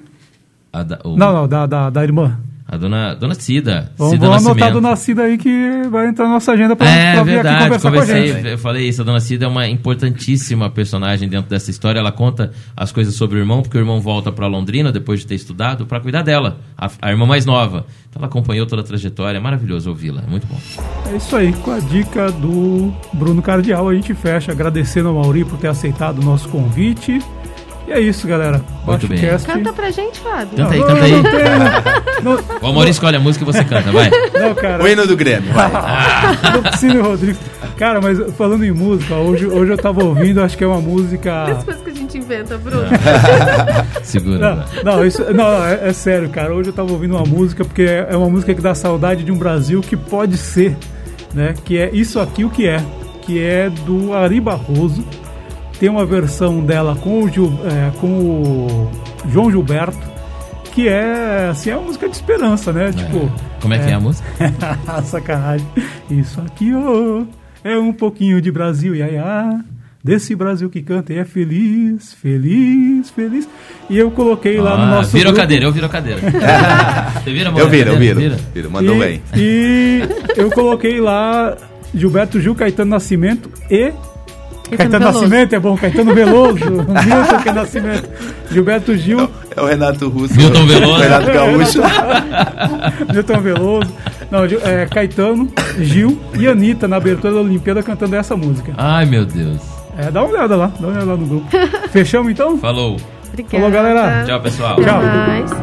Da- 0.72 0.98
o- 1.04 1.16
Não, 1.16 1.32
não, 1.32 1.46
da, 1.46 1.66
da, 1.66 1.90
da 1.90 2.02
irmã. 2.02 2.40
A 2.72 2.78
dona, 2.78 3.14
dona 3.14 3.34
Cida. 3.34 3.92
Vamos, 3.98 4.14
Cida 4.14 4.26
vamos 4.28 4.46
anotar 4.46 4.68
a. 4.68 4.70
Dona 4.70 4.96
Cida 4.96 5.24
aí 5.24 5.36
que 5.36 5.82
vai 5.90 6.06
entrar 6.06 6.24
na 6.24 6.32
nossa 6.32 6.52
agenda 6.52 6.74
para 6.74 6.88
É 6.88 7.12
vir 7.12 7.18
aqui 7.18 7.30
verdade, 7.30 7.64
conversar 7.64 7.90
com 7.90 7.98
a 7.98 8.00
conversei, 8.00 8.32
gente. 8.32 8.48
eu 8.48 8.56
falei 8.56 8.88
isso, 8.88 9.02
a 9.02 9.04
Dona 9.04 9.20
Cida 9.20 9.44
é 9.44 9.48
uma 9.48 9.68
importantíssima 9.68 10.70
personagem 10.70 11.28
dentro 11.28 11.50
dessa 11.50 11.70
história, 11.70 11.98
ela 11.98 12.10
conta 12.10 12.50
as 12.74 12.90
coisas 12.90 13.14
sobre 13.14 13.36
o 13.36 13.40
irmão, 13.40 13.60
porque 13.60 13.76
o 13.76 13.80
irmão 13.80 14.00
volta 14.00 14.32
para 14.32 14.46
Londrina 14.46 14.90
depois 14.90 15.20
de 15.20 15.26
ter 15.26 15.34
estudado 15.34 15.84
para 15.84 16.00
cuidar 16.00 16.22
dela, 16.22 16.60
a, 16.78 16.90
a 17.02 17.10
irmã 17.10 17.26
mais 17.26 17.44
nova. 17.44 17.84
Então 18.08 18.20
ela 18.20 18.26
acompanhou 18.28 18.66
toda 18.66 18.80
a 18.80 18.84
trajetória, 18.84 19.36
é 19.36 19.40
maravilhoso 19.40 19.90
ouvi-la, 19.90 20.22
é 20.26 20.30
muito 20.30 20.46
bom. 20.46 20.56
É 21.12 21.16
isso 21.16 21.36
aí, 21.36 21.52
com 21.52 21.72
a 21.72 21.78
dica 21.78 22.32
do 22.32 22.90
Bruno 23.12 23.42
Cardial, 23.42 23.86
a 23.86 23.94
gente 23.94 24.14
fecha 24.14 24.50
agradecendo 24.50 25.10
ao 25.10 25.16
Mauri 25.16 25.44
por 25.44 25.58
ter 25.58 25.68
aceitado 25.68 26.20
o 26.20 26.24
nosso 26.24 26.48
convite. 26.48 27.20
E 27.86 27.92
é 27.92 28.00
isso, 28.00 28.26
galera. 28.28 28.62
Muito 28.86 29.08
bem. 29.08 29.18
Baixa 29.18 29.26
o 29.26 29.30
cast. 29.30 29.46
Canta 29.46 29.72
pra 29.72 29.90
gente, 29.90 30.20
Fábio. 30.20 30.56
Canta 30.56 30.74
aí, 30.74 30.80
Não, 30.80 30.86
canta 30.86 31.04
aí. 31.04 32.22
Não, 32.22 32.34
não, 32.34 32.44
O 32.62 32.66
Amor 32.68 32.88
escolhe 32.88 33.16
a 33.16 33.20
música 33.20 33.44
e 33.44 33.46
você 33.46 33.64
canta, 33.64 33.90
vai. 33.90 34.10
não, 34.32 34.54
cara. 34.54 34.82
O 34.82 34.88
hino 34.88 35.06
do 35.06 35.16
Grêmio, 35.16 35.52
vai. 35.52 35.70
Lupicínio 36.54 37.02
Rodrigues. 37.02 37.40
Cara, 37.76 38.00
mas 38.00 38.18
falando 38.36 38.64
em 38.64 38.70
música, 38.70 39.14
hoje, 39.16 39.46
hoje 39.46 39.72
eu 39.72 39.78
tava 39.78 40.04
ouvindo, 40.04 40.40
acho 40.42 40.56
que 40.56 40.62
é 40.62 40.66
uma 40.66 40.80
música. 40.80 41.44
As 41.44 41.64
coisas 41.64 41.82
que 41.82 41.90
a 41.90 41.94
gente 41.94 42.18
inventa, 42.18 42.56
Bruno. 42.56 42.86
Segura. 44.04 44.66
Não, 44.84 44.92
não, 44.96 45.04
isso, 45.06 45.24
não 45.34 45.64
é, 45.64 45.88
é 45.88 45.92
sério, 45.92 46.28
cara. 46.28 46.54
Hoje 46.54 46.68
eu 46.68 46.72
tava 46.72 46.92
ouvindo 46.92 47.16
uma 47.16 47.24
música, 47.26 47.64
porque 47.64 47.82
é 47.82 48.06
é 48.12 48.16
uma 48.16 48.28
música 48.28 48.54
que 48.54 48.60
dá 48.60 48.74
saudade 48.74 49.24
de 49.24 49.32
um 49.32 49.36
Brasil 49.38 49.80
que 49.80 49.96
pode 49.96 50.36
ser, 50.36 50.76
né? 51.34 51.54
Que 51.64 51.78
é 51.78 51.90
Isso 51.92 52.20
Aqui 52.20 52.44
o 52.44 52.50
que 52.50 52.66
é, 52.68 52.80
que 53.22 53.40
é 53.42 53.70
do 53.70 54.12
Ari 54.14 54.40
Barroso. 54.40 55.04
Tem 55.82 55.90
uma 55.90 56.06
versão 56.06 56.60
dela 56.60 56.94
com 56.94 57.24
o, 57.24 57.28
Gil- 57.28 57.58
é, 57.64 57.90
com 58.00 58.06
o 58.06 58.90
João 59.28 59.50
Gilberto, 59.50 59.98
que 60.72 60.86
é, 60.86 61.48
assim, 61.50 61.70
é 61.70 61.76
uma 61.76 61.86
música 61.86 62.08
de 62.08 62.14
esperança, 62.14 62.72
né? 62.72 62.92
Tipo, 62.92 63.28
Como 63.60 63.74
é 63.74 63.80
que 63.80 63.90
é 63.90 63.94
a 63.94 63.98
música? 63.98 64.24
Sacanagem. 65.02 65.66
Isso 66.08 66.40
aqui, 66.40 66.72
ô, 66.72 67.26
é 67.64 67.76
um 67.76 67.92
pouquinho 67.92 68.40
de 68.40 68.52
Brasil, 68.52 68.94
iaiá. 68.94 69.58
Desse 70.04 70.36
Brasil 70.36 70.70
que 70.70 70.82
canta 70.82 71.12
e 71.12 71.18
é 71.18 71.24
feliz, 71.24 72.12
feliz, 72.14 73.10
feliz. 73.10 73.48
E 73.90 73.98
eu 73.98 74.08
coloquei 74.12 74.60
lá 74.60 74.76
no 74.76 74.82
Ah, 74.84 74.86
nosso. 74.86 75.10
vira 75.10 75.30
a 75.30 75.32
grupo, 75.32 75.40
cadeira, 75.42 75.64
eu 75.64 75.72
viro 75.72 75.88
cadeira. 75.88 76.20
Você 77.24 77.32
vira, 77.32 77.48
amor, 77.48 77.60
Eu 77.62 77.68
viro, 77.68 77.90
eu 77.90 77.98
viro. 77.98 78.20
Vira. 78.20 78.36
viro. 78.54 78.70
Mandou 78.70 78.94
e, 78.94 78.98
bem. 79.00 79.22
E 79.36 80.00
eu 80.36 80.48
coloquei 80.52 81.00
lá 81.00 81.56
Gilberto 81.92 82.40
Gil, 82.40 82.54
Caetano 82.54 82.90
Nascimento 82.92 83.50
e. 83.68 83.92
Caetano, 84.70 84.98
Veloso. 84.98 85.18
Nascimento 85.20 85.52
é 85.54 85.58
bom, 85.60 85.76
Caetano 85.76 86.14
Veloso, 86.14 86.64
Milton 86.72 87.42
que 87.42 87.48
é 87.48 87.52
Nascimento, 87.52 88.08
Gilberto 88.50 88.96
Gil, 88.96 89.28
É 89.54 89.60
o 89.60 89.66
Renato 89.66 90.08
Russo. 90.08 90.34
Milton 90.34 90.66
Veloso. 90.66 90.92
O 90.92 90.98
Renato 90.98 91.32
Gaúcho. 91.32 91.80
Milton 93.12 93.40
Veloso, 93.40 93.92
não, 94.30 94.44
é, 94.44 94.86
Caetano, 94.86 95.48
Gil 95.78 96.18
e 96.38 96.48
Anitta 96.48 96.88
na 96.88 96.96
abertura 96.96 97.34
da 97.34 97.40
Olimpíada 97.40 97.82
cantando 97.82 98.16
essa 98.16 98.34
música. 98.36 98.72
Ai, 98.78 99.04
meu 99.04 99.26
Deus. 99.26 99.60
É, 99.98 100.10
dá 100.10 100.22
uma 100.22 100.30
olhada 100.32 100.56
lá, 100.56 100.72
dá 100.80 100.86
uma 100.86 100.96
olhada 100.96 101.10
lá 101.10 101.16
no 101.18 101.26
grupo. 101.26 101.46
Fechamos 101.92 102.32
então? 102.32 102.56
Falou. 102.56 102.96
Obrigada. 103.28 103.56
Falou, 103.56 103.70
galera. 103.70 104.24
Tchau, 104.26 104.40
pessoal. 104.40 104.72
Até 104.72 104.84
Tchau. 104.84 105.62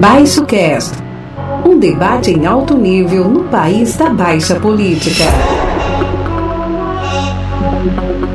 Baixo 0.00 0.44
Cast. 0.46 0.94
Um 1.64 1.78
debate 1.78 2.30
em 2.30 2.46
alto 2.46 2.76
nível 2.76 3.28
no 3.28 3.44
país 3.44 3.96
da 3.96 4.10
baixa 4.10 4.56
política. 4.56 5.24
thank 7.94 8.20
you 8.20 8.25